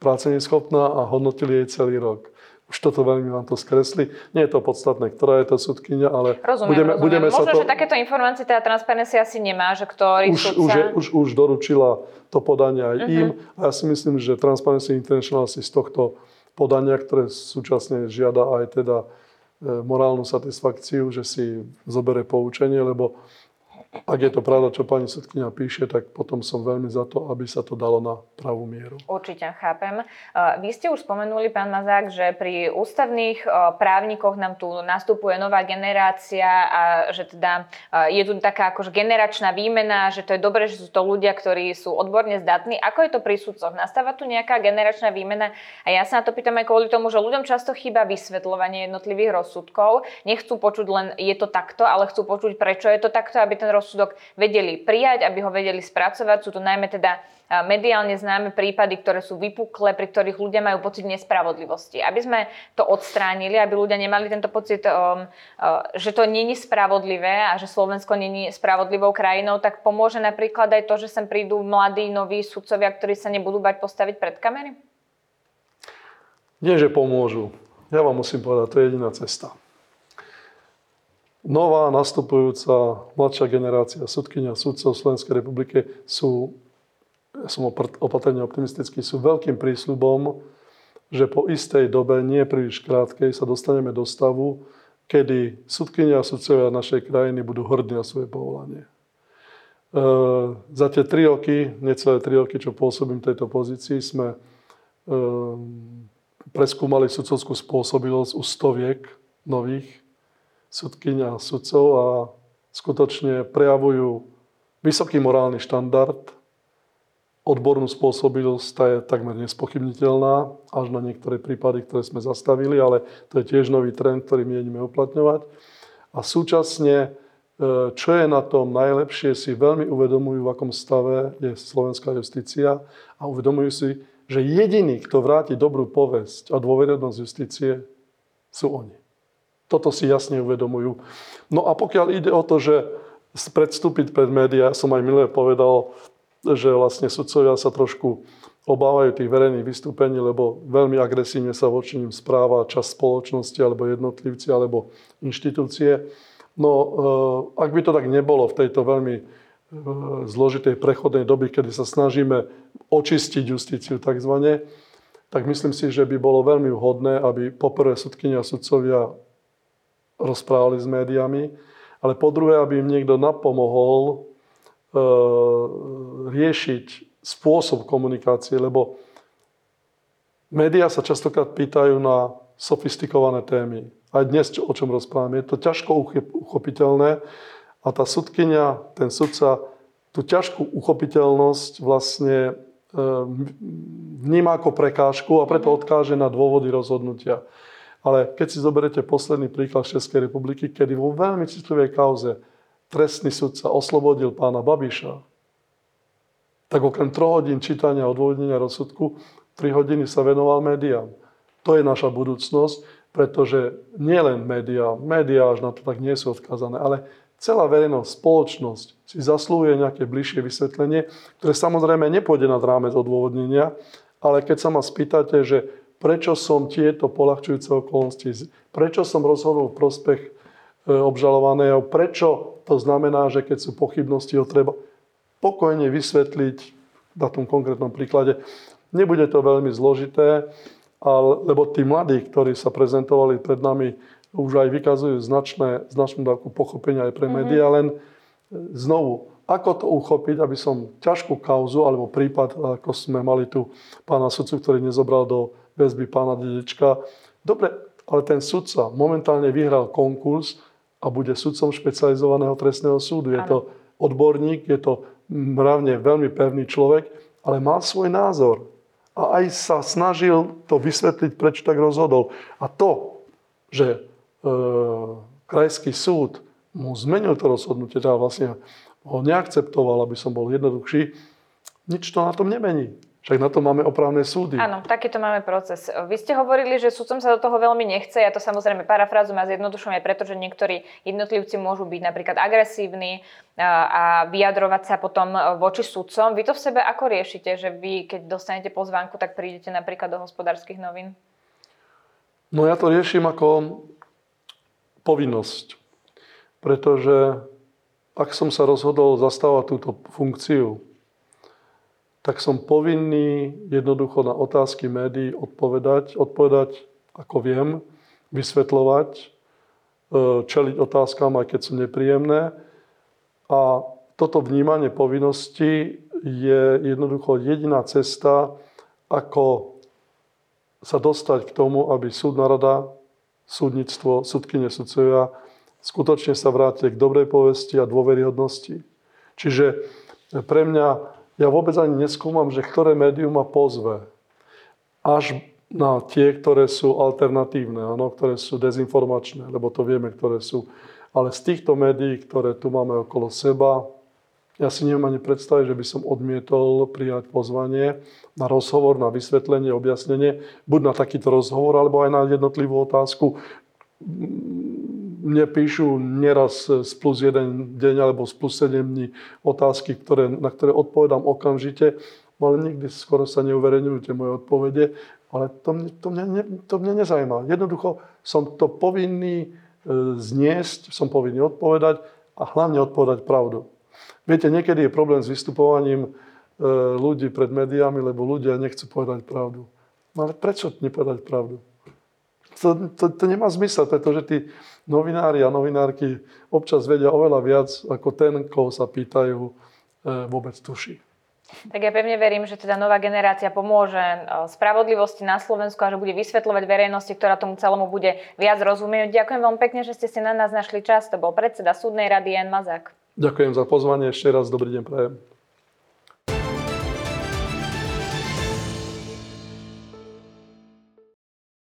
práce 0.00 0.30
neschopná 0.30 0.94
a 0.94 1.00
hodnotili 1.04 1.64
jej 1.64 1.82
celý 1.82 2.00
rok. 2.00 2.30
Už 2.68 2.76
toto 2.84 3.00
veľmi 3.00 3.32
vám 3.32 3.48
to 3.48 3.56
skresli. 3.56 4.12
Nie 4.36 4.44
je 4.44 4.52
to 4.52 4.60
podstatné, 4.60 5.16
ktorá 5.16 5.40
je 5.40 5.52
to 5.52 5.56
sudkynia, 5.56 6.12
ale 6.12 6.36
rozumiem, 6.44 6.68
budeme, 6.68 6.92
rozumiem. 6.92 7.00
budeme 7.00 7.28
Možno, 7.32 7.44
sa 7.48 7.52
to... 7.56 7.60
že 7.64 7.66
takéto 7.66 7.94
informácie 7.96 8.44
teda 8.44 8.60
transparencia 8.60 9.24
asi 9.24 9.40
nemá, 9.40 9.72
že 9.72 9.88
ktorý 9.88 10.36
už, 10.36 10.42
sudca... 10.52 10.60
Už, 10.60 10.70
je, 10.76 10.84
už, 10.92 11.06
už 11.16 11.28
doručila 11.32 12.04
to 12.28 12.44
podanie 12.44 12.84
aj 12.84 12.98
uh-huh. 13.00 13.18
im 13.24 13.28
a 13.56 13.60
ja 13.68 13.72
si 13.72 13.88
myslím, 13.88 14.20
že 14.20 14.36
Transparency 14.36 14.92
International 14.92 15.48
si 15.48 15.64
z 15.64 15.70
tohto 15.72 16.20
podania, 16.52 17.00
ktoré 17.00 17.32
súčasne 17.32 18.12
žiada 18.12 18.44
aj 18.60 18.76
teda 18.76 19.08
E, 19.58 19.82
morálnu 19.82 20.22
satisfakciu, 20.22 21.10
že 21.10 21.26
si 21.26 21.66
zobere 21.82 22.22
poučenie, 22.22 22.78
lebo 22.78 23.18
ak 23.88 24.20
je 24.20 24.28
to 24.28 24.44
pravda, 24.44 24.68
čo 24.68 24.84
pani 24.84 25.08
sudkynia 25.08 25.48
píše, 25.48 25.88
tak 25.88 26.12
potom 26.12 26.44
som 26.44 26.60
veľmi 26.60 26.92
za 26.92 27.08
to, 27.08 27.32
aby 27.32 27.48
sa 27.48 27.64
to 27.64 27.72
dalo 27.72 28.04
na 28.04 28.20
pravú 28.36 28.68
mieru. 28.68 29.00
Určite, 29.08 29.48
chápem. 29.56 30.04
Vy 30.64 30.76
ste 30.76 30.92
už 30.92 31.08
spomenuli, 31.08 31.48
pán 31.48 31.72
Mazák, 31.72 32.12
že 32.12 32.36
pri 32.36 32.68
ústavných 32.68 33.48
právnikoch 33.80 34.36
nám 34.36 34.60
tu 34.60 34.68
nastupuje 34.84 35.40
nová 35.40 35.64
generácia 35.64 36.46
a 36.68 36.82
že 37.16 37.32
teda 37.32 37.64
je 38.12 38.22
tu 38.28 38.36
taká 38.44 38.76
akože 38.76 38.92
generačná 38.92 39.56
výmena, 39.56 40.12
že 40.12 40.20
to 40.20 40.36
je 40.36 40.40
dobré, 40.40 40.68
že 40.68 40.84
sú 40.84 40.92
to 40.92 41.00
ľudia, 41.00 41.32
ktorí 41.32 41.72
sú 41.72 41.90
odborne 41.92 42.36
zdatní. 42.44 42.76
Ako 42.76 43.08
je 43.08 43.10
to 43.16 43.20
pri 43.24 43.40
sudcoch? 43.40 43.72
Nastáva 43.72 44.12
tu 44.12 44.28
nejaká 44.28 44.60
generačná 44.60 45.16
výmena? 45.16 45.56
A 45.88 45.96
ja 45.96 46.04
sa 46.04 46.20
na 46.20 46.28
to 46.28 46.36
pýtam 46.36 46.60
aj 46.60 46.68
kvôli 46.68 46.92
tomu, 46.92 47.08
že 47.08 47.24
ľuďom 47.24 47.48
často 47.48 47.72
chýba 47.72 48.04
vysvetľovanie 48.04 48.84
jednotlivých 48.84 49.32
rozsudkov. 49.32 50.04
Nechcú 50.28 50.60
počuť 50.60 50.86
len 50.92 51.06
je 51.16 51.32
to 51.40 51.48
takto, 51.48 51.88
ale 51.88 52.04
chcú 52.12 52.28
počuť, 52.28 52.60
prečo 52.60 52.92
je 52.92 53.00
to 53.00 53.08
takto, 53.08 53.40
aby 53.40 53.56
ten 53.56 53.68
rozsudok 53.68 53.87
vedeli 54.34 54.82
prijať, 54.82 55.22
aby 55.22 55.38
ho 55.40 55.54
vedeli 55.54 55.80
spracovať. 55.80 56.38
Sú 56.42 56.50
to 56.50 56.60
najmä 56.60 56.90
teda 56.90 57.22
mediálne 57.64 58.12
známe 58.12 58.52
prípady, 58.52 59.00
ktoré 59.00 59.24
sú 59.24 59.40
vypuklé, 59.40 59.96
pri 59.96 60.12
ktorých 60.12 60.36
ľudia 60.36 60.60
majú 60.60 60.84
pocit 60.84 61.08
nespravodlivosti. 61.08 62.04
Aby 62.04 62.20
sme 62.20 62.38
to 62.76 62.84
odstránili, 62.84 63.56
aby 63.56 63.72
ľudia 63.72 63.96
nemali 63.96 64.28
tento 64.28 64.52
pocit, 64.52 64.84
že 65.96 66.10
to 66.12 66.22
není 66.28 66.52
spravodlivé 66.52 67.48
a 67.48 67.56
že 67.56 67.64
Slovensko 67.64 68.20
není 68.20 68.52
spravodlivou 68.52 69.16
krajinou, 69.16 69.64
tak 69.64 69.80
pomôže 69.80 70.20
napríklad 70.20 70.68
aj 70.68 70.84
to, 70.84 71.00
že 71.00 71.08
sem 71.08 71.24
prídu 71.24 71.64
mladí, 71.64 72.12
noví 72.12 72.44
sudcovia, 72.44 72.92
ktorí 72.92 73.16
sa 73.16 73.32
nebudú 73.32 73.64
bať 73.64 73.80
postaviť 73.80 74.20
pred 74.20 74.36
kamery? 74.36 74.76
Nie, 76.60 76.76
že 76.76 76.92
pomôžu. 76.92 77.54
Ja 77.88 78.04
vám 78.04 78.20
musím 78.20 78.44
povedať, 78.44 78.66
to 78.74 78.76
je 78.76 78.86
jediná 78.92 79.08
cesta 79.14 79.56
nová 81.48 81.88
nastupujúca 81.88 83.08
mladšia 83.16 83.48
generácia 83.48 84.04
sudkynia 84.04 84.52
sudcov 84.52 84.92
Slovenskej 84.92 85.40
republike 85.40 85.88
sú, 86.04 86.52
ja 87.32 87.48
som 87.48 87.64
opatrne 88.04 88.44
optimistický, 88.44 89.00
sú 89.00 89.16
veľkým 89.16 89.56
prísľubom, 89.56 90.44
že 91.08 91.24
po 91.24 91.48
istej 91.48 91.88
dobe, 91.88 92.20
nie 92.20 92.44
príliš 92.44 92.84
krátkej, 92.84 93.32
sa 93.32 93.48
dostaneme 93.48 93.96
do 93.96 94.04
stavu, 94.04 94.68
kedy 95.08 95.64
sudkynia 95.64 96.20
a 96.20 96.28
sudcovia 96.28 96.68
našej 96.68 97.08
krajiny 97.08 97.40
budú 97.40 97.64
hrdí 97.64 97.96
na 97.96 98.04
svoje 98.04 98.28
povolanie. 98.28 98.84
E, 98.84 98.88
za 100.68 100.92
tie 100.92 101.00
tri 101.08 101.24
roky, 101.24 101.72
necelé 101.80 102.20
tri 102.20 102.36
roky, 102.36 102.60
čo 102.60 102.76
pôsobím 102.76 103.24
v 103.24 103.32
tejto 103.32 103.48
pozícii, 103.48 104.04
sme 104.04 104.36
e, 104.36 105.16
preskúmali 106.52 107.08
sudcovskú 107.08 107.56
spôsobilosť 107.56 108.36
u 108.36 108.44
stoviek 108.44 109.08
nových 109.48 109.88
sudkyň 110.68 111.16
a 111.24 111.30
sudcov 111.40 111.86
a 111.96 112.06
skutočne 112.72 113.44
prejavujú 113.48 114.28
vysoký 114.84 115.18
morálny 115.18 115.58
štandard, 115.58 116.38
odbornú 117.48 117.88
spôsobilosť, 117.88 118.66
tá 118.76 118.84
je 118.92 118.98
takmer 119.08 119.32
nespochybniteľná, 119.40 120.52
až 120.68 120.86
na 120.92 121.00
niektoré 121.00 121.40
prípady, 121.40 121.80
ktoré 121.88 122.04
sme 122.04 122.20
zastavili, 122.20 122.76
ale 122.76 123.08
to 123.32 123.40
je 123.40 123.48
tiež 123.56 123.72
nový 123.72 123.96
trend, 123.96 124.28
ktorý 124.28 124.44
mienime 124.44 124.84
uplatňovať. 124.84 125.48
A 126.12 126.20
súčasne, 126.20 127.08
e, 127.08 127.08
čo 127.96 128.10
je 128.12 128.26
na 128.28 128.44
tom 128.44 128.76
najlepšie, 128.76 129.32
si 129.32 129.56
veľmi 129.56 129.88
uvedomujú, 129.88 130.44
v 130.44 130.52
akom 130.52 130.70
stave 130.76 131.40
je 131.40 131.56
slovenská 131.56 132.12
justícia 132.20 132.84
a 133.16 133.22
uvedomujú 133.24 133.70
si, 133.72 133.88
že 134.28 134.44
jediný, 134.44 135.00
kto 135.00 135.24
vráti 135.24 135.56
dobrú 135.56 135.88
povesť 135.88 136.52
a 136.52 136.60
dôveryhodnosť 136.60 137.16
justície, 137.16 137.80
sú 138.52 138.76
oni. 138.76 138.97
Toto 139.68 139.92
si 139.92 140.08
jasne 140.08 140.40
uvedomujú. 140.40 140.98
No 141.52 141.68
a 141.68 141.76
pokiaľ 141.76 142.06
ide 142.16 142.32
o 142.32 142.40
to, 142.40 142.56
že 142.56 142.88
predstúpiť 143.36 144.16
pred 144.16 144.26
médiá, 144.32 144.72
som 144.72 144.90
aj 144.96 145.02
milé 145.04 145.24
povedal, 145.28 145.92
že 146.42 146.72
vlastne 146.72 147.12
sudcovia 147.12 147.54
sa 147.60 147.68
trošku 147.68 148.24
obávajú 148.68 149.16
tých 149.16 149.32
verejných 149.32 149.64
vystúpení, 149.64 150.20
lebo 150.20 150.60
veľmi 150.68 151.00
agresívne 151.00 151.56
sa 151.56 151.72
voči 151.72 151.96
nim 151.96 152.12
správa 152.12 152.68
čas 152.68 152.92
spoločnosti, 152.92 153.56
alebo 153.64 153.88
jednotlivci, 153.88 154.52
alebo 154.52 154.92
inštitúcie. 155.24 156.04
No, 156.56 156.70
eh, 156.72 157.64
ak 157.64 157.70
by 157.72 157.80
to 157.80 157.92
tak 157.96 158.06
nebolo 158.08 158.44
v 158.48 158.56
tejto 158.64 158.84
veľmi 158.84 159.16
eh, 159.16 159.24
zložitej 160.28 160.76
prechodnej 160.76 161.24
doby, 161.24 161.48
kedy 161.48 161.72
sa 161.72 161.88
snažíme 161.88 162.44
očistiť 162.92 163.44
justíciu 163.48 163.96
takzvané, 163.96 164.68
tak 165.28 165.48
myslím 165.48 165.72
si, 165.72 165.88
že 165.88 166.04
by 166.08 166.16
bolo 166.20 166.44
veľmi 166.44 166.68
vhodné, 166.72 167.20
aby 167.20 167.52
poprvé 167.52 167.96
sudkynia 167.96 168.40
a 168.40 168.48
sudcovia 168.48 169.12
rozprávali 170.18 170.82
s 170.82 170.86
médiami, 170.86 171.54
ale 172.02 172.14
po 172.14 172.30
druhé, 172.30 172.58
aby 172.58 172.82
im 172.82 172.90
niekto 172.90 173.18
napomohol 173.18 174.02
e, 174.10 174.16
riešiť 176.30 176.86
spôsob 177.22 177.86
komunikácie, 177.86 178.58
lebo 178.58 178.98
médiá 180.50 180.86
sa 180.90 181.02
častokrát 181.02 181.54
pýtajú 181.54 181.98
na 181.98 182.34
sofistikované 182.58 183.42
témy. 183.46 183.90
Aj 184.10 184.24
dnes, 184.26 184.50
o 184.56 184.72
čom 184.72 184.90
rozprávame, 184.90 185.42
je 185.42 185.46
to 185.46 185.56
ťažko 185.60 185.90
uchopiteľné 186.48 187.20
a 187.84 187.88
tá 187.92 188.04
sudkynia, 188.08 188.80
ten 188.98 189.12
sudca, 189.12 189.62
tú 190.10 190.24
ťažkú 190.24 190.74
uchopiteľnosť 190.74 191.72
vlastne 191.84 192.36
e, 192.50 193.02
vníma 194.24 194.58
ako 194.58 194.74
prekážku 194.74 195.38
a 195.38 195.46
preto 195.46 195.70
odkáže 195.70 196.18
na 196.18 196.26
dôvody 196.32 196.72
rozhodnutia. 196.72 197.44
Ale 198.06 198.30
keď 198.38 198.46
si 198.46 198.58
zoberete 198.62 199.00
posledný 199.02 199.50
príklad 199.50 199.86
Českej 199.86 200.30
republiky, 200.30 200.70
kedy 200.70 200.94
vo 200.94 201.10
veľmi 201.10 201.44
citlivej 201.50 201.90
kauze 201.92 202.38
trestný 202.88 203.34
sudca 203.34 203.68
oslobodil 203.68 204.30
pána 204.32 204.62
Babiša, 204.62 205.18
tak 206.68 206.80
okrem 206.84 207.08
3 207.10 207.20
hodín 207.20 207.58
čítania 207.58 208.04
a 208.04 208.12
odvodnenia 208.12 208.60
rozsudku, 208.60 209.18
3 209.56 209.72
hodiny 209.72 210.04
sa 210.06 210.22
venoval 210.22 210.60
médiám. 210.62 211.10
To 211.66 211.74
je 211.74 211.82
naša 211.82 212.12
budúcnosť, 212.12 212.86
pretože 213.10 213.74
nielen 213.98 214.46
médiá, 214.46 214.94
médiá 214.94 215.50
až 215.50 215.64
na 215.64 215.74
to 215.74 215.82
tak 215.82 215.98
nie 215.98 216.14
sú 216.14 216.36
odkazané, 216.36 216.78
ale 216.78 216.96
celá 217.40 217.66
verejnosť, 217.66 218.08
spoločnosť 218.20 218.86
si 219.08 219.18
zaslúhuje 219.18 219.80
nejaké 219.80 220.04
bližšie 220.04 220.44
vysvetlenie, 220.44 221.08
ktoré 221.40 221.52
samozrejme 221.56 222.06
nepôjde 222.14 222.46
nad 222.46 222.62
rámec 222.62 222.92
odôvodnenia, 222.94 223.74
ale 224.22 224.44
keď 224.44 224.58
sa 224.60 224.68
ma 224.70 224.84
spýtate, 224.84 225.42
že 225.42 225.66
prečo 225.98 226.38
som 226.38 226.70
tieto 226.70 227.10
polahčujúce 227.10 227.70
okolnosti, 227.70 228.50
prečo 228.70 229.02
som 229.02 229.26
rozhodol 229.26 229.70
v 229.70 229.78
prospech 229.78 230.20
e, 230.26 230.30
obžalovaného, 230.90 231.82
prečo 231.86 232.58
to 232.64 232.78
znamená, 232.78 233.32
že 233.32 233.42
keď 233.42 233.58
sú 233.58 233.70
pochybnosti, 233.74 234.38
ho 234.38 234.46
treba 234.46 234.76
pokojne 235.42 235.88
vysvetliť 235.90 236.58
na 237.18 237.28
tom 237.32 237.48
konkrétnom 237.48 237.90
príklade. 237.90 238.38
Nebude 238.94 239.26
to 239.26 239.42
veľmi 239.42 239.72
zložité, 239.74 240.48
ale, 240.98 241.32
lebo 241.46 241.66
tí 241.70 241.82
mladí, 241.82 242.22
ktorí 242.26 242.54
sa 242.54 242.70
prezentovali 242.70 243.38
pred 243.38 243.58
nami, 243.58 243.98
už 244.36 244.60
aj 244.60 244.68
vykazujú 244.70 245.16
značné, 245.24 245.88
značnú 245.88 246.22
dávku 246.22 246.52
pochopenia 246.52 247.08
aj 247.08 247.16
pre 247.16 247.26
mm-hmm. 247.26 247.38
médiá, 247.48 247.64
len 247.72 247.86
e, 247.90 247.94
znovu, 248.76 249.32
ako 249.48 249.70
to 249.80 249.86
uchopiť, 249.88 250.44
aby 250.44 250.52
som 250.60 250.92
ťažkú 251.00 251.40
kauzu 251.40 251.88
alebo 251.88 252.04
prípad, 252.12 252.60
ako 252.78 252.92
sme 252.92 253.24
mali 253.24 253.48
tu 253.48 253.72
pána 254.04 254.28
sudcu, 254.28 254.60
ktorý 254.60 254.78
nezobral 254.84 255.24
do 255.24 255.56
väzby 255.80 256.04
pána 256.04 256.36
Dedečka. 256.36 257.00
Dobre, 257.40 257.72
ale 258.04 258.20
ten 258.28 258.44
sudca 258.44 258.92
momentálne 258.92 259.48
vyhral 259.48 259.88
konkurs 259.88 260.60
a 261.00 261.08
bude 261.08 261.32
sudcom 261.32 261.72
špecializovaného 261.72 262.52
trestného 262.60 263.00
súdu. 263.00 263.32
Je 263.32 263.40
to 263.48 263.72
odborník, 263.96 264.68
je 264.68 264.76
to 264.76 265.08
mravne 265.32 265.96
veľmi 265.96 266.28
pevný 266.28 266.68
človek, 266.68 267.08
ale 267.40 267.64
mal 267.64 267.80
svoj 267.80 268.12
názor. 268.12 268.68
A 269.16 269.40
aj 269.40 269.44
sa 269.50 269.80
snažil 269.80 270.60
to 270.68 270.76
vysvetliť, 270.76 271.40
prečo 271.40 271.64
tak 271.64 271.80
rozhodol. 271.80 272.30
A 272.60 272.68
to, 272.68 273.24
že 273.72 273.96
e, 273.96 273.98
krajský 275.48 275.90
súd 275.90 276.44
mu 276.76 276.94
zmenil 276.94 277.34
to 277.34 277.50
rozhodnutie, 277.50 277.98
teda 277.98 278.14
vlastne 278.14 278.54
ho 279.08 279.18
neakceptoval, 279.24 280.04
aby 280.04 280.14
som 280.14 280.36
bol 280.36 280.52
jednoduchší, 280.52 281.16
nič 281.88 282.04
to 282.12 282.20
na 282.20 282.36
tom 282.36 282.52
nemení. 282.52 282.92
Však 283.18 283.44
na 283.44 283.50
to 283.52 283.60
máme 283.60 283.84
opravné 283.84 284.24
súdy. 284.24 284.56
Áno, 284.56 284.80
takýto 284.80 285.20
máme 285.20 285.44
proces. 285.44 285.90
Vy 285.90 286.16
ste 286.16 286.32
hovorili, 286.32 286.80
že 286.80 286.88
sudcom 286.88 287.20
sa 287.20 287.36
do 287.36 287.42
toho 287.42 287.60
veľmi 287.60 287.84
nechce. 287.84 288.16
Ja 288.16 288.32
to 288.32 288.40
samozrejme 288.40 288.88
parafrázujem 288.88 289.36
a 289.36 289.44
zjednodušujem 289.44 290.00
aj 290.00 290.04
preto, 290.06 290.24
že 290.24 290.32
niektorí 290.32 290.86
jednotlivci 291.04 291.60
môžu 291.60 291.84
byť 291.84 292.00
napríklad 292.08 292.40
agresívni 292.40 293.20
a 293.60 294.24
vyjadrovať 294.32 294.82
sa 294.88 294.96
potom 294.96 295.36
voči 295.60 295.84
sudcom. 295.84 296.32
Vy 296.32 296.48
to 296.48 296.56
v 296.56 296.62
sebe 296.72 296.80
ako 296.80 297.04
riešite, 297.10 297.58
že 297.60 297.68
vy, 297.68 298.08
keď 298.08 298.32
dostanete 298.32 298.72
pozvánku, 298.72 299.20
tak 299.20 299.36
prídete 299.36 299.68
napríklad 299.68 300.08
do 300.08 300.24
hospodárskych 300.24 300.80
novín? 300.80 301.12
No 302.48 302.64
ja 302.64 302.80
to 302.80 302.88
riešim 302.88 303.28
ako 303.28 303.82
povinnosť. 305.04 305.76
Pretože 306.64 307.44
ak 308.18 308.34
som 308.34 308.50
sa 308.50 308.66
rozhodol 308.66 309.14
zastávať 309.14 309.78
túto 309.78 309.90
funkciu, 310.10 310.82
tak 312.26 312.42
som 312.42 312.58
povinný 312.58 313.54
jednoducho 313.70 314.26
na 314.26 314.34
otázky 314.34 314.90
médií 314.90 315.30
odpovedať, 315.30 316.18
odpovedať 316.18 316.82
ako 317.14 317.36
viem, 317.40 317.68
vysvetľovať, 318.34 319.10
e, 319.14 319.24
čeliť 320.44 320.76
otázkam, 320.82 321.38
aj 321.38 321.46
keď 321.54 321.60
sú 321.62 321.72
nepríjemné. 321.78 322.52
A 323.48 323.60
toto 324.18 324.42
vnímanie 324.42 324.90
povinnosti 324.90 326.02
je 326.26 326.62
jednoducho 326.82 327.38
jediná 327.38 327.86
cesta, 327.86 328.50
ako 329.06 329.78
sa 330.82 330.98
dostať 330.98 331.48
k 331.48 331.54
tomu, 331.54 331.94
aby 331.94 332.10
súdna 332.10 332.50
rada, 332.50 332.90
súdnictvo, 333.46 334.26
súdkyne, 334.26 334.68
sudcovia 334.68 335.32
skutočne 335.88 336.36
sa 336.36 336.52
vrátili 336.52 336.92
k 336.92 337.00
dobrej 337.00 337.32
povesti 337.32 337.80
a 337.80 337.88
dôveryhodnosti. 337.88 338.84
Čiže 339.40 339.88
pre 340.44 340.68
mňa 340.68 340.86
ja 341.40 341.48
vôbec 341.48 341.72
ani 341.80 342.04
neskúmam, 342.04 342.52
že 342.52 342.60
ktoré 342.60 342.92
médium 342.92 343.40
ma 343.40 343.46
pozve. 343.48 344.04
Až 345.00 345.40
na 345.72 346.04
tie, 346.04 346.36
ktoré 346.36 346.68
sú 346.68 347.00
alternatívne, 347.00 347.80
ano, 347.80 348.12
ktoré 348.12 348.36
sú 348.36 348.60
dezinformačné, 348.60 349.48
lebo 349.48 349.72
to 349.72 349.84
vieme, 349.84 350.12
ktoré 350.12 350.44
sú. 350.44 350.68
Ale 351.16 351.32
z 351.32 351.40
týchto 351.40 351.72
médií, 351.72 352.20
ktoré 352.20 352.52
tu 352.52 352.68
máme 352.68 353.08
okolo 353.08 353.32
seba, 353.32 353.88
ja 354.58 354.74
si 354.74 354.82
neviem 354.82 355.06
ani 355.06 355.22
predstaviť, 355.22 355.70
že 355.70 355.78
by 355.78 355.84
som 355.86 356.02
odmietol 356.02 356.90
prijať 356.90 357.30
pozvanie 357.30 358.02
na 358.34 358.50
rozhovor, 358.50 358.98
na 358.98 359.06
vysvetlenie, 359.06 359.70
objasnenie, 359.70 360.42
buď 360.66 360.80
na 360.82 360.92
takýto 360.92 361.30
rozhovor, 361.30 361.78
alebo 361.78 362.02
aj 362.02 362.10
na 362.10 362.20
jednotlivú 362.26 362.82
otázku, 362.82 363.38
mne 365.28 365.44
píšu 365.44 366.00
neraz 366.00 366.72
z 366.72 366.92
plus 366.96 367.20
jeden 367.20 367.76
deň 367.76 367.96
alebo 368.00 368.24
z 368.24 368.32
plus 368.32 368.56
7 368.56 368.80
dní 368.80 369.06
otázky, 369.44 369.92
ktoré, 370.00 370.32
na 370.32 370.48
ktoré 370.48 370.72
odpovedám 370.72 371.20
okamžite, 371.20 372.00
ale 372.40 372.54
nikdy 372.72 372.88
skoro 372.88 373.28
sa 373.28 373.44
neuverejňujú 373.44 373.98
tie 374.00 374.14
moje 374.16 374.40
odpovede, 374.40 374.84
ale 375.28 375.52
to, 375.60 375.70
mne, 375.76 375.90
to, 376.00 376.08
mňa, 376.08 376.42
to 376.64 376.74
mňa 376.80 376.94
nezajíma. 377.04 377.36
Jednoducho 377.52 378.00
som 378.24 378.56
to 378.56 378.70
povinný 378.72 379.36
e, 379.44 379.48
zniesť, 380.16 380.88
som 380.94 381.12
povinný 381.12 381.44
odpovedať 381.44 382.00
a 382.38 382.42
hlavne 382.48 382.80
odpovedať 382.80 383.28
pravdu. 383.28 383.68
Viete, 384.24 384.48
niekedy 384.48 384.86
je 384.86 384.94
problém 384.94 385.20
s 385.20 385.28
vystupovaním 385.28 386.08
e, 386.08 386.10
ľudí 386.96 387.28
pred 387.28 387.52
médiami, 387.52 388.00
lebo 388.00 388.24
ľudia 388.24 388.56
nechcú 388.56 388.88
povedať 388.88 389.28
pravdu. 389.28 389.68
No 390.16 390.30
ale 390.30 390.32
prečo 390.32 390.72
nepovedať 390.80 391.26
pravdu? 391.26 391.60
To, 392.60 392.68
to, 392.94 393.04
to 393.14 393.24
nemá 393.26 393.48
zmysel, 393.48 393.86
pretože 393.86 394.20
tí 394.26 394.36
novinári 394.88 395.44
a 395.44 395.52
novinárky 395.52 396.22
občas 396.48 396.88
vedia 396.88 397.12
oveľa 397.12 397.40
viac, 397.44 397.68
ako 397.86 398.08
ten, 398.14 398.32
koho 398.48 398.72
sa 398.72 398.88
pýtajú, 398.88 399.48
e, 399.48 399.52
vôbec 400.26 400.56
tuší. 400.56 400.98
Tak 401.48 401.80
ja 401.80 401.88
pevne 401.88 402.20
verím, 402.20 402.44
že 402.44 402.60
teda 402.60 402.76
nová 402.76 403.00
generácia 403.00 403.48
pomôže 403.48 403.96
e, 403.96 404.18
spravodlivosti 404.52 405.24
na 405.24 405.40
Slovensku 405.40 405.80
a 405.80 405.92
že 405.92 406.00
bude 406.00 406.12
vysvetľovať 406.12 406.64
verejnosti, 406.68 407.12
ktorá 407.16 407.40
tomu 407.40 407.56
celému 407.56 407.88
bude 407.88 408.20
viac 408.36 408.60
rozumieť. 408.60 409.12
Ďakujem 409.12 409.40
veľmi 409.40 409.60
pekne, 409.60 409.80
že 409.84 409.96
ste 409.96 410.08
si 410.08 410.20
na 410.20 410.36
nás 410.36 410.52
našli 410.52 410.84
čas. 410.84 411.08
To 411.08 411.16
bol 411.16 411.32
predseda 411.32 411.72
súdnej 411.72 412.08
rady 412.12 412.36
Jan 412.36 412.52
Mazák. 412.52 412.92
Ďakujem 413.16 413.52
za 413.56 413.64
pozvanie. 413.64 414.12
Ešte 414.12 414.28
raz 414.30 414.52
dobrý 414.52 414.78
deň 414.78 414.84
prajem. 414.84 415.37